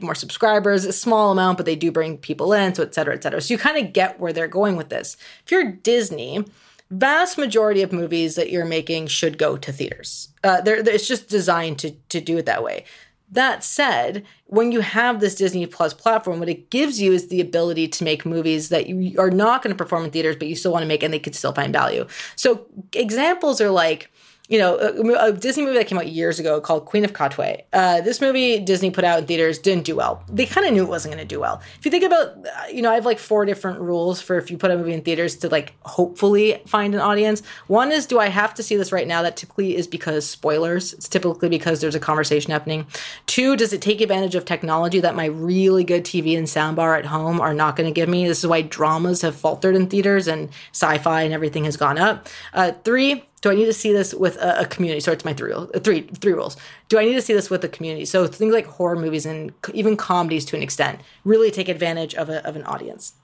more 0.00 0.14
subscribers. 0.14 0.84
A 0.84 0.92
small 0.92 1.32
amount, 1.32 1.56
but 1.56 1.66
they 1.66 1.74
do 1.74 1.90
bring 1.90 2.18
people 2.18 2.52
in. 2.52 2.74
So 2.74 2.82
et 2.84 2.94
cetera, 2.94 3.14
et 3.14 3.22
cetera. 3.22 3.40
So 3.40 3.54
you 3.54 3.58
kind 3.58 3.84
of 3.84 3.92
get 3.92 4.20
where 4.20 4.32
they're 4.32 4.46
going 4.46 4.76
with 4.76 4.90
this. 4.90 5.16
If 5.44 5.50
you're 5.50 5.72
Disney, 5.72 6.44
vast 6.90 7.38
majority 7.38 7.82
of 7.82 7.92
movies 7.92 8.36
that 8.36 8.50
you're 8.50 8.64
making 8.64 9.08
should 9.08 9.38
go 9.38 9.56
to 9.56 9.72
theaters. 9.72 10.28
Uh, 10.44 10.60
they're, 10.60 10.82
they're, 10.82 10.94
it's 10.94 11.08
just 11.08 11.28
designed 11.28 11.78
to 11.80 11.90
to 12.10 12.20
do 12.20 12.36
it 12.36 12.46
that 12.46 12.62
way. 12.62 12.84
That 13.30 13.64
said, 13.64 14.24
when 14.46 14.70
you 14.70 14.80
have 14.80 15.20
this 15.20 15.34
Disney 15.34 15.66
Plus 15.66 15.92
platform, 15.92 16.38
what 16.38 16.48
it 16.48 16.70
gives 16.70 17.00
you 17.00 17.12
is 17.12 17.28
the 17.28 17.40
ability 17.40 17.88
to 17.88 18.04
make 18.04 18.24
movies 18.24 18.68
that 18.68 18.88
you 18.88 19.18
are 19.20 19.30
not 19.30 19.62
going 19.62 19.74
to 19.74 19.76
perform 19.76 20.04
in 20.04 20.10
theaters, 20.12 20.36
but 20.36 20.46
you 20.46 20.54
still 20.54 20.72
want 20.72 20.82
to 20.82 20.88
make 20.88 21.02
and 21.02 21.12
they 21.12 21.18
could 21.18 21.34
still 21.34 21.52
find 21.52 21.72
value. 21.72 22.06
So 22.36 22.66
examples 22.92 23.60
are 23.60 23.70
like 23.70 24.12
you 24.48 24.58
know, 24.58 24.76
a, 24.76 25.28
a, 25.28 25.32
Disney 25.32 25.64
movie 25.64 25.76
that 25.78 25.86
came 25.86 25.98
out 25.98 26.06
years 26.06 26.38
ago 26.38 26.60
called 26.60 26.84
Queen 26.84 27.04
of 27.04 27.12
Katwe. 27.12 27.62
Uh, 27.72 28.00
this 28.00 28.20
movie 28.20 28.60
Disney 28.60 28.90
put 28.90 29.04
out 29.04 29.18
in 29.18 29.26
theaters 29.26 29.58
didn't 29.58 29.84
do 29.84 29.96
well. 29.96 30.22
They 30.28 30.46
kind 30.46 30.66
of 30.66 30.72
knew 30.72 30.82
it 30.82 30.88
wasn't 30.88 31.14
going 31.14 31.26
to 31.26 31.34
do 31.34 31.40
well. 31.40 31.60
If 31.78 31.84
you 31.84 31.90
think 31.90 32.04
about, 32.04 32.46
uh, 32.46 32.66
you 32.72 32.80
know, 32.80 32.90
I 32.90 32.94
have 32.94 33.04
like 33.04 33.18
four 33.18 33.44
different 33.44 33.80
rules 33.80 34.20
for 34.20 34.38
if 34.38 34.50
you 34.50 34.56
put 34.56 34.70
a 34.70 34.76
movie 34.76 34.92
in 34.92 35.02
theaters 35.02 35.36
to 35.36 35.48
like 35.48 35.72
hopefully 35.82 36.62
find 36.66 36.94
an 36.94 37.00
audience. 37.00 37.42
One 37.66 37.90
is, 37.90 38.06
do 38.06 38.20
I 38.20 38.28
have 38.28 38.54
to 38.54 38.62
see 38.62 38.76
this 38.76 38.92
right 38.92 39.06
now? 39.06 39.22
That 39.22 39.36
typically 39.36 39.76
is 39.76 39.88
because 39.88 40.28
spoilers. 40.28 40.92
It's 40.92 41.08
typically 41.08 41.48
because 41.48 41.80
there's 41.80 41.96
a 41.96 42.00
conversation 42.00 42.52
happening. 42.52 42.86
Two, 43.26 43.56
does 43.56 43.72
it 43.72 43.82
take 43.82 44.00
advantage 44.00 44.36
of 44.36 44.44
technology 44.44 45.00
that 45.00 45.16
my 45.16 45.26
really 45.26 45.82
good 45.82 46.04
TV 46.04 46.38
and 46.38 46.46
soundbar 46.46 46.98
at 46.98 47.06
home 47.06 47.40
are 47.40 47.54
not 47.54 47.74
going 47.74 47.92
to 47.92 47.94
give 47.94 48.08
me? 48.08 48.26
This 48.26 48.38
is 48.38 48.46
why 48.46 48.62
dramas 48.62 49.22
have 49.22 49.34
faltered 49.34 49.74
in 49.74 49.88
theaters 49.88 50.28
and 50.28 50.50
sci-fi 50.72 51.22
and 51.22 51.34
everything 51.34 51.64
has 51.64 51.76
gone 51.76 51.98
up. 51.98 52.28
Uh, 52.54 52.72
three 52.84 53.24
do 53.42 53.50
I 53.50 53.54
need 53.54 53.66
to 53.66 53.72
see 53.72 53.92
this 53.92 54.14
with 54.14 54.36
a, 54.36 54.62
a 54.62 54.66
community? 54.66 55.00
So 55.00 55.12
it's 55.12 55.24
my 55.24 55.34
three, 55.34 55.52
uh, 55.52 55.66
three, 55.80 56.02
three 56.02 56.32
rules. 56.32 56.56
Do 56.88 56.98
I 56.98 57.04
need 57.04 57.14
to 57.14 57.22
see 57.22 57.34
this 57.34 57.50
with 57.50 57.62
a 57.64 57.68
community? 57.68 58.04
So 58.04 58.26
things 58.26 58.52
like 58.52 58.66
horror 58.66 58.96
movies 58.96 59.26
and 59.26 59.52
even 59.72 59.96
comedies 59.96 60.44
to 60.46 60.56
an 60.56 60.62
extent 60.62 61.00
really 61.24 61.50
take 61.50 61.68
advantage 61.68 62.14
of, 62.14 62.28
a, 62.28 62.46
of 62.46 62.56
an 62.56 62.64
audience. 62.64 63.14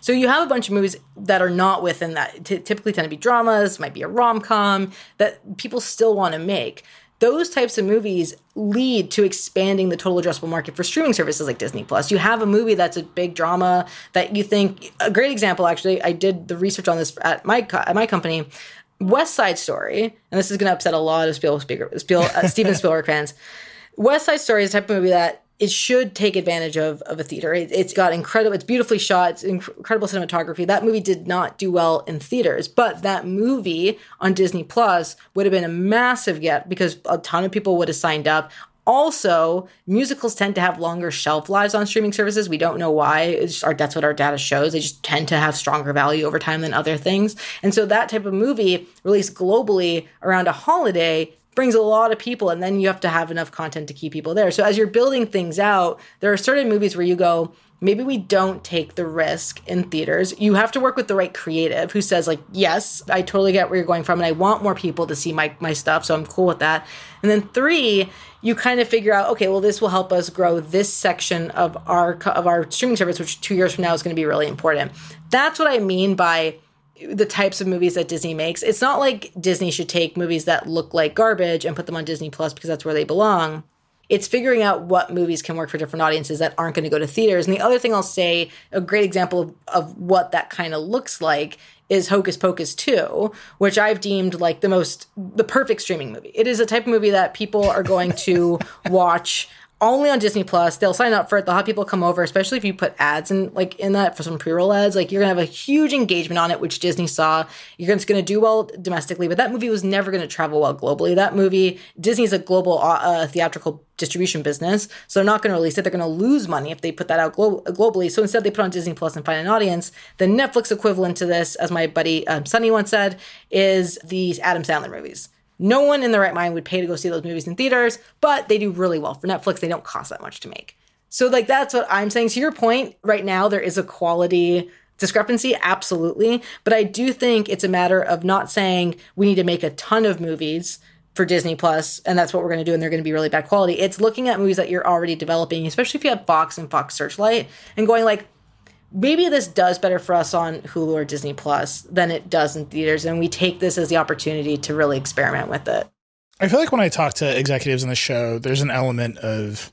So 0.00 0.12
you 0.12 0.28
have 0.28 0.44
a 0.44 0.48
bunch 0.48 0.68
of 0.68 0.74
movies 0.74 0.96
that 1.16 1.40
are 1.40 1.50
not 1.50 1.82
within 1.82 2.14
that. 2.14 2.44
T- 2.44 2.58
typically 2.58 2.92
tend 2.92 3.04
to 3.04 3.10
be 3.10 3.16
dramas, 3.16 3.78
might 3.78 3.94
be 3.94 4.02
a 4.02 4.08
rom 4.08 4.40
com 4.40 4.90
that 5.18 5.56
people 5.56 5.80
still 5.80 6.14
want 6.16 6.32
to 6.34 6.40
make. 6.40 6.82
Those 7.20 7.50
types 7.50 7.78
of 7.78 7.84
movies 7.84 8.34
lead 8.56 9.12
to 9.12 9.22
expanding 9.22 9.90
the 9.90 9.96
total 9.96 10.20
addressable 10.20 10.48
market 10.48 10.74
for 10.74 10.82
streaming 10.82 11.12
services 11.12 11.46
like 11.46 11.58
Disney 11.58 11.84
Plus. 11.84 12.10
You 12.10 12.18
have 12.18 12.42
a 12.42 12.46
movie 12.46 12.74
that's 12.74 12.96
a 12.96 13.04
big 13.04 13.36
drama 13.36 13.86
that 14.12 14.34
you 14.34 14.42
think 14.42 14.92
a 14.98 15.08
great 15.08 15.30
example. 15.30 15.68
Actually, 15.68 16.02
I 16.02 16.10
did 16.10 16.48
the 16.48 16.56
research 16.56 16.88
on 16.88 16.96
this 16.96 17.16
at 17.22 17.44
my 17.44 17.64
at 17.72 17.94
my 17.94 18.08
company. 18.08 18.44
West 19.02 19.34
Side 19.34 19.58
Story, 19.58 20.04
and 20.04 20.38
this 20.38 20.50
is 20.50 20.56
going 20.56 20.68
to 20.68 20.74
upset 20.74 20.94
a 20.94 20.98
lot 20.98 21.28
of 21.28 21.34
Spiel, 21.34 21.58
Spiel, 21.60 21.88
Spiel, 21.96 22.22
uh, 22.22 22.46
Steven 22.48 22.74
Spielberg 22.76 23.06
fans. 23.06 23.34
West 23.96 24.26
Side 24.26 24.40
Story 24.40 24.64
is 24.64 24.72
the 24.72 24.80
type 24.80 24.90
of 24.90 24.96
movie 24.96 25.10
that 25.10 25.42
it 25.58 25.70
should 25.70 26.14
take 26.16 26.34
advantage 26.34 26.76
of 26.76 27.02
of 27.02 27.20
a 27.20 27.22
theater. 27.22 27.54
It, 27.54 27.70
has 27.70 27.92
got 27.92 28.12
incredible, 28.12 28.54
it's 28.54 28.64
beautifully 28.64 28.98
shot, 28.98 29.30
it's 29.30 29.44
inc- 29.44 29.76
incredible 29.76 30.08
cinematography. 30.08 30.66
That 30.66 30.84
movie 30.84 31.00
did 31.00 31.26
not 31.26 31.56
do 31.58 31.70
well 31.70 32.00
in 32.00 32.18
theaters, 32.18 32.66
but 32.66 33.02
that 33.02 33.26
movie 33.26 33.98
on 34.20 34.34
Disney 34.34 34.64
Plus 34.64 35.14
would 35.34 35.46
have 35.46 35.52
been 35.52 35.64
a 35.64 35.68
massive 35.68 36.40
get 36.40 36.68
because 36.68 36.98
a 37.08 37.18
ton 37.18 37.44
of 37.44 37.52
people 37.52 37.76
would 37.76 37.88
have 37.88 37.96
signed 37.96 38.26
up 38.26 38.50
Also, 38.86 39.68
musicals 39.86 40.34
tend 40.34 40.56
to 40.56 40.60
have 40.60 40.80
longer 40.80 41.10
shelf 41.10 41.48
lives 41.48 41.74
on 41.74 41.86
streaming 41.86 42.12
services. 42.12 42.48
We 42.48 42.58
don't 42.58 42.78
know 42.78 42.90
why. 42.90 43.22
It's 43.22 43.62
our, 43.62 43.74
that's 43.74 43.94
what 43.94 44.04
our 44.04 44.12
data 44.12 44.38
shows. 44.38 44.72
They 44.72 44.80
just 44.80 45.02
tend 45.04 45.28
to 45.28 45.36
have 45.36 45.54
stronger 45.54 45.92
value 45.92 46.24
over 46.24 46.38
time 46.38 46.62
than 46.62 46.74
other 46.74 46.96
things. 46.96 47.36
And 47.62 47.72
so 47.72 47.86
that 47.86 48.08
type 48.08 48.26
of 48.26 48.34
movie 48.34 48.88
released 49.04 49.34
globally 49.34 50.08
around 50.22 50.48
a 50.48 50.52
holiday 50.52 51.32
brings 51.54 51.74
a 51.74 51.82
lot 51.82 52.12
of 52.12 52.18
people 52.18 52.48
and 52.48 52.62
then 52.62 52.80
you 52.80 52.86
have 52.86 53.00
to 53.00 53.08
have 53.08 53.30
enough 53.30 53.50
content 53.50 53.86
to 53.88 53.94
keep 53.94 54.12
people 54.12 54.34
there. 54.34 54.50
So 54.50 54.64
as 54.64 54.76
you're 54.76 54.86
building 54.86 55.26
things 55.26 55.58
out, 55.58 56.00
there 56.20 56.32
are 56.32 56.36
certain 56.36 56.68
movies 56.68 56.96
where 56.96 57.04
you 57.04 57.14
go, 57.14 57.52
maybe 57.82 58.02
we 58.02 58.16
don't 58.16 58.64
take 58.64 58.94
the 58.94 59.06
risk 59.06 59.60
in 59.66 59.84
theaters. 59.90 60.38
You 60.40 60.54
have 60.54 60.72
to 60.72 60.80
work 60.80 60.96
with 60.96 61.08
the 61.08 61.14
right 61.14 61.34
creative 61.34 61.92
who 61.92 62.00
says 62.00 62.26
like, 62.26 62.40
"Yes, 62.52 63.02
I 63.10 63.20
totally 63.20 63.52
get 63.52 63.68
where 63.68 63.76
you're 63.76 63.86
going 63.86 64.04
from 64.04 64.20
and 64.20 64.26
I 64.26 64.32
want 64.32 64.62
more 64.62 64.74
people 64.74 65.06
to 65.08 65.16
see 65.16 65.32
my 65.32 65.54
my 65.60 65.74
stuff, 65.74 66.04
so 66.04 66.14
I'm 66.14 66.24
cool 66.24 66.46
with 66.46 66.60
that." 66.60 66.86
And 67.22 67.30
then 67.30 67.42
3, 67.48 68.08
you 68.42 68.54
kind 68.54 68.80
of 68.80 68.88
figure 68.88 69.14
out, 69.14 69.30
okay, 69.30 69.48
well 69.48 69.60
this 69.60 69.80
will 69.80 69.88
help 69.88 70.12
us 70.12 70.28
grow 70.28 70.60
this 70.60 70.92
section 70.92 71.50
of 71.52 71.76
our 71.88 72.18
of 72.26 72.46
our 72.46 72.70
streaming 72.70 72.96
service 72.96 73.18
which 73.18 73.40
2 73.40 73.54
years 73.54 73.74
from 73.74 73.82
now 73.82 73.94
is 73.94 74.02
going 74.02 74.14
to 74.14 74.20
be 74.20 74.26
really 74.26 74.48
important. 74.48 74.92
That's 75.30 75.58
what 75.58 75.68
I 75.68 75.78
mean 75.78 76.14
by 76.14 76.56
the 77.10 77.26
types 77.26 77.60
of 77.60 77.66
movies 77.66 77.94
that 77.94 78.06
Disney 78.06 78.34
makes. 78.34 78.62
It's 78.62 78.80
not 78.80 78.98
like 78.98 79.32
Disney 79.40 79.70
should 79.70 79.88
take 79.88 80.16
movies 80.16 80.44
that 80.44 80.68
look 80.68 80.92
like 80.92 81.14
garbage 81.14 81.64
and 81.64 81.74
put 81.74 81.86
them 81.86 81.96
on 81.96 82.04
Disney 82.04 82.30
Plus 82.30 82.52
because 82.52 82.68
that's 82.68 82.84
where 82.84 82.94
they 82.94 83.04
belong 83.04 83.64
it's 84.12 84.28
figuring 84.28 84.62
out 84.62 84.82
what 84.82 85.10
movies 85.10 85.40
can 85.40 85.56
work 85.56 85.70
for 85.70 85.78
different 85.78 86.02
audiences 86.02 86.38
that 86.38 86.52
aren't 86.58 86.74
going 86.74 86.84
to 86.84 86.90
go 86.90 86.98
to 86.98 87.06
theaters. 87.06 87.46
And 87.46 87.56
the 87.56 87.62
other 87.62 87.78
thing 87.78 87.94
I'll 87.94 88.02
say, 88.02 88.50
a 88.70 88.78
great 88.78 89.04
example 89.04 89.40
of, 89.40 89.54
of 89.68 89.98
what 89.98 90.32
that 90.32 90.50
kind 90.50 90.74
of 90.74 90.82
looks 90.82 91.22
like 91.22 91.56
is 91.88 92.08
Hocus 92.08 92.36
Pocus 92.36 92.74
2, 92.74 93.32
which 93.58 93.78
I've 93.78 94.00
deemed 94.00 94.40
like 94.40 94.60
the 94.60 94.68
most 94.68 95.08
the 95.16 95.44
perfect 95.44 95.82
streaming 95.82 96.12
movie. 96.12 96.32
It 96.34 96.46
is 96.46 96.60
a 96.60 96.66
type 96.66 96.82
of 96.82 96.88
movie 96.88 97.10
that 97.10 97.34
people 97.34 97.68
are 97.68 97.82
going 97.82 98.12
to 98.12 98.58
watch 98.88 99.48
only 99.82 100.08
on 100.08 100.20
Disney 100.20 100.44
Plus. 100.44 100.76
They'll 100.76 100.94
sign 100.94 101.12
up 101.12 101.28
for 101.28 101.36
it. 101.38 101.44
They'll 101.44 101.56
have 101.56 101.66
people 101.66 101.84
come 101.84 102.02
over, 102.02 102.22
especially 102.22 102.56
if 102.56 102.64
you 102.64 102.72
put 102.72 102.94
ads 102.98 103.30
in 103.30 103.52
like 103.52 103.78
in 103.80 103.92
that 103.92 104.16
for 104.16 104.22
some 104.22 104.38
pre-roll 104.38 104.72
ads. 104.72 104.94
Like 104.94 105.10
you're 105.10 105.20
gonna 105.20 105.34
have 105.34 105.38
a 105.38 105.44
huge 105.44 105.92
engagement 105.92 106.38
on 106.38 106.50
it, 106.50 106.60
which 106.60 106.78
Disney 106.78 107.08
saw. 107.08 107.44
You're 107.76 107.94
just 107.94 108.06
gonna 108.06 108.22
do 108.22 108.40
well 108.40 108.70
domestically, 108.80 109.28
but 109.28 109.36
that 109.36 109.50
movie 109.50 109.68
was 109.68 109.82
never 109.82 110.10
gonna 110.10 110.28
travel 110.28 110.60
well 110.60 110.74
globally. 110.74 111.14
That 111.16 111.34
movie, 111.34 111.80
Disney's 112.00 112.32
a 112.32 112.38
global 112.38 112.78
uh, 112.78 113.00
uh 113.02 113.26
theatrical 113.26 113.84
distribution 113.96 114.42
business, 114.42 114.88
so 115.08 115.18
they're 115.20 115.24
not 115.24 115.42
gonna 115.42 115.54
release 115.54 115.76
it. 115.76 115.82
They're 115.82 115.90
gonna 115.90 116.06
lose 116.06 116.46
money 116.46 116.70
if 116.70 116.80
they 116.80 116.92
put 116.92 117.08
that 117.08 117.18
out 117.18 117.34
glo- 117.34 117.62
globally. 117.62 118.10
So 118.10 118.22
instead, 118.22 118.44
they 118.44 118.50
put 118.50 118.64
on 118.64 118.70
Disney 118.70 118.94
Plus 118.94 119.16
and 119.16 119.26
find 119.26 119.40
an 119.40 119.48
audience. 119.48 119.90
The 120.18 120.26
Netflix 120.26 120.70
equivalent 120.70 121.16
to 121.18 121.26
this, 121.26 121.56
as 121.56 121.72
my 121.72 121.88
buddy 121.88 122.26
um, 122.28 122.46
Sunny 122.46 122.70
once 122.70 122.90
said, 122.90 123.18
is 123.50 123.98
these 124.04 124.38
Adam 124.38 124.62
Sandler 124.62 124.90
movies. 124.90 125.28
No 125.58 125.82
one 125.82 126.02
in 126.02 126.12
the 126.12 126.20
right 126.20 126.34
mind 126.34 126.54
would 126.54 126.64
pay 126.64 126.80
to 126.80 126.86
go 126.86 126.96
see 126.96 127.08
those 127.08 127.24
movies 127.24 127.46
in 127.46 127.56
theaters, 127.56 127.98
but 128.20 128.48
they 128.48 128.58
do 128.58 128.70
really 128.70 128.98
well 128.98 129.14
for 129.14 129.28
Netflix. 129.28 129.60
They 129.60 129.68
don't 129.68 129.84
cost 129.84 130.10
that 130.10 130.20
much 130.20 130.40
to 130.40 130.48
make. 130.48 130.76
So, 131.08 131.28
like, 131.28 131.46
that's 131.46 131.74
what 131.74 131.86
I'm 131.90 132.10
saying. 132.10 132.30
To 132.30 132.40
your 132.40 132.52
point, 132.52 132.96
right 133.02 133.24
now, 133.24 133.46
there 133.48 133.60
is 133.60 133.76
a 133.76 133.82
quality 133.82 134.70
discrepancy, 134.98 135.54
absolutely. 135.62 136.42
But 136.64 136.72
I 136.72 136.84
do 136.84 137.12
think 137.12 137.48
it's 137.48 137.64
a 137.64 137.68
matter 137.68 138.00
of 138.00 138.24
not 138.24 138.50
saying 138.50 138.96
we 139.14 139.26
need 139.26 139.34
to 139.34 139.44
make 139.44 139.62
a 139.62 139.70
ton 139.70 140.06
of 140.06 140.20
movies 140.20 140.78
for 141.14 141.26
Disney 141.26 141.54
Plus, 141.54 141.98
and 142.00 142.18
that's 142.18 142.32
what 142.32 142.42
we're 142.42 142.48
going 142.48 142.64
to 142.64 142.64
do, 142.64 142.72
and 142.72 142.82
they're 142.82 142.88
going 142.88 143.02
to 143.02 143.04
be 143.04 143.12
really 143.12 143.28
bad 143.28 143.46
quality. 143.46 143.74
It's 143.74 144.00
looking 144.00 144.28
at 144.28 144.38
movies 144.38 144.56
that 144.56 144.70
you're 144.70 144.86
already 144.86 145.14
developing, 145.14 145.66
especially 145.66 145.98
if 145.98 146.04
you 146.04 146.10
have 146.10 146.24
Fox 146.24 146.56
and 146.56 146.70
Fox 146.70 146.94
Searchlight, 146.94 147.48
and 147.76 147.86
going 147.86 148.04
like, 148.04 148.26
maybe 148.92 149.28
this 149.28 149.46
does 149.46 149.78
better 149.78 149.98
for 149.98 150.14
us 150.14 150.34
on 150.34 150.60
Hulu 150.62 150.92
or 150.92 151.04
Disney 151.04 151.34
Plus 151.34 151.82
than 151.82 152.10
it 152.10 152.28
does 152.30 152.56
in 152.56 152.66
theaters, 152.66 153.04
and 153.04 153.18
we 153.18 153.28
take 153.28 153.60
this 153.60 153.78
as 153.78 153.88
the 153.88 153.96
opportunity 153.96 154.56
to 154.58 154.74
really 154.74 154.96
experiment 154.96 155.48
with 155.48 155.66
it. 155.68 155.88
I 156.40 156.48
feel 156.48 156.58
like 156.58 156.72
when 156.72 156.80
I 156.80 156.88
talk 156.88 157.14
to 157.14 157.38
executives 157.38 157.82
in 157.82 157.88
the 157.88 157.94
show, 157.94 158.38
there's 158.38 158.62
an 158.62 158.70
element 158.70 159.18
of 159.18 159.72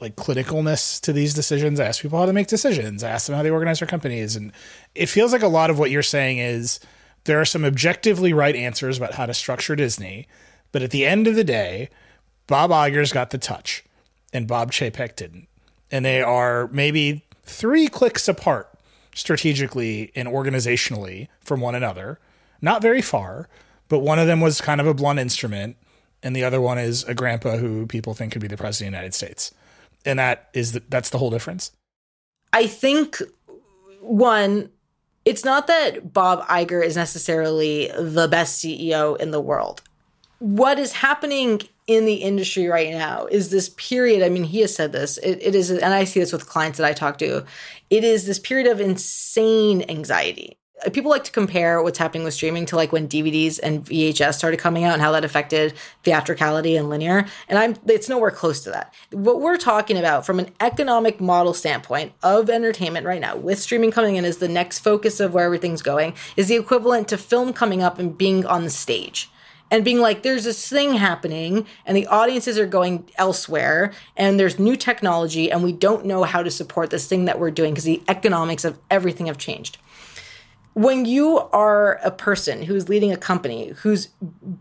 like 0.00 0.16
clinicalness 0.16 1.00
to 1.02 1.12
these 1.12 1.34
decisions. 1.34 1.78
I 1.78 1.86
ask 1.86 2.00
people 2.00 2.18
how 2.18 2.26
to 2.26 2.32
make 2.32 2.46
decisions. 2.46 3.04
I 3.04 3.10
ask 3.10 3.26
them 3.26 3.36
how 3.36 3.42
they 3.42 3.50
organize 3.50 3.80
their 3.80 3.88
companies, 3.88 4.36
and 4.36 4.52
it 4.94 5.06
feels 5.06 5.32
like 5.32 5.42
a 5.42 5.48
lot 5.48 5.70
of 5.70 5.78
what 5.78 5.90
you're 5.90 6.02
saying 6.02 6.38
is 6.38 6.80
there 7.24 7.40
are 7.40 7.44
some 7.44 7.64
objectively 7.64 8.32
right 8.32 8.56
answers 8.56 8.96
about 8.96 9.14
how 9.14 9.26
to 9.26 9.34
structure 9.34 9.76
Disney, 9.76 10.26
but 10.72 10.82
at 10.82 10.90
the 10.90 11.04
end 11.04 11.26
of 11.26 11.34
the 11.34 11.44
day, 11.44 11.90
Bob 12.46 12.70
Iger's 12.70 13.12
got 13.12 13.30
the 13.30 13.38
touch, 13.38 13.84
and 14.32 14.48
Bob 14.48 14.72
Chapek 14.72 15.16
didn't, 15.16 15.48
and 15.90 16.04
they 16.04 16.22
are 16.22 16.68
maybe 16.68 17.24
three 17.50 17.88
clicks 17.88 18.28
apart 18.28 18.68
strategically 19.14 20.12
and 20.14 20.28
organizationally 20.28 21.28
from 21.40 21.60
one 21.60 21.74
another. 21.74 22.18
Not 22.62 22.82
very 22.82 23.02
far, 23.02 23.48
but 23.88 24.00
one 24.00 24.18
of 24.18 24.26
them 24.26 24.40
was 24.40 24.60
kind 24.60 24.80
of 24.80 24.86
a 24.86 24.94
blunt 24.94 25.18
instrument, 25.18 25.76
and 26.22 26.36
the 26.36 26.44
other 26.44 26.60
one 26.60 26.78
is 26.78 27.04
a 27.04 27.14
grandpa 27.14 27.56
who 27.56 27.86
people 27.86 28.14
think 28.14 28.32
could 28.32 28.42
be 28.42 28.48
the 28.48 28.56
president 28.56 28.88
of 28.88 28.92
the 28.92 28.96
United 28.98 29.14
States. 29.14 29.52
And 30.04 30.18
that 30.18 30.48
is 30.54 30.72
the, 30.72 30.82
that's 30.88 31.10
the 31.10 31.18
whole 31.18 31.30
difference. 31.30 31.72
I 32.52 32.66
think 32.66 33.20
one, 34.00 34.70
it's 35.24 35.44
not 35.44 35.66
that 35.66 36.12
Bob 36.12 36.46
Iger 36.46 36.84
is 36.84 36.96
necessarily 36.96 37.90
the 37.98 38.28
best 38.28 38.62
CEO 38.62 39.18
in 39.18 39.30
the 39.30 39.40
world. 39.40 39.82
What 40.40 40.78
is 40.78 40.92
happening 40.92 41.60
in 41.86 42.06
the 42.06 42.14
industry 42.14 42.66
right 42.66 42.92
now 42.92 43.26
is 43.26 43.50
this 43.50 43.68
period. 43.76 44.22
I 44.22 44.30
mean, 44.30 44.44
he 44.44 44.60
has 44.60 44.74
said 44.74 44.90
this. 44.90 45.18
It, 45.18 45.38
it 45.42 45.54
is, 45.54 45.70
and 45.70 45.92
I 45.92 46.04
see 46.04 46.18
this 46.18 46.32
with 46.32 46.48
clients 46.48 46.78
that 46.78 46.86
I 46.86 46.94
talk 46.94 47.18
to. 47.18 47.44
It 47.90 48.04
is 48.04 48.24
this 48.24 48.38
period 48.38 48.66
of 48.66 48.80
insane 48.80 49.84
anxiety. 49.90 50.56
People 50.94 51.10
like 51.10 51.24
to 51.24 51.30
compare 51.30 51.82
what's 51.82 51.98
happening 51.98 52.24
with 52.24 52.32
streaming 52.32 52.64
to 52.66 52.76
like 52.76 52.90
when 52.90 53.06
DVDs 53.06 53.60
and 53.62 53.84
VHS 53.84 54.32
started 54.32 54.58
coming 54.58 54.84
out 54.84 54.94
and 54.94 55.02
how 55.02 55.12
that 55.12 55.26
affected 55.26 55.74
theatricality 56.04 56.74
and 56.74 56.88
linear. 56.88 57.26
And 57.50 57.58
I'm 57.58 57.76
it's 57.86 58.08
nowhere 58.08 58.30
close 58.30 58.64
to 58.64 58.70
that. 58.70 58.94
What 59.10 59.42
we're 59.42 59.58
talking 59.58 59.98
about 59.98 60.24
from 60.24 60.38
an 60.38 60.48
economic 60.60 61.20
model 61.20 61.52
standpoint 61.52 62.14
of 62.22 62.48
entertainment 62.48 63.04
right 63.04 63.20
now, 63.20 63.36
with 63.36 63.58
streaming 63.58 63.90
coming 63.90 64.16
in 64.16 64.24
as 64.24 64.38
the 64.38 64.48
next 64.48 64.78
focus 64.78 65.20
of 65.20 65.34
where 65.34 65.44
everything's 65.44 65.82
going, 65.82 66.14
is 66.34 66.48
the 66.48 66.56
equivalent 66.56 67.08
to 67.08 67.18
film 67.18 67.52
coming 67.52 67.82
up 67.82 67.98
and 67.98 68.16
being 68.16 68.46
on 68.46 68.64
the 68.64 68.70
stage 68.70 69.28
and 69.70 69.84
being 69.84 70.00
like, 70.00 70.22
there's 70.22 70.44
this 70.44 70.68
thing 70.68 70.94
happening 70.94 71.66
and 71.86 71.96
the 71.96 72.06
audiences 72.06 72.58
are 72.58 72.66
going 72.66 73.08
elsewhere 73.16 73.92
and 74.16 74.38
there's 74.38 74.58
new 74.58 74.76
technology 74.76 75.50
and 75.50 75.62
we 75.62 75.72
don't 75.72 76.04
know 76.04 76.24
how 76.24 76.42
to 76.42 76.50
support 76.50 76.90
this 76.90 77.06
thing 77.06 77.26
that 77.26 77.38
we're 77.38 77.50
doing 77.50 77.72
because 77.72 77.84
the 77.84 78.02
economics 78.08 78.64
of 78.64 78.78
everything 78.90 79.26
have 79.26 79.38
changed 79.38 79.78
when 80.80 81.04
you 81.04 81.38
are 81.52 82.00
a 82.02 82.10
person 82.10 82.62
who's 82.62 82.88
leading 82.88 83.12
a 83.12 83.16
company 83.18 83.74
whose 83.82 84.06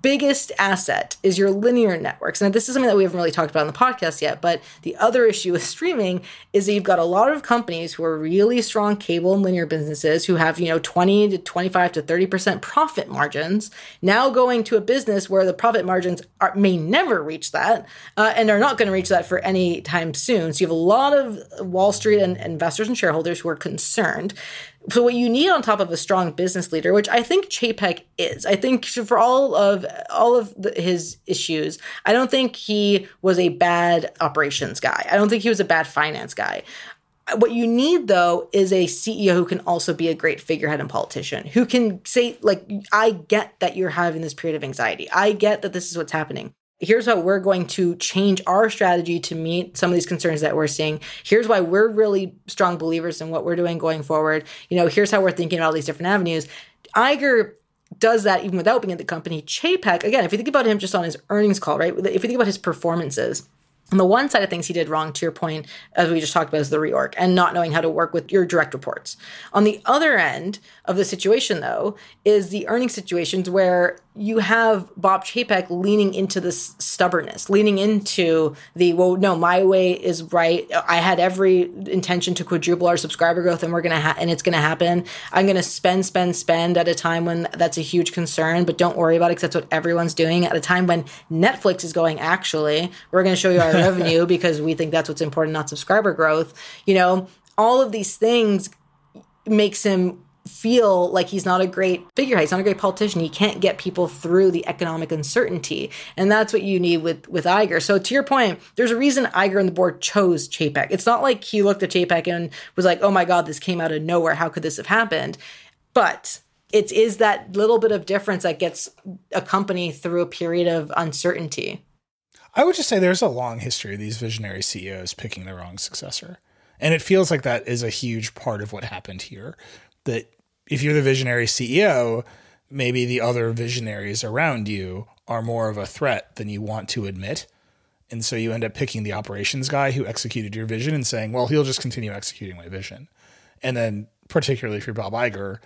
biggest 0.02 0.52
asset 0.60 1.16
is 1.24 1.38
your 1.38 1.50
linear 1.50 1.96
networks, 1.96 2.42
and 2.42 2.54
this 2.54 2.68
is 2.68 2.74
something 2.74 2.90
that 2.90 2.98
we 2.98 3.04
haven't 3.04 3.16
really 3.16 3.32
talked 3.32 3.50
about 3.50 3.62
on 3.62 3.68
the 3.68 3.72
podcast 3.72 4.22
yet, 4.22 4.42
but 4.42 4.62
the 4.82 4.98
other 4.98 5.26
issue 5.26 5.54
with 5.54 5.64
streaming 5.76 6.22
is 6.52 6.66
that 6.66 6.74
you've 6.74 6.84
got 6.84 7.00
a 7.00 7.06
lot 7.06 7.32
of 7.32 7.42
companies 7.42 7.94
who 7.94 8.04
are 8.04 8.18
really 8.18 8.62
strong 8.62 8.98
cable 8.98 9.34
and 9.34 9.44
linear 9.44 9.66
businesses 9.66 10.26
who 10.26 10.36
have, 10.36 10.60
you 10.60 10.68
know, 10.68 10.80
20 10.80 11.30
to 11.30 11.38
25 11.38 11.94
to 11.94 12.02
30% 12.02 12.62
profit 12.62 13.08
margins, 13.08 13.72
now 14.02 14.30
going 14.30 14.66
to 14.66 14.76
a 14.76 14.82
business 14.82 15.30
where 15.30 15.46
the 15.46 15.54
profit 15.54 15.86
margins 15.86 16.22
are, 16.42 16.54
may 16.54 16.76
never 16.76 17.24
reach 17.24 17.54
that 17.54 17.88
uh, 18.18 18.34
and 18.36 18.50
are 18.50 18.60
not 18.60 18.78
going 18.78 18.88
to 18.88 18.92
reach 18.92 19.08
that 19.08 19.26
for 19.26 19.40
any 19.40 19.80
time 19.80 20.14
soon. 20.14 20.52
So 20.52 20.60
you 20.60 20.68
have 20.68 20.76
a 20.76 20.80
lot 20.80 21.18
of 21.18 21.40
Wall 21.62 21.94
Street 21.94 22.20
and 22.20 22.36
investors 22.36 22.90
and 22.90 22.98
shareholders 22.98 23.40
who 23.40 23.48
are 23.48 23.56
concerned 23.56 24.34
so 24.90 25.04
what 25.04 25.14
you 25.14 25.30
need 25.30 25.50
on 25.50 25.62
top 25.62 25.80
of 25.80 25.92
a 25.92 25.98
strong 25.98 26.32
business 26.32 26.72
leader, 26.72 26.94
which 26.94 27.10
I 27.10 27.22
think 27.22 27.48
Chapek 27.48 28.04
is, 28.18 28.46
I 28.46 28.56
think 28.56 28.86
for 28.86 29.18
all 29.18 29.54
of 29.56 29.86
all 30.10 30.36
of 30.36 30.54
the, 30.56 30.72
his 30.72 31.18
issues, 31.26 31.80
I 32.06 32.14
don't 32.14 32.32
think 32.32 32.56
he 32.56 33.08
was 33.22 33.38
a 33.38 33.50
bad 33.50 34.12
operations 34.22 34.80
guy. 34.80 35.08
I 35.12 35.16
don't 35.16 35.30
think 35.30 35.44
he 35.44 35.50
was 35.50 35.60
a 35.60 35.66
bad 35.66 35.86
finance 35.86 36.34
guy. 36.34 36.64
What 37.36 37.52
you 37.52 37.68
need 37.68 38.08
though 38.08 38.50
is 38.54 38.72
a 38.74 38.86
CEO 38.86 39.34
who 39.34 39.46
can 39.46 39.60
also 39.62 39.94
be 39.94 40.08
a 40.08 40.16
great 40.16 40.42
figurehead 40.42 40.80
and 40.80 40.90
politician, 40.90 41.46
who 41.46 41.66
can 41.66 42.04
say 42.06 42.38
like, 42.42 42.66
I 42.92 43.12
get 43.12 43.60
that 43.60 43.76
you're 43.76 43.90
having 43.90 44.22
this 44.22 44.34
period 44.34 44.56
of 44.56 44.64
anxiety. 44.64 45.10
I 45.12 45.34
get 45.34 45.62
that 45.62 45.74
this 45.74 45.92
is 45.92 45.98
what's 45.98 46.12
happening 46.12 46.54
here's 46.80 47.06
how 47.06 47.20
we're 47.20 47.40
going 47.40 47.68
to 47.68 47.96
change 47.98 48.42
our 48.48 48.70
strategy 48.70 49.20
to 49.20 49.36
meet 49.36 49.78
some 49.78 49.90
of 49.90 49.94
these 49.94 50.06
concerns 50.06 50.42
that 50.42 50.56
we're 50.56 50.68
seeing. 50.68 51.00
Here's 51.24 51.48
why 51.48 51.60
we're 51.60 51.90
really 51.90 52.36
strong 52.48 52.78
believers 52.78 53.22
in 53.22 53.30
what 53.30 53.44
we're 53.44 53.56
doing 53.56 53.78
going 53.78 54.02
forward. 54.02 54.46
You 54.70 54.78
know, 54.78 54.88
here's 54.88 55.12
how 55.12 55.22
we're 55.22 55.32
thinking 55.32 55.60
about 55.60 55.68
all 55.68 55.74
these 55.74 55.86
different 55.86 56.08
avenues. 56.08 56.48
Iger 56.96 57.54
does 57.98 58.24
that 58.24 58.46
even 58.46 58.58
without 58.58 58.82
being 58.82 58.92
at 58.92 58.98
the 58.98 59.04
company. 59.04 59.42
Chapek, 59.42 60.04
again, 60.04 60.24
if 60.24 60.32
you 60.32 60.38
think 60.38 60.48
about 60.48 60.66
him 60.66 60.80
just 60.80 60.96
on 60.96 61.04
his 61.04 61.18
earnings 61.30 61.60
call, 61.60 61.78
right? 61.78 61.94
If 61.98 62.14
you 62.14 62.20
think 62.20 62.36
about 62.36 62.48
his 62.48 62.58
performances, 62.58 63.50
on 63.92 63.98
the 63.98 64.06
one 64.06 64.30
side 64.30 64.44
of 64.44 64.50
things 64.50 64.68
he 64.68 64.74
did 64.74 64.90
wrong 64.90 65.12
to 65.14 65.26
your 65.26 65.32
point 65.32 65.66
as 65.94 66.10
we 66.10 66.20
just 66.20 66.34
talked 66.34 66.50
about 66.50 66.62
is 66.62 66.70
the 66.70 66.78
reorg 66.78 67.14
and 67.18 67.34
not 67.36 67.54
knowing 67.54 67.72
how 67.72 67.82
to 67.82 67.90
work 67.90 68.14
with 68.14 68.32
your 68.32 68.46
direct 68.46 68.74
reports. 68.74 69.18
On 69.54 69.64
the 69.64 69.82
other 69.86 70.18
end 70.18 70.60
of 70.86 70.96
the 70.96 71.06
situation 71.06 71.62
though 71.62 71.96
is 72.26 72.50
the 72.50 72.68
earning 72.68 72.90
situations 72.90 73.50
where 73.50 73.98
you 74.16 74.40
have 74.40 74.90
bob 74.98 75.24
chapek 75.24 75.68
leaning 75.70 76.14
into 76.14 76.42
this 76.42 76.76
stubbornness 76.78 77.50
leaning 77.50 77.78
into 77.78 78.54
the 78.76 78.92
well 78.94 79.16
no 79.16 79.36
my 79.36 79.64
way 79.64 79.94
is 79.94 80.24
right. 80.34 80.70
I 80.88 80.98
had 80.98 81.20
every 81.20 81.64
intention 81.88 82.34
to 82.36 82.44
quadruple 82.44 82.88
our 82.88 82.98
subscriber 82.98 83.42
growth 83.42 83.64
and 83.64 83.72
we're 83.72 83.82
gonna 83.82 84.00
ha- 84.00 84.18
and 84.20 84.30
it's 84.30 84.42
gonna 84.42 84.58
happen. 84.58 85.06
I'm 85.32 85.48
gonna 85.48 85.64
spend 85.64 86.06
spend 86.06 86.36
spend 86.36 86.78
at 86.78 86.88
a 86.88 86.96
time 86.96 87.26
when 87.26 87.48
that's 87.54 87.78
a 87.78 87.82
huge 87.82 88.12
concern 88.12 88.66
but 88.66 88.78
don't 88.78 88.98
worry 88.98 89.16
about 89.16 89.28
it 89.28 89.36
because 89.36 89.44
that's 89.44 89.56
what 89.56 89.68
everyone's 89.72 90.14
doing. 90.14 90.46
At 90.46 90.56
a 90.56 90.60
time 90.60 90.86
when 90.88 91.06
netflix 91.32 91.84
is 91.84 91.94
going 91.94 92.20
actually 92.20 92.92
we're 93.12 93.24
gonna 93.24 93.36
show 93.36 93.52
you 93.52 93.62
our 93.62 93.72
revenue 93.84 94.26
because 94.26 94.62
we 94.62 94.74
think 94.74 94.92
that's 94.92 95.10
what's 95.10 95.22
important, 95.22 95.54
not 95.54 95.70
subscriber 95.70 96.14
growth. 96.14 96.54
You 96.86 96.96
know, 96.96 97.28
all 97.58 97.82
of 97.82 97.92
these 97.92 98.18
things 98.18 98.70
makes 99.46 99.84
him 99.84 100.24
feel 100.48 101.12
like 101.12 101.28
he's 101.28 101.46
not 101.46 101.62
a 101.62 101.68
great 101.68 102.06
figurehead. 102.16 102.42
He's 102.42 102.52
not 102.52 102.60
a 102.60 102.64
great 102.64 102.78
politician. 102.78 103.22
He 103.22 103.30
can't 103.30 103.62
get 103.62 103.78
people 103.78 104.08
through 104.08 104.52
the 104.52 104.66
economic 104.68 105.12
uncertainty. 105.12 105.92
And 106.18 106.32
that's 106.32 106.54
what 106.54 106.64
you 106.64 106.80
need 106.80 106.98
with, 106.98 107.28
with 107.28 107.46
Iger. 107.46 107.82
So 107.82 108.00
to 108.00 108.14
your 108.14 108.24
point, 108.24 108.60
there's 108.76 108.92
a 108.92 108.98
reason 108.98 109.26
Iger 109.26 109.60
and 109.60 109.70
the 109.70 109.74
board 109.74 110.02
chose 110.02 110.48
Chapek. 110.48 110.88
It's 110.90 111.06
not 111.06 111.22
like 111.22 111.44
he 111.44 111.62
looked 111.62 111.84
at 111.84 111.92
Chapek 111.92 112.28
and 112.28 112.50
was 112.76 112.86
like, 112.86 113.02
oh 113.02 113.12
my 113.12 113.26
God, 113.26 113.46
this 113.46 113.60
came 113.60 113.80
out 113.80 113.92
of 113.92 114.02
nowhere. 114.02 114.34
How 114.34 114.50
could 114.50 114.64
this 114.64 114.78
have 114.78 114.88
happened? 114.88 115.38
But 115.94 116.42
it 116.72 116.92
is 116.92 117.18
that 117.18 117.56
little 117.56 117.80
bit 117.80 117.92
of 117.92 118.06
difference 118.06 118.44
that 118.44 118.60
gets 118.60 118.90
a 119.34 119.42
company 119.42 119.92
through 119.92 120.22
a 120.22 120.28
period 120.28 120.68
of 120.68 120.92
uncertainty. 120.96 121.86
I 122.60 122.66
would 122.66 122.76
just 122.76 122.90
say 122.90 123.00
there's 123.00 123.22
a 123.22 123.30
long 123.30 123.60
history 123.60 123.94
of 123.94 124.02
these 124.02 124.18
visionary 124.18 124.62
CEOs 124.62 125.14
picking 125.14 125.46
the 125.46 125.54
wrong 125.54 125.78
successor. 125.78 126.40
And 126.78 126.94
it 126.94 127.02
feels 127.02 127.32
like 127.32 127.44
that 127.44 127.66
is 127.66 127.84
a 127.84 127.90
huge 127.90 128.36
part 128.36 128.62
of 128.62 128.74
what 128.74 128.84
happened 128.84 129.22
here. 129.22 129.56
That 130.04 130.30
if 130.70 130.84
you're 130.84 130.94
the 130.94 131.02
visionary 131.02 131.46
CEO, 131.46 132.26
maybe 132.70 133.06
the 133.06 133.22
other 133.22 133.52
visionaries 133.52 134.26
around 134.26 134.68
you 134.68 135.08
are 135.26 135.42
more 135.42 135.70
of 135.70 135.78
a 135.78 135.86
threat 135.86 136.36
than 136.36 136.50
you 136.50 136.62
want 136.62 136.90
to 136.90 137.06
admit. 137.06 137.48
And 138.12 138.26
so 138.26 138.36
you 138.36 138.52
end 138.52 138.66
up 138.66 138.74
picking 138.74 139.04
the 139.04 139.14
operations 139.14 139.70
guy 139.70 139.92
who 139.92 140.06
executed 140.06 140.54
your 140.54 140.66
vision 140.66 140.94
and 140.94 141.08
saying, 141.08 141.32
well, 141.32 141.48
he'll 141.48 141.64
just 141.64 141.80
continue 141.80 142.12
executing 142.12 142.58
my 142.58 142.68
vision. 142.68 143.08
And 143.64 143.78
then, 143.78 144.08
particularly 144.28 144.80
if 144.80 144.86
you're 144.86 144.94
Bob 144.94 145.14
Iger, 145.14 145.60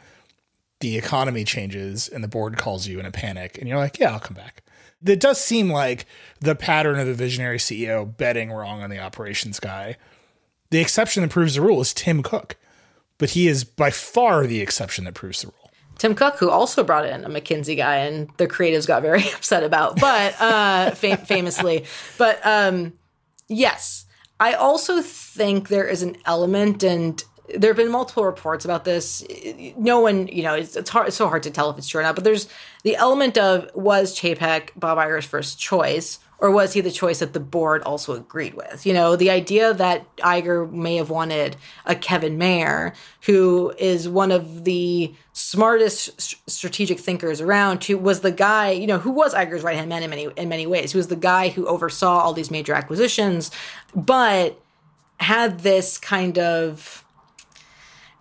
the 0.80 0.96
economy 1.00 1.44
changes 1.44 2.08
and 2.08 2.24
the 2.24 2.28
board 2.28 2.58
calls 2.58 2.86
you 2.86 3.00
in 3.00 3.08
a 3.08 3.12
panic 3.12 3.58
and 3.58 3.68
you're 3.68 3.80
like, 3.80 3.98
yeah, 3.98 4.12
I'll 4.12 4.20
come 4.20 4.36
back 4.36 4.62
it 5.06 5.20
does 5.20 5.40
seem 5.40 5.70
like 5.70 6.06
the 6.40 6.56
pattern 6.56 7.00
of 7.00 7.08
the 7.08 7.14
visionary 7.14 7.58
CEO 7.58 8.18
betting 8.18 8.52
wrong 8.52 8.82
on 8.82 8.90
the 8.90 9.00
operations 9.00 9.60
guy. 9.60 9.98
The 10.70 10.80
exception 10.80 11.22
that 11.22 11.30
proves 11.32 11.56
the 11.56 11.62
rule 11.62 11.82
is 11.82 11.94
Tim 11.94 12.24
Cook, 12.24 12.58
but 13.18 13.32
he 13.32 13.48
is 13.48 13.64
by 13.64 13.92
far 13.92 14.48
the 14.48 14.62
exception 14.62 15.06
that 15.06 15.14
proves 15.14 15.42
the 15.42 15.48
rule. 15.48 15.72
Tim 15.98 16.16
Cook, 16.16 16.38
who 16.38 16.50
also 16.50 16.84
brought 16.84 17.06
in 17.06 17.24
a 17.24 17.30
McKinsey 17.30 17.78
guy, 17.78 17.98
and 17.98 18.30
the 18.38 18.48
creatives 18.48 18.88
got 18.88 19.02
very 19.02 19.22
upset 19.36 19.64
about, 19.64 20.00
but 20.00 20.40
uh, 20.42 20.92
fam- 20.92 21.18
famously. 21.20 21.86
But 22.18 22.40
um, 22.46 22.94
yes, 23.48 24.06
I 24.40 24.54
also 24.54 25.02
think 25.02 25.70
there 25.70 25.88
is 25.88 26.02
an 26.02 26.18
element, 26.26 26.84
and 26.84 27.24
there 27.48 27.72
have 27.72 27.78
been 27.78 27.92
multiple 27.92 28.26
reports 28.26 28.64
about 28.64 28.86
this. 28.86 29.24
No 29.78 30.00
one, 30.00 30.28
you 30.28 30.44
know, 30.44 30.54
it's, 30.54 30.76
it's 30.76 30.90
hard. 30.90 31.08
It's 31.08 31.18
so 31.18 31.28
hard 31.28 31.44
to 31.44 31.52
tell 31.52 31.70
if 31.70 31.78
it's 31.78 31.88
true 31.88 32.00
or 32.00 32.04
not. 32.04 32.16
But 32.16 32.24
there's 32.24 32.48
the 32.84 32.96
element 32.96 33.38
of 33.38 33.70
was 33.76 34.18
Chapek 34.18 34.70
Bob 34.76 34.98
Iger's 34.98 35.26
first 35.26 35.60
choice, 35.60 36.20
or 36.40 36.52
was 36.52 36.74
he 36.74 36.82
the 36.82 36.92
choice 36.92 37.20
that 37.20 37.34
the 37.34 37.40
board 37.42 37.84
also 37.84 38.14
agreed 38.14 38.54
with? 38.54 38.86
You 38.86 38.94
know, 38.94 39.16
the 39.18 39.30
idea 39.30 39.74
that 39.74 40.16
Iger 40.18 40.72
may 40.72 40.96
have 40.96 41.10
wanted 41.10 41.58
a 41.86 41.96
Kevin 41.96 42.38
Mayer, 42.38 42.94
who 43.22 43.74
is 43.78 44.08
one 44.08 44.32
of 44.32 44.64
the 44.64 45.14
smartest 45.34 46.50
strategic 46.50 47.00
thinkers 47.00 47.42
around, 47.42 47.84
who 47.84 47.98
was 47.98 48.22
the 48.22 48.32
guy, 48.32 48.72
you 48.72 48.88
know, 48.88 49.00
who 49.00 49.12
was 49.12 49.34
Iger's 49.34 49.64
right 49.64 49.76
hand 49.76 49.90
man 49.90 50.04
in 50.04 50.10
many 50.10 50.30
in 50.38 50.48
many 50.48 50.66
ways. 50.66 50.94
He 50.94 50.98
was 50.98 51.08
the 51.08 51.18
guy 51.18 51.50
who 51.50 51.68
oversaw 51.68 52.20
all 52.20 52.34
these 52.34 52.52
major 52.52 52.74
acquisitions, 52.74 53.52
but 53.94 54.60
had 55.20 55.60
this 55.60 55.98
kind 55.98 56.38
of 56.38 57.03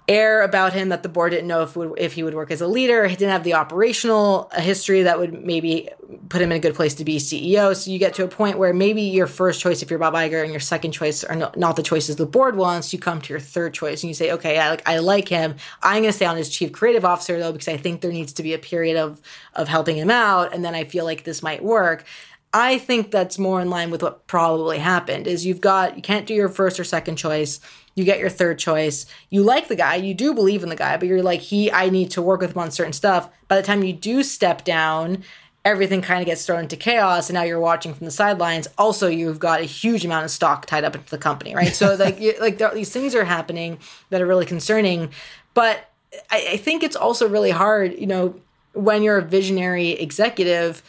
air 0.09 0.43
about 0.43 0.73
him 0.73 0.89
that 0.89 1.03
the 1.03 1.09
board 1.09 1.31
didn't 1.31 1.47
know 1.47 1.63
if 1.63 1.77
would, 1.77 1.93
if 1.97 2.15
he 2.15 2.23
would 2.23 2.35
work 2.35 2.51
as 2.51 2.61
a 2.61 2.67
leader. 2.67 3.07
He 3.07 3.15
didn't 3.15 3.33
have 3.33 3.45
the 3.45 3.55
operational 3.55 4.51
history 4.57 5.05
that 5.05 5.19
would 5.19 5.45
maybe 5.45 5.89
put 6.29 6.43
him 6.43 6.51
in 6.51 6.57
a 6.57 6.61
good 6.61 6.75
place 6.75 6.95
to 6.97 7.05
be 7.05 7.19
CEO. 7.19 7.75
So 7.77 7.91
you 7.91 7.99
get 7.99 8.15
to 8.15 8.25
a 8.25 8.29
point 8.29 8.59
where 8.59 8.75
maybe 8.75 9.03
your 9.03 9.27
first 9.27 9.61
choice, 9.61 9.81
if 9.83 9.91
you're 9.91 9.99
Bob 9.99 10.15
Iger, 10.15 10.43
and 10.43 10.51
your 10.51 10.61
second 10.61 10.93
choice 10.93 11.23
are 11.23 11.37
not, 11.37 11.57
not 11.57 11.77
the 11.77 11.83
choices 11.83 12.17
the 12.17 12.27
board 12.27 12.57
wants. 12.57 12.93
You 12.93 12.99
come 12.99 13.21
to 13.21 13.33
your 13.33 13.41
third 13.41 13.75
choice 13.75 14.03
and 14.03 14.09
you 14.09 14.15
say, 14.15 14.33
okay, 14.33 14.59
I 14.59 14.71
like 14.71 14.89
I 14.89 14.99
like 14.99 15.29
him. 15.29 15.55
I'm 15.83 16.03
going 16.03 16.11
to 16.11 16.13
stay 16.13 16.27
on 16.27 16.37
as 16.37 16.49
chief 16.49 16.73
creative 16.73 17.05
officer 17.05 17.39
though 17.39 17.53
because 17.53 17.69
I 17.69 17.77
think 17.77 18.01
there 18.01 18.13
needs 18.13 18.33
to 18.35 18.43
be 18.43 18.55
a 18.55 18.59
period 18.59 18.97
of 18.97 19.21
of 19.55 19.69
helping 19.69 19.97
him 19.97 20.11
out, 20.11 20.55
and 20.55 20.65
then 20.65 20.75
I 20.75 20.85
feel 20.85 21.05
like 21.05 21.25
this 21.25 21.43
might 21.43 21.63
work. 21.63 22.05
I 22.55 22.79
think 22.79 23.11
that's 23.11 23.39
more 23.39 23.61
in 23.61 23.71
line 23.71 23.91
with 23.91 24.03
what 24.03 24.27
probably 24.27 24.79
happened 24.79 25.27
is 25.27 25.47
you've 25.47 25.61
got 25.61 25.97
you 25.97 26.03
can't 26.03 26.27
do 26.27 26.35
your 26.35 26.49
first 26.49 26.79
or 26.79 26.85
second 26.85 27.17
choice. 27.17 27.61
You 27.95 28.05
get 28.05 28.19
your 28.19 28.31
third 28.31 28.59
choice. 28.59 29.07
You 29.31 29.43
like 29.43 29.69
the 29.69 29.77
guy. 29.77 29.97
You 29.97 30.15
do 30.15 30.35
believe 30.35 30.63
in 30.63 30.69
the 30.69 30.77
guy 30.77 30.97
but 30.97 31.09
you're 31.09 31.23
like 31.23 31.41
he 31.41 31.73
i 31.73 31.89
need 31.89 32.11
to 32.13 32.23
work 32.23 32.41
with 32.41 32.53
him 32.53 32.59
on 32.59 32.71
certain 32.71 32.93
stuff. 32.93 33.31
By 33.49 33.57
the 33.57 33.63
time 33.63 33.83
you 33.83 33.93
do 33.93 34.23
step 34.23 34.65
down 34.65 35.25
everything 35.65 36.03
kind 36.03 36.21
of 36.21 36.27
gets 36.27 36.45
thrown 36.45 36.65
into 36.65 36.77
chaos 36.77 37.31
and 37.31 37.35
now 37.35 37.43
you're 37.45 37.61
watching 37.61 37.95
from 37.95 38.05
the 38.05 38.11
sidelines. 38.11 38.67
Also 38.77 39.07
you've 39.09 39.39
got 39.39 39.61
a 39.61 39.65
huge 39.65 40.05
amount 40.05 40.25
of 40.25 40.31
stock 40.31 40.67
tied 40.67 40.83
up 40.85 40.97
into 40.97 41.09
the 41.09 41.19
company 41.19 41.55
right? 41.55 41.75
So 41.75 41.95
like 41.95 42.21
like 42.41 42.59
there, 42.59 42.75
these 42.75 42.91
things 42.91 43.15
are 43.15 43.25
happening 43.25 43.79
that 44.11 44.21
are 44.21 44.27
really 44.27 44.47
concerning. 44.47 45.11
But 45.55 45.89
I, 46.31 46.49
I 46.53 46.57
think 46.59 46.83
it's 46.83 46.97
also 46.97 47.27
really 47.27 47.51
hard 47.51 47.99
you 47.99 48.07
know 48.07 48.39
when 48.75 49.03
you're 49.03 49.19
a 49.19 49.23
visionary 49.23 49.91
executive 49.91 50.83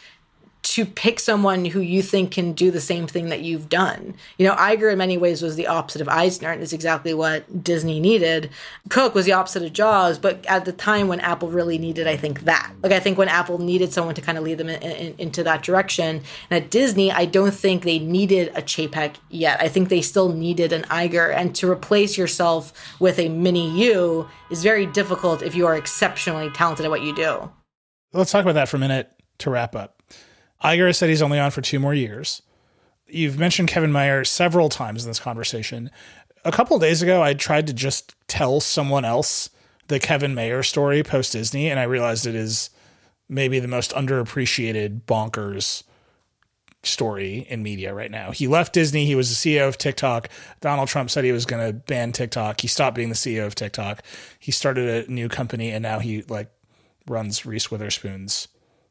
to 0.64 0.86
pick 0.86 1.20
someone 1.20 1.66
who 1.66 1.80
you 1.80 2.02
think 2.02 2.30
can 2.30 2.54
do 2.54 2.70
the 2.70 2.80
same 2.80 3.06
thing 3.06 3.28
that 3.28 3.42
you've 3.42 3.68
done. 3.68 4.14
You 4.38 4.48
know, 4.48 4.54
Iger 4.54 4.90
in 4.90 4.96
many 4.96 5.18
ways 5.18 5.42
was 5.42 5.56
the 5.56 5.66
opposite 5.66 6.00
of 6.00 6.08
Eisner 6.08 6.50
and 6.50 6.62
is 6.62 6.72
exactly 6.72 7.12
what 7.12 7.62
Disney 7.62 8.00
needed. 8.00 8.48
Cook 8.88 9.14
was 9.14 9.26
the 9.26 9.32
opposite 9.32 9.62
of 9.62 9.74
Jobs, 9.74 10.18
but 10.18 10.44
at 10.46 10.64
the 10.64 10.72
time 10.72 11.06
when 11.06 11.20
Apple 11.20 11.50
really 11.50 11.76
needed, 11.76 12.06
I 12.06 12.16
think 12.16 12.40
that. 12.42 12.72
Like, 12.82 12.92
I 12.92 12.98
think 12.98 13.18
when 13.18 13.28
Apple 13.28 13.58
needed 13.58 13.92
someone 13.92 14.14
to 14.14 14.22
kind 14.22 14.38
of 14.38 14.44
lead 14.44 14.56
them 14.56 14.70
in, 14.70 14.82
in, 14.82 15.14
into 15.18 15.44
that 15.44 15.62
direction. 15.62 16.22
And 16.50 16.64
at 16.64 16.70
Disney, 16.70 17.12
I 17.12 17.26
don't 17.26 17.54
think 17.54 17.84
they 17.84 17.98
needed 17.98 18.48
a 18.56 18.62
Chapek 18.62 19.16
yet. 19.28 19.60
I 19.60 19.68
think 19.68 19.90
they 19.90 20.00
still 20.00 20.32
needed 20.32 20.72
an 20.72 20.82
Iger. 20.84 21.34
And 21.34 21.54
to 21.56 21.70
replace 21.70 22.16
yourself 22.16 22.72
with 22.98 23.18
a 23.18 23.28
mini 23.28 23.70
you 23.70 24.28
is 24.50 24.62
very 24.62 24.86
difficult 24.86 25.42
if 25.42 25.54
you 25.54 25.66
are 25.66 25.76
exceptionally 25.76 26.48
talented 26.50 26.86
at 26.86 26.90
what 26.90 27.02
you 27.02 27.14
do. 27.14 27.50
Let's 28.14 28.32
talk 28.32 28.44
about 28.44 28.54
that 28.54 28.68
for 28.70 28.78
a 28.78 28.80
minute 28.80 29.10
to 29.38 29.50
wrap 29.50 29.76
up. 29.76 29.93
Iger 30.64 30.94
said 30.94 31.10
he's 31.10 31.22
only 31.22 31.38
on 31.38 31.50
for 31.50 31.60
two 31.60 31.78
more 31.78 31.94
years. 31.94 32.42
You've 33.06 33.38
mentioned 33.38 33.68
Kevin 33.68 33.92
Mayer 33.92 34.24
several 34.24 34.68
times 34.68 35.04
in 35.04 35.10
this 35.10 35.20
conversation. 35.20 35.90
A 36.44 36.52
couple 36.52 36.78
days 36.78 37.02
ago, 37.02 37.22
I 37.22 37.34
tried 37.34 37.66
to 37.66 37.74
just 37.74 38.14
tell 38.28 38.60
someone 38.60 39.04
else 39.04 39.50
the 39.88 40.00
Kevin 40.00 40.34
Mayer 40.34 40.62
story 40.62 41.02
post 41.02 41.32
Disney, 41.32 41.70
and 41.70 41.78
I 41.78 41.84
realized 41.84 42.26
it 42.26 42.34
is 42.34 42.70
maybe 43.28 43.60
the 43.60 43.68
most 43.68 43.92
underappreciated 43.92 45.02
bonkers 45.02 45.82
story 46.82 47.46
in 47.48 47.62
media 47.62 47.94
right 47.94 48.10
now. 48.10 48.30
He 48.30 48.46
left 48.46 48.72
Disney. 48.72 49.06
He 49.06 49.14
was 49.14 49.28
the 49.28 49.56
CEO 49.56 49.68
of 49.68 49.78
TikTok. 49.78 50.28
Donald 50.60 50.88
Trump 50.88 51.10
said 51.10 51.24
he 51.24 51.32
was 51.32 51.46
going 51.46 51.66
to 51.66 51.72
ban 51.72 52.12
TikTok. 52.12 52.60
He 52.60 52.68
stopped 52.68 52.96
being 52.96 53.08
the 53.08 53.14
CEO 53.14 53.46
of 53.46 53.54
TikTok. 53.54 54.02
He 54.38 54.52
started 54.52 55.08
a 55.08 55.10
new 55.10 55.28
company, 55.28 55.70
and 55.70 55.82
now 55.82 55.98
he 55.98 56.22
like 56.22 56.50
runs 57.06 57.44
Reese 57.44 57.70
Witherspoon's 57.70 58.48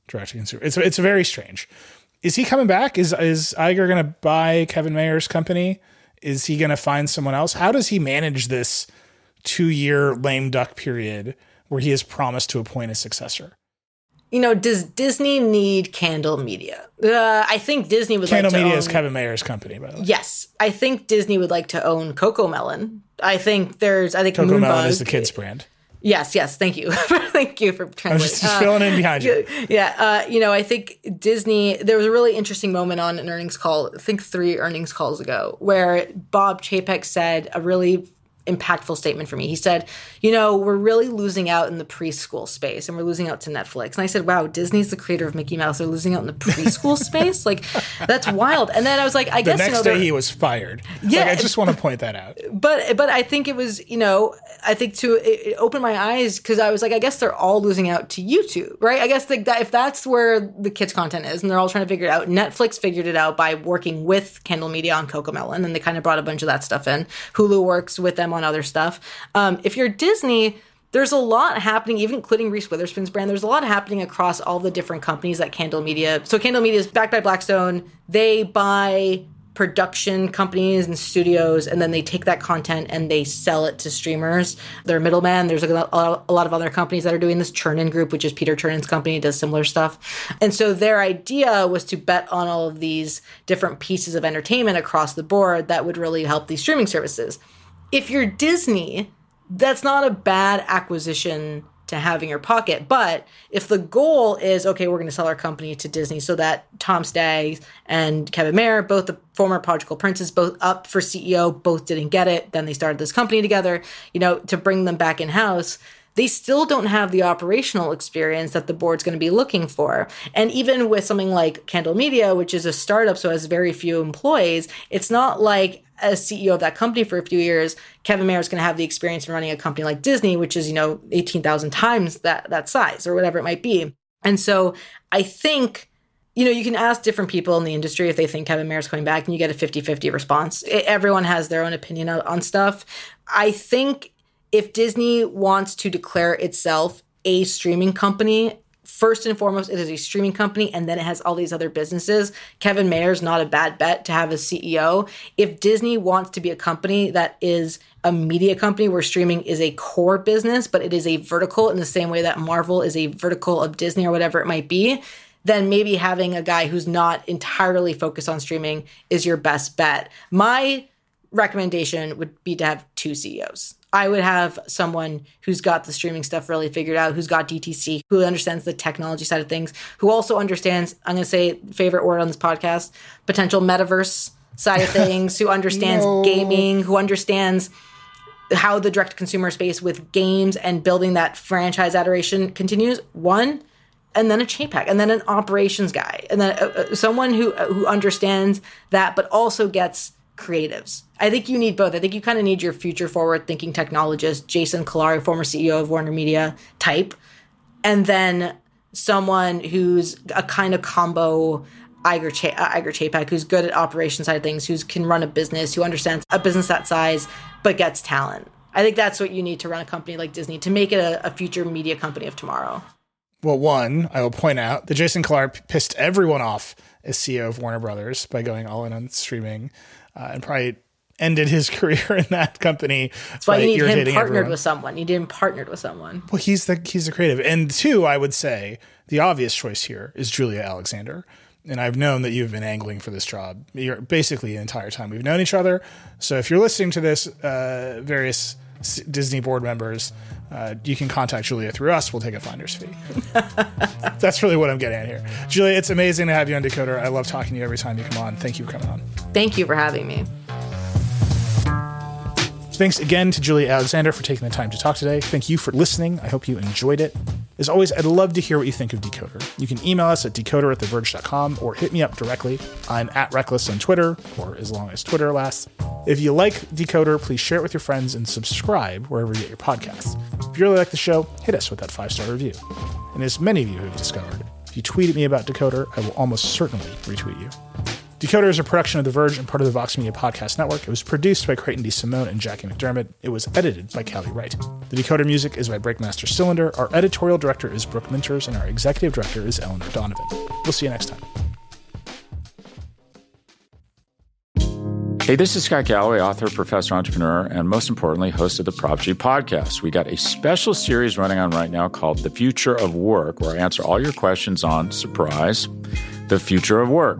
direct 0.08 0.32
to 0.32 0.38
consumer. 0.38 0.64
It's 0.64 0.78
it's 0.78 0.98
very 0.98 1.24
strange. 1.24 1.68
Is 2.22 2.36
he 2.36 2.46
coming 2.46 2.68
back? 2.68 2.98
Is 2.98 3.14
is 3.14 3.54
Iger 3.58 3.88
going 3.88 4.04
to 4.04 4.16
buy 4.22 4.66
Kevin 4.70 4.94
Mayer's 4.94 5.28
company? 5.28 5.80
Is 6.22 6.46
he 6.46 6.58
going 6.58 6.70
to 6.70 6.78
find 6.78 7.10
someone 7.10 7.34
else? 7.34 7.54
How 7.54 7.72
does 7.72 7.90
he 7.90 8.00
manage 8.00 8.48
this 8.48 8.88
two 9.44 9.68
year 9.68 10.16
lame 10.16 10.50
duck 10.50 10.76
period 10.76 11.36
where 11.68 11.82
he 11.82 11.90
has 11.90 12.02
promised 12.02 12.50
to 12.52 12.60
appoint 12.60 12.92
a 12.92 12.96
successor? 12.96 13.58
You 14.32 14.40
know, 14.40 14.56
does 14.56 14.84
Disney 14.84 15.40
need 15.40 15.94
Candle 15.94 16.38
Media? 16.38 16.88
Uh, 17.04 17.46
I 17.48 17.60
think 17.60 17.88
Disney 17.90 18.18
would 18.18 18.30
Candle 18.30 18.52
like 18.52 18.62
Media 18.62 18.74
own, 18.74 18.80
is 18.80 18.88
Kevin 18.88 19.14
Mayer's 19.14 19.44
company, 19.44 19.78
by 19.78 19.92
the 19.92 19.98
way. 19.98 20.06
Yes, 20.06 20.48
I 20.60 20.72
think 20.72 21.06
Disney 21.06 21.38
would 21.38 21.52
like 21.52 21.68
to 21.68 21.86
own 21.86 22.14
CocoMelon. 22.14 23.02
I 23.22 23.38
think 23.38 23.78
there's. 23.78 24.16
I 24.16 24.24
think 24.24 24.36
Coco 24.36 24.54
Moonbug, 24.56 24.62
Melon 24.62 24.88
is 24.88 24.98
the 24.98 25.06
kids 25.06 25.30
brand. 25.30 25.68
Yes, 26.04 26.36
yes. 26.36 26.58
Thank 26.58 26.76
you. 26.76 26.92
thank 26.92 27.62
you 27.62 27.72
for 27.72 27.86
translating. 27.86 28.12
I 28.12 28.14
was 28.16 28.30
just, 28.30 28.42
just 28.42 28.60
filling 28.60 28.82
in 28.82 28.98
behind 28.98 29.24
you. 29.24 29.46
Yeah. 29.70 29.96
Uh, 29.98 30.30
you 30.30 30.42
know, 30.42 30.52
I 30.52 30.62
think 30.62 31.00
Disney, 31.18 31.78
there 31.78 31.96
was 31.96 32.06
a 32.06 32.12
really 32.12 32.36
interesting 32.36 32.74
moment 32.74 33.00
on 33.00 33.18
an 33.20 33.30
earnings 33.30 33.56
call, 33.56 33.90
I 33.96 34.00
think 34.00 34.22
three 34.22 34.58
earnings 34.58 34.92
calls 34.92 35.22
ago, 35.22 35.56
where 35.60 36.08
Bob 36.14 36.62
Chapek 36.62 37.06
said 37.06 37.50
a 37.54 37.62
really 37.62 38.06
impactful 38.46 38.98
statement 38.98 39.30
for 39.30 39.36
me. 39.36 39.48
He 39.48 39.56
said, 39.56 39.88
You 40.22 40.32
know, 40.32 40.58
we're 40.58 40.76
really 40.76 41.08
losing 41.08 41.50
out 41.50 41.68
in 41.68 41.78
the 41.78 41.86
preschool 41.86 42.48
space 42.48 42.90
and 42.90 42.98
we're 42.98 43.04
losing 43.04 43.30
out 43.30 43.42
to 43.42 43.50
Netflix. 43.50 43.96
And 43.96 44.04
I 44.04 44.08
said, 44.08 44.26
Wow, 44.26 44.48
Disney's 44.48 44.90
the 44.90 44.98
creator 44.98 45.28
of 45.28 45.36
Mickey 45.36 45.58
Mouse. 45.58 45.78
They're 45.78 45.88
losing 45.88 46.16
out 46.16 46.22
in 46.22 46.28
the 46.28 46.34
preschool 46.34 46.98
space? 47.04 47.46
Like, 47.46 47.64
that's 48.08 48.28
wild. 48.32 48.70
And 48.74 48.86
then 48.86 49.00
I 49.00 49.04
was 49.04 49.16
like, 49.16 49.30
I 49.32 49.42
the 49.42 49.52
guess. 49.52 49.60
next 49.60 49.70
you 49.70 49.76
know, 49.76 49.84
day 49.84 50.00
he 50.00 50.12
was 50.12 50.30
fired. 50.30 50.82
Yeah. 51.02 51.22
Like, 51.22 51.38
I 51.38 51.42
just 51.42 51.58
want 51.58 51.70
to 51.70 51.76
point 51.76 52.00
that 52.02 52.16
out. 52.16 52.38
but 52.52 52.96
but 52.98 53.10
I 53.10 53.24
think 53.24 53.48
it 53.48 53.56
was 53.56 53.88
you 53.90 53.98
know 53.98 54.36
I 54.66 54.74
think 54.74 54.96
to 54.96 55.16
it, 55.16 55.48
it 55.48 55.56
opened 55.58 55.82
my 55.82 55.98
eyes 55.98 56.38
because 56.38 56.60
I 56.60 56.72
was 56.72 56.82
like 56.82 56.92
I 56.92 57.00
guess 57.00 57.20
they're 57.20 57.34
all 57.34 57.62
losing 57.62 57.90
out 57.90 58.10
to 58.12 58.24
YouTube 58.24 58.78
right 58.82 59.02
I 59.02 59.08
guess 59.08 59.30
like 59.30 59.46
that 59.46 59.62
if 59.62 59.72
that's 59.72 60.06
where 60.06 60.40
the 60.40 60.72
kids 60.72 60.94
content 60.94 61.26
is 61.26 61.42
and 61.42 61.50
they're 61.50 61.60
all 61.60 61.70
trying 61.70 61.86
to 61.86 61.90
figure 61.90 62.08
it 62.08 62.10
out 62.10 62.28
Netflix 62.28 62.80
figured 62.80 63.08
it 63.08 63.16
out 63.16 63.38
by 63.38 63.56
working 63.56 64.06
with 64.06 64.44
Candle 64.44 64.70
Media 64.70 64.94
on 64.94 65.08
CocoMelon 65.08 65.66
and 65.66 65.76
they 65.76 65.80
kind 65.80 65.98
of 65.98 66.04
brought 66.04 66.20
a 66.20 66.24
bunch 66.24 66.42
of 66.42 66.48
that 66.48 66.64
stuff 66.64 66.88
in 66.88 67.08
Hulu 67.34 67.64
works 67.64 68.00
with 68.00 68.16
them 68.16 68.33
on 68.34 68.44
other 68.44 68.64
stuff 68.64 69.00
um, 69.36 69.60
if 69.64 69.78
you're 69.78 69.90
Disney 69.90 70.58
there's 70.94 71.12
a 71.12 71.18
lot 71.18 71.60
happening, 71.60 71.98
even 71.98 72.16
including 72.16 72.52
Reese 72.52 72.70
Witherspoon's 72.70 73.10
brand. 73.10 73.28
There's 73.28 73.42
a 73.42 73.48
lot 73.48 73.64
happening 73.64 74.04
across 74.04 74.40
all 74.40 74.60
the 74.60 74.70
different 74.70 75.02
companies 75.02 75.40
that 75.40 75.52
Candle 75.52 75.82
Media. 75.82 76.22
So 76.24 76.38
Candle 76.38 76.62
Media 76.62 76.80
is 76.80 76.88
backed 76.88 77.12
by 77.12 77.20
Blackstone. 77.20 77.90
They 78.08 78.44
buy 78.44 79.26
production 79.56 80.30
companies 80.30 80.86
and 80.86 80.98
studios, 80.98 81.68
and 81.68 81.82
then 81.82 81.90
they 81.92 82.02
take 82.02 82.26
that 82.26 82.40
content 82.40 82.88
and 82.90 83.10
they 83.10 83.24
sell 83.24 83.66
it 83.66 83.80
to 83.80 83.90
streamers. 83.90 84.56
They're 84.86 85.00
middlemen. 85.00 85.48
There's 85.48 85.64
a 85.64 85.68
lot, 85.68 85.90
a 86.28 86.34
lot 86.34 86.46
of 86.46 86.54
other 86.54 86.70
companies 86.70 87.04
that 87.06 87.14
are 87.14 87.20
doing 87.20 87.40
this. 87.40 87.52
Chernin 87.52 87.92
Group, 87.92 88.12
which 88.12 88.26
is 88.26 88.34
Peter 88.34 88.56
Chernin's 88.56 88.88
company, 88.88 89.20
does 89.20 89.38
similar 89.38 89.64
stuff. 89.64 89.98
And 90.42 90.54
so 90.54 90.74
their 90.74 91.02
idea 91.02 91.68
was 91.68 91.84
to 91.86 91.98
bet 91.98 92.32
on 92.32 92.48
all 92.48 92.68
of 92.68 92.80
these 92.80 93.24
different 93.48 93.80
pieces 93.80 94.14
of 94.14 94.24
entertainment 94.24 94.78
across 94.78 95.14
the 95.14 95.24
board 95.24 95.70
that 95.70 95.86
would 95.86 95.98
really 95.98 96.24
help 96.24 96.48
these 96.48 96.62
streaming 96.62 96.88
services. 96.88 97.40
If 97.94 98.10
you're 98.10 98.26
Disney, 98.26 99.12
that's 99.52 99.84
not 99.84 100.04
a 100.04 100.10
bad 100.10 100.66
acquisition 100.68 101.64
to 101.86 101.98
have 101.98 102.24
in 102.24 102.30
your 102.30 102.40
pocket. 102.40 102.88
But 102.88 103.28
if 103.52 103.68
the 103.68 103.78
goal 103.78 104.36
is, 104.38 104.66
okay, 104.66 104.88
we're 104.88 104.98
going 104.98 105.06
to 105.06 105.12
sell 105.12 105.28
our 105.28 105.36
company 105.36 105.76
to 105.76 105.88
Disney 105.88 106.20
so 106.20 106.36
that 106.36 106.66
Tom 106.80 107.04
Staggs 107.04 107.62
and 107.86 108.32
Kevin 108.32 108.56
Mayer, 108.56 108.82
both 108.82 109.06
the 109.06 109.20
former 109.34 109.60
prodigal 109.60 109.96
princes, 109.96 110.32
both 110.32 110.58
up 110.60 110.88
for 110.88 111.02
CEO, 111.02 111.62
both 111.62 111.86
didn't 111.86 112.10
get 112.10 112.28
it. 112.28 112.52
Then 112.52 112.66
they 112.66 112.74
started 112.74 112.98
this 112.98 113.12
company 113.12 113.44
together, 113.44 113.84
you 114.12 114.20
know, 114.20 114.40
to 114.40 114.58
bring 114.58 114.86
them 114.86 114.98
back 114.98 115.22
in 115.22 115.30
house. 115.30 115.78
They 116.16 116.26
still 116.26 116.66
don't 116.66 116.88
have 116.88 117.12
the 117.12 117.22
operational 117.22 117.92
experience 117.92 118.54
that 118.54 118.66
the 118.66 118.74
board's 118.74 119.04
going 119.04 119.14
to 119.14 119.20
be 119.20 119.30
looking 119.30 119.68
for. 119.68 120.08
And 120.34 120.50
even 120.50 120.90
with 120.90 121.06
something 121.06 121.30
like 121.30 121.68
Candle 121.68 121.94
Media, 121.94 122.34
which 122.34 122.56
is 122.56 122.66
a 122.66 122.74
startup, 122.74 123.18
so 123.18 123.30
has 123.30 123.46
very 123.46 123.72
few 123.72 124.02
employees, 124.02 124.68
it's 124.90 125.12
not 125.12 125.40
like 125.44 125.83
as 126.02 126.22
CEO 126.22 126.54
of 126.54 126.60
that 126.60 126.76
company 126.76 127.04
for 127.04 127.18
a 127.18 127.26
few 127.26 127.40
years, 127.40 127.76
Kevin 128.04 128.28
Mayer 128.28 128.40
is 128.40 128.50
going 128.50 128.60
to 128.60 128.66
have 128.66 128.78
the 128.78 128.84
experience 128.84 129.28
in 129.28 129.34
running 129.34 129.52
a 129.52 129.58
company 129.58 129.86
like 129.86 130.02
Disney, 130.02 130.38
which 130.38 130.58
is, 130.58 130.68
you 130.68 130.74
know, 130.74 131.00
18,000 131.12 131.72
times 131.72 132.20
that, 132.20 132.50
that 132.50 132.70
size 132.70 133.08
or 133.08 133.16
whatever 133.16 133.40
it 133.40 133.44
might 133.44 133.64
be. 133.64 133.96
And 134.24 134.40
so 134.40 134.74
I 135.12 135.22
think, 135.22 135.90
you 136.36 136.46
know, 136.46 136.52
you 136.52 136.64
can 136.64 136.76
ask 136.76 137.04
different 137.04 137.30
people 137.30 137.58
in 137.58 137.64
the 137.64 137.74
industry 137.74 138.10
if 138.10 138.16
they 138.16 138.28
think 138.28 138.48
Kevin 138.48 138.68
Mayer 138.68 138.80
is 138.80 138.88
coming 138.88 139.06
back 139.06 139.26
and 139.26 139.34
you 139.34 139.38
get 139.38 139.52
a 139.52 139.54
50 139.54 139.82
50 139.82 140.10
response. 140.10 140.64
It, 140.64 140.86
everyone 140.86 141.26
has 141.26 141.50
their 141.50 141.64
own 141.64 141.74
opinion 141.74 142.10
on, 142.10 142.22
on 142.22 142.42
stuff. 142.42 142.86
I 143.28 143.52
think 143.52 144.14
if 144.52 144.74
Disney 144.74 145.26
wants 145.26 145.76
to 145.76 145.90
declare 145.90 146.34
itself 146.34 147.04
a 147.26 147.44
streaming 147.44 147.94
company, 147.94 148.60
first 148.84 149.26
and 149.26 149.38
foremost, 149.38 149.70
it 149.70 149.80
is 149.80 149.90
a 149.90 149.96
streaming 149.96 150.34
company, 150.34 150.74
and 150.74 150.88
then 150.88 151.00
it 151.00 151.04
has 151.04 151.22
all 151.22 151.36
these 151.36 151.54
other 151.54 151.70
businesses. 151.70 152.32
Kevin 152.60 152.90
Mayer's 152.90 153.22
not 153.22 153.42
a 153.42 153.46
bad 153.46 153.78
bet 153.78 154.06
to 154.06 154.12
have 154.12 154.32
as 154.32 154.44
CEO. 154.44 155.10
If 155.38 155.60
Disney 155.60 155.98
wants 155.98 156.32
to 156.32 156.42
be 156.42 156.50
a 156.50 156.56
company 156.56 157.12
that 157.12 157.38
is 157.42 157.80
a 158.04 158.12
media 158.12 158.56
company 158.56 158.90
where 158.90 159.02
streaming 159.02 159.42
is 159.44 159.62
a 159.62 159.72
core 159.72 160.18
business, 160.18 160.68
but 160.68 160.82
it 160.82 160.94
is 160.94 161.08
a 161.08 161.18
vertical 161.18 161.70
in 161.70 161.78
the 161.78 161.86
same 161.86 162.10
way 162.10 162.22
that 162.22 162.40
Marvel 162.40 162.82
is 162.82 162.98
a 162.98 163.08
vertical 163.08 163.62
of 163.62 163.78
Disney 163.78 164.06
or 164.06 164.12
whatever 164.12 164.40
it 164.40 164.48
might 164.48 164.68
be, 164.68 165.02
then 165.46 165.70
maybe 165.70 165.96
having 165.96 166.36
a 166.36 166.42
guy 166.42 166.68
who's 166.68 166.88
not 166.88 167.28
entirely 167.28 167.94
focused 167.94 168.30
on 168.30 168.40
streaming 168.40 168.84
is 169.10 169.26
your 169.26 169.38
best 169.38 169.78
bet. 169.78 170.10
My 170.32 170.88
recommendation 171.32 172.18
would 172.18 172.42
be 172.44 172.56
to 172.58 172.66
have 172.66 172.86
two 172.96 173.16
CEOs. 173.16 173.76
I 173.94 174.10
would 174.10 174.22
have 174.22 174.58
someone 174.68 175.26
who's 175.42 175.62
got 175.62 175.84
the 175.84 175.94
streaming 175.94 176.24
stuff 176.24 176.50
really 176.50 176.68
figured 176.68 176.98
out, 176.98 177.14
who's 177.14 177.28
got 177.28 177.48
DTC, 177.48 178.02
who 178.10 178.24
understands 178.24 178.66
the 178.66 178.74
technology 178.74 179.24
side 179.24 179.40
of 179.40 179.48
things, 179.48 179.72
who 180.00 180.10
also 180.10 180.40
understands, 180.40 180.96
I'm 181.06 181.16
going 181.16 181.24
to 181.24 181.30
say 181.30 181.60
favorite 181.72 182.04
word 182.04 182.20
on 182.20 182.28
this 182.28 182.36
podcast, 182.36 182.92
potential 183.28 183.62
metaverse 183.62 184.32
side 184.56 184.82
of 184.82 184.90
things, 185.02 185.38
who 185.38 185.48
understands 185.48 186.06
No. 186.06 186.24
gaming, 186.24 186.82
who 186.82 186.98
understands 186.98 187.70
how 188.52 188.80
the 188.80 188.90
direct 188.90 189.16
consumer 189.16 189.52
space 189.52 189.82
with 189.82 190.12
games 190.12 190.56
and 190.56 190.84
building 190.84 191.14
that 191.14 191.38
franchise 191.38 191.94
adoration 191.94 192.52
continues. 192.52 193.00
One, 193.14 193.62
and 194.16 194.30
then 194.30 194.42
a 194.42 194.46
Chapek, 194.46 194.86
and 194.88 195.00
then 195.00 195.10
an 195.12 195.22
operations 195.28 195.92
guy, 195.92 196.26
and 196.30 196.42
then 196.42 196.58
uh, 196.60 196.66
uh, 196.66 196.96
someone 196.96 197.34
who 197.34 197.54
uh, 197.54 197.66
who 197.66 197.86
understands 197.88 198.62
that, 198.92 199.16
but 199.16 199.28
also 199.30 199.68
gets 199.68 200.13
creatives. 200.36 201.04
I 201.20 201.30
think 201.30 201.48
you 201.48 201.58
need 201.58 201.76
both. 201.76 201.96
I 201.96 202.00
think 202.00 202.14
you 202.14 202.22
kind 202.22 202.40
of 202.40 202.44
need 202.44 202.62
your 202.62 202.74
future 202.74 203.08
forward 203.08 203.48
thinking 203.48 203.72
technologist, 203.74 204.48
Jason 204.48 204.86
Kilar, 204.86 205.24
former 205.24 205.44
CEO 205.44 205.80
of 205.80 205.90
Warner 205.90 206.12
Media 206.12 206.56
type, 206.80 207.14
and 207.84 208.06
then 208.06 208.58
someone 208.94 209.60
who's 209.60 210.18
a 210.36 210.44
kind 210.44 210.74
of 210.74 210.82
combo 210.82 211.66
Iger, 212.04 212.34
Cha- 212.34 212.50
uh, 212.50 212.70
Iger 212.70 212.90
Chapek, 212.90 213.30
who's 213.30 213.44
good 213.44 213.66
at 213.66 213.76
operation 213.76 214.26
side 214.26 214.36
of 214.36 214.44
things, 214.44 214.66
who 214.66 214.78
can 214.78 215.06
run 215.06 215.24
a 215.24 215.28
business, 215.28 215.74
who 215.74 215.84
understands 215.84 216.26
a 216.30 216.40
business 216.40 216.68
that 216.68 216.88
size, 216.88 217.28
but 217.64 217.78
gets 217.78 218.02
talent. 218.02 218.52
I 218.74 218.84
think 218.84 218.96
that's 218.96 219.20
what 219.20 219.32
you 219.32 219.44
need 219.44 219.60
to 219.62 219.70
run 219.70 219.82
a 219.82 219.86
company 219.86 220.18
like 220.18 220.34
Disney 220.34 220.58
to 220.60 220.70
make 220.70 220.92
it 220.92 220.98
a, 220.98 221.26
a 221.26 221.30
future 221.30 221.64
media 221.64 221.96
company 221.96 222.26
of 222.26 222.36
tomorrow. 222.36 222.84
Well, 223.44 223.60
one, 223.60 224.10
I 224.14 224.22
will 224.22 224.32
point 224.32 224.58
out 224.58 224.88
that 224.88 224.96
Jason 224.96 225.22
Kilar 225.22 225.68
pissed 225.68 225.94
everyone 225.96 226.42
off 226.42 226.76
as 227.04 227.18
CEO 227.18 227.50
of 227.50 227.60
Warner 227.60 227.80
Brothers 227.80 228.26
by 228.26 228.42
going 228.42 228.66
all 228.66 228.86
in 228.86 228.94
on 228.94 229.10
streaming, 229.10 229.70
uh, 230.16 230.30
and 230.32 230.42
probably 230.42 230.78
ended 231.20 231.50
his 231.50 231.70
career 231.70 232.06
in 232.10 232.26
that 232.30 232.60
company. 232.60 233.12
That's 233.32 233.46
why 233.46 233.58
you 233.58 233.68
need 233.68 234.08
him 234.08 234.14
partnered 234.14 234.16
everyone. 234.16 234.50
with 234.52 234.60
someone. 234.60 234.98
You 234.98 235.06
need 235.06 235.14
him 235.14 235.28
partnered 235.28 235.68
with 235.68 235.80
someone. 235.80 236.24
Well, 236.32 236.42
he's 236.42 236.66
the 236.66 236.82
he's 236.86 237.06
the 237.06 237.12
creative, 237.12 237.40
and 237.46 237.70
two, 237.70 238.06
I 238.06 238.18
would 238.18 238.34
say 238.34 238.80
the 239.08 239.20
obvious 239.20 239.54
choice 239.54 239.84
here 239.84 240.14
is 240.16 240.32
Julia 240.32 240.62
Alexander. 240.62 241.26
And 241.66 241.80
I've 241.80 241.96
known 241.96 242.24
that 242.24 242.32
you've 242.32 242.52
been 242.52 242.64
angling 242.64 243.00
for 243.00 243.10
this 243.10 243.26
job 243.26 243.66
you're 243.74 244.02
basically 244.02 244.54
the 244.54 244.62
entire 244.62 244.92
time 244.92 245.10
we've 245.10 245.24
known 245.24 245.40
each 245.40 245.54
other. 245.54 245.82
So 246.20 246.38
if 246.38 246.50
you're 246.50 246.60
listening 246.60 246.92
to 246.92 247.00
this, 247.00 247.26
uh, 247.26 248.02
various 248.04 248.58
Disney 249.10 249.40
board 249.40 249.64
members, 249.64 250.12
uh, 250.54 250.76
you 250.84 250.96
can 250.96 251.08
contact 251.08 251.48
Julia 251.48 251.72
through 251.72 251.92
us. 251.92 252.14
We'll 252.14 252.22
take 252.22 252.36
a 252.36 252.40
finder's 252.40 252.76
fee. 252.76 252.90
That's 254.20 254.44
really 254.44 254.56
what 254.56 254.70
I'm 254.70 254.78
getting 254.78 255.00
at 255.00 255.08
here. 255.08 255.26
Julia, 255.50 255.76
it's 255.76 255.90
amazing 255.90 256.28
to 256.28 256.34
have 256.34 256.48
you 256.50 256.56
on 256.56 256.64
Decoder. 256.64 257.00
I 257.00 257.08
love 257.08 257.26
talking 257.26 257.54
to 257.54 257.58
you 257.58 257.64
every 257.64 257.78
time 257.78 257.98
you 257.98 258.04
come 258.04 258.22
on. 258.22 258.36
Thank 258.36 258.60
you 258.60 258.66
for 258.66 258.74
coming 258.74 258.88
on. 258.88 259.02
Thank 259.34 259.58
you 259.58 259.66
for 259.66 259.76
having 259.76 260.08
me. 260.08 260.26
Thanks 262.74 262.98
again 263.00 263.30
to 263.30 263.40
Julia 263.40 263.70
Alexander 263.70 264.12
for 264.12 264.24
taking 264.24 264.50
the 264.50 264.54
time 264.54 264.72
to 264.72 264.78
talk 264.80 264.96
today. 264.96 265.22
Thank 265.22 265.48
you 265.48 265.60
for 265.60 265.72
listening. 265.72 266.20
I 266.22 266.28
hope 266.28 266.48
you 266.48 266.58
enjoyed 266.58 267.02
it. 267.02 267.16
As 267.60 267.70
always, 267.70 267.92
I'd 267.92 268.04
love 268.04 268.34
to 268.34 268.42
hear 268.42 268.58
what 268.58 268.66
you 268.66 268.74
think 268.74 268.94
of 268.94 269.02
Decoder. 269.02 269.48
You 269.60 269.68
can 269.68 269.84
email 269.86 270.08
us 270.08 270.26
at 270.26 270.34
decoder 270.34 270.72
at 270.72 270.80
theverge.com 270.80 271.60
or 271.62 271.76
hit 271.76 271.94
me 271.94 272.02
up 272.02 272.18
directly. 272.18 272.60
I'm 272.90 273.12
at 273.14 273.32
Reckless 273.32 273.70
on 273.70 273.78
Twitter, 273.78 274.18
or 274.40 274.56
as 274.58 274.72
long 274.72 274.90
as 274.90 275.04
Twitter 275.04 275.32
lasts. 275.32 275.70
If 276.08 276.20
you 276.20 276.34
like 276.34 276.54
Decoder, 276.72 277.22
please 277.22 277.40
share 277.40 277.60
it 277.60 277.62
with 277.62 277.76
your 277.76 277.80
friends 277.80 278.16
and 278.16 278.28
subscribe 278.28 279.06
wherever 279.06 279.34
you 279.34 279.42
get 279.42 279.50
your 279.50 279.58
podcasts. 279.58 280.20
If 280.52 280.58
you 280.58 280.66
really 280.66 280.78
like 280.78 280.90
the 280.90 280.98
show, 280.98 281.28
hit 281.44 281.54
us 281.54 281.70
with 281.70 281.80
that 281.80 281.92
five 281.92 282.12
star 282.12 282.30
review. 282.32 282.54
And 283.14 283.22
as 283.24 283.40
many 283.40 283.62
of 283.62 283.70
you 283.70 283.78
have 283.78 283.96
discovered, 283.96 284.44
if 284.68 284.76
you 284.76 284.82
tweet 284.82 285.12
at 285.12 285.16
me 285.16 285.26
about 285.26 285.46
Decoder, 285.46 285.86
I 285.96 286.02
will 286.02 286.14
almost 286.14 286.46
certainly 286.46 286.88
retweet 287.04 287.40
you. 287.40 287.73
Decoder 288.24 288.48
is 288.48 288.58
a 288.58 288.64
production 288.64 289.00
of 289.00 289.04
The 289.04 289.12
Verge 289.12 289.38
and 289.38 289.46
part 289.46 289.60
of 289.60 289.66
the 289.66 289.72
Vox 289.72 289.98
Media 289.98 290.14
Podcast 290.14 290.58
Network. 290.58 290.84
It 290.84 290.88
was 290.88 291.04
produced 291.04 291.46
by 291.46 291.56
Creighton 291.56 291.84
DeSimone 291.84 292.30
and 292.30 292.40
Jackie 292.40 292.68
McDermott. 292.68 293.14
It 293.22 293.28
was 293.28 293.50
edited 293.54 293.92
by 293.92 294.04
Callie 294.04 294.32
Wright. 294.32 294.56
The 294.88 294.96
Decoder 294.96 295.26
music 295.26 295.58
is 295.58 295.68
by 295.68 295.78
Breakmaster 295.78 296.26
Cylinder. 296.26 296.74
Our 296.78 296.90
editorial 296.94 297.38
director 297.38 297.70
is 297.70 297.86
Brooke 297.86 298.08
Minters, 298.08 298.48
and 298.48 298.56
our 298.56 298.66
executive 298.66 299.12
director 299.12 299.46
is 299.46 299.60
Eleanor 299.60 299.90
Donovan. 299.90 300.26
We'll 300.32 300.72
see 300.72 300.86
you 300.86 300.92
next 300.92 301.08
time. 301.08 301.20
Hey, 305.22 305.36
this 305.36 305.58
is 305.58 305.66
Scott 305.66 305.84
Galloway, 305.84 306.22
author, 306.22 306.50
professor, 306.50 306.96
entrepreneur, 306.96 307.48
and 307.48 307.68
most 307.68 307.90
importantly, 307.90 308.30
host 308.30 308.58
of 308.58 308.64
the 308.64 308.72
Prop 308.72 309.02
G 309.02 309.14
podcast. 309.14 309.82
We 309.82 309.92
got 309.92 310.08
a 310.08 310.16
special 310.16 310.74
series 310.74 311.18
running 311.18 311.40
on 311.40 311.50
right 311.50 311.70
now 311.70 311.90
called 311.90 312.20
The 312.20 312.30
Future 312.30 312.76
of 312.76 312.96
Work, 312.96 313.42
where 313.42 313.58
I 313.58 313.58
answer 313.58 313.84
all 313.84 314.02
your 314.02 314.14
questions 314.14 314.64
on 314.64 314.94
surprise, 314.94 315.68
the 316.30 316.40
future 316.40 316.80
of 316.80 316.90
work. 316.90 317.20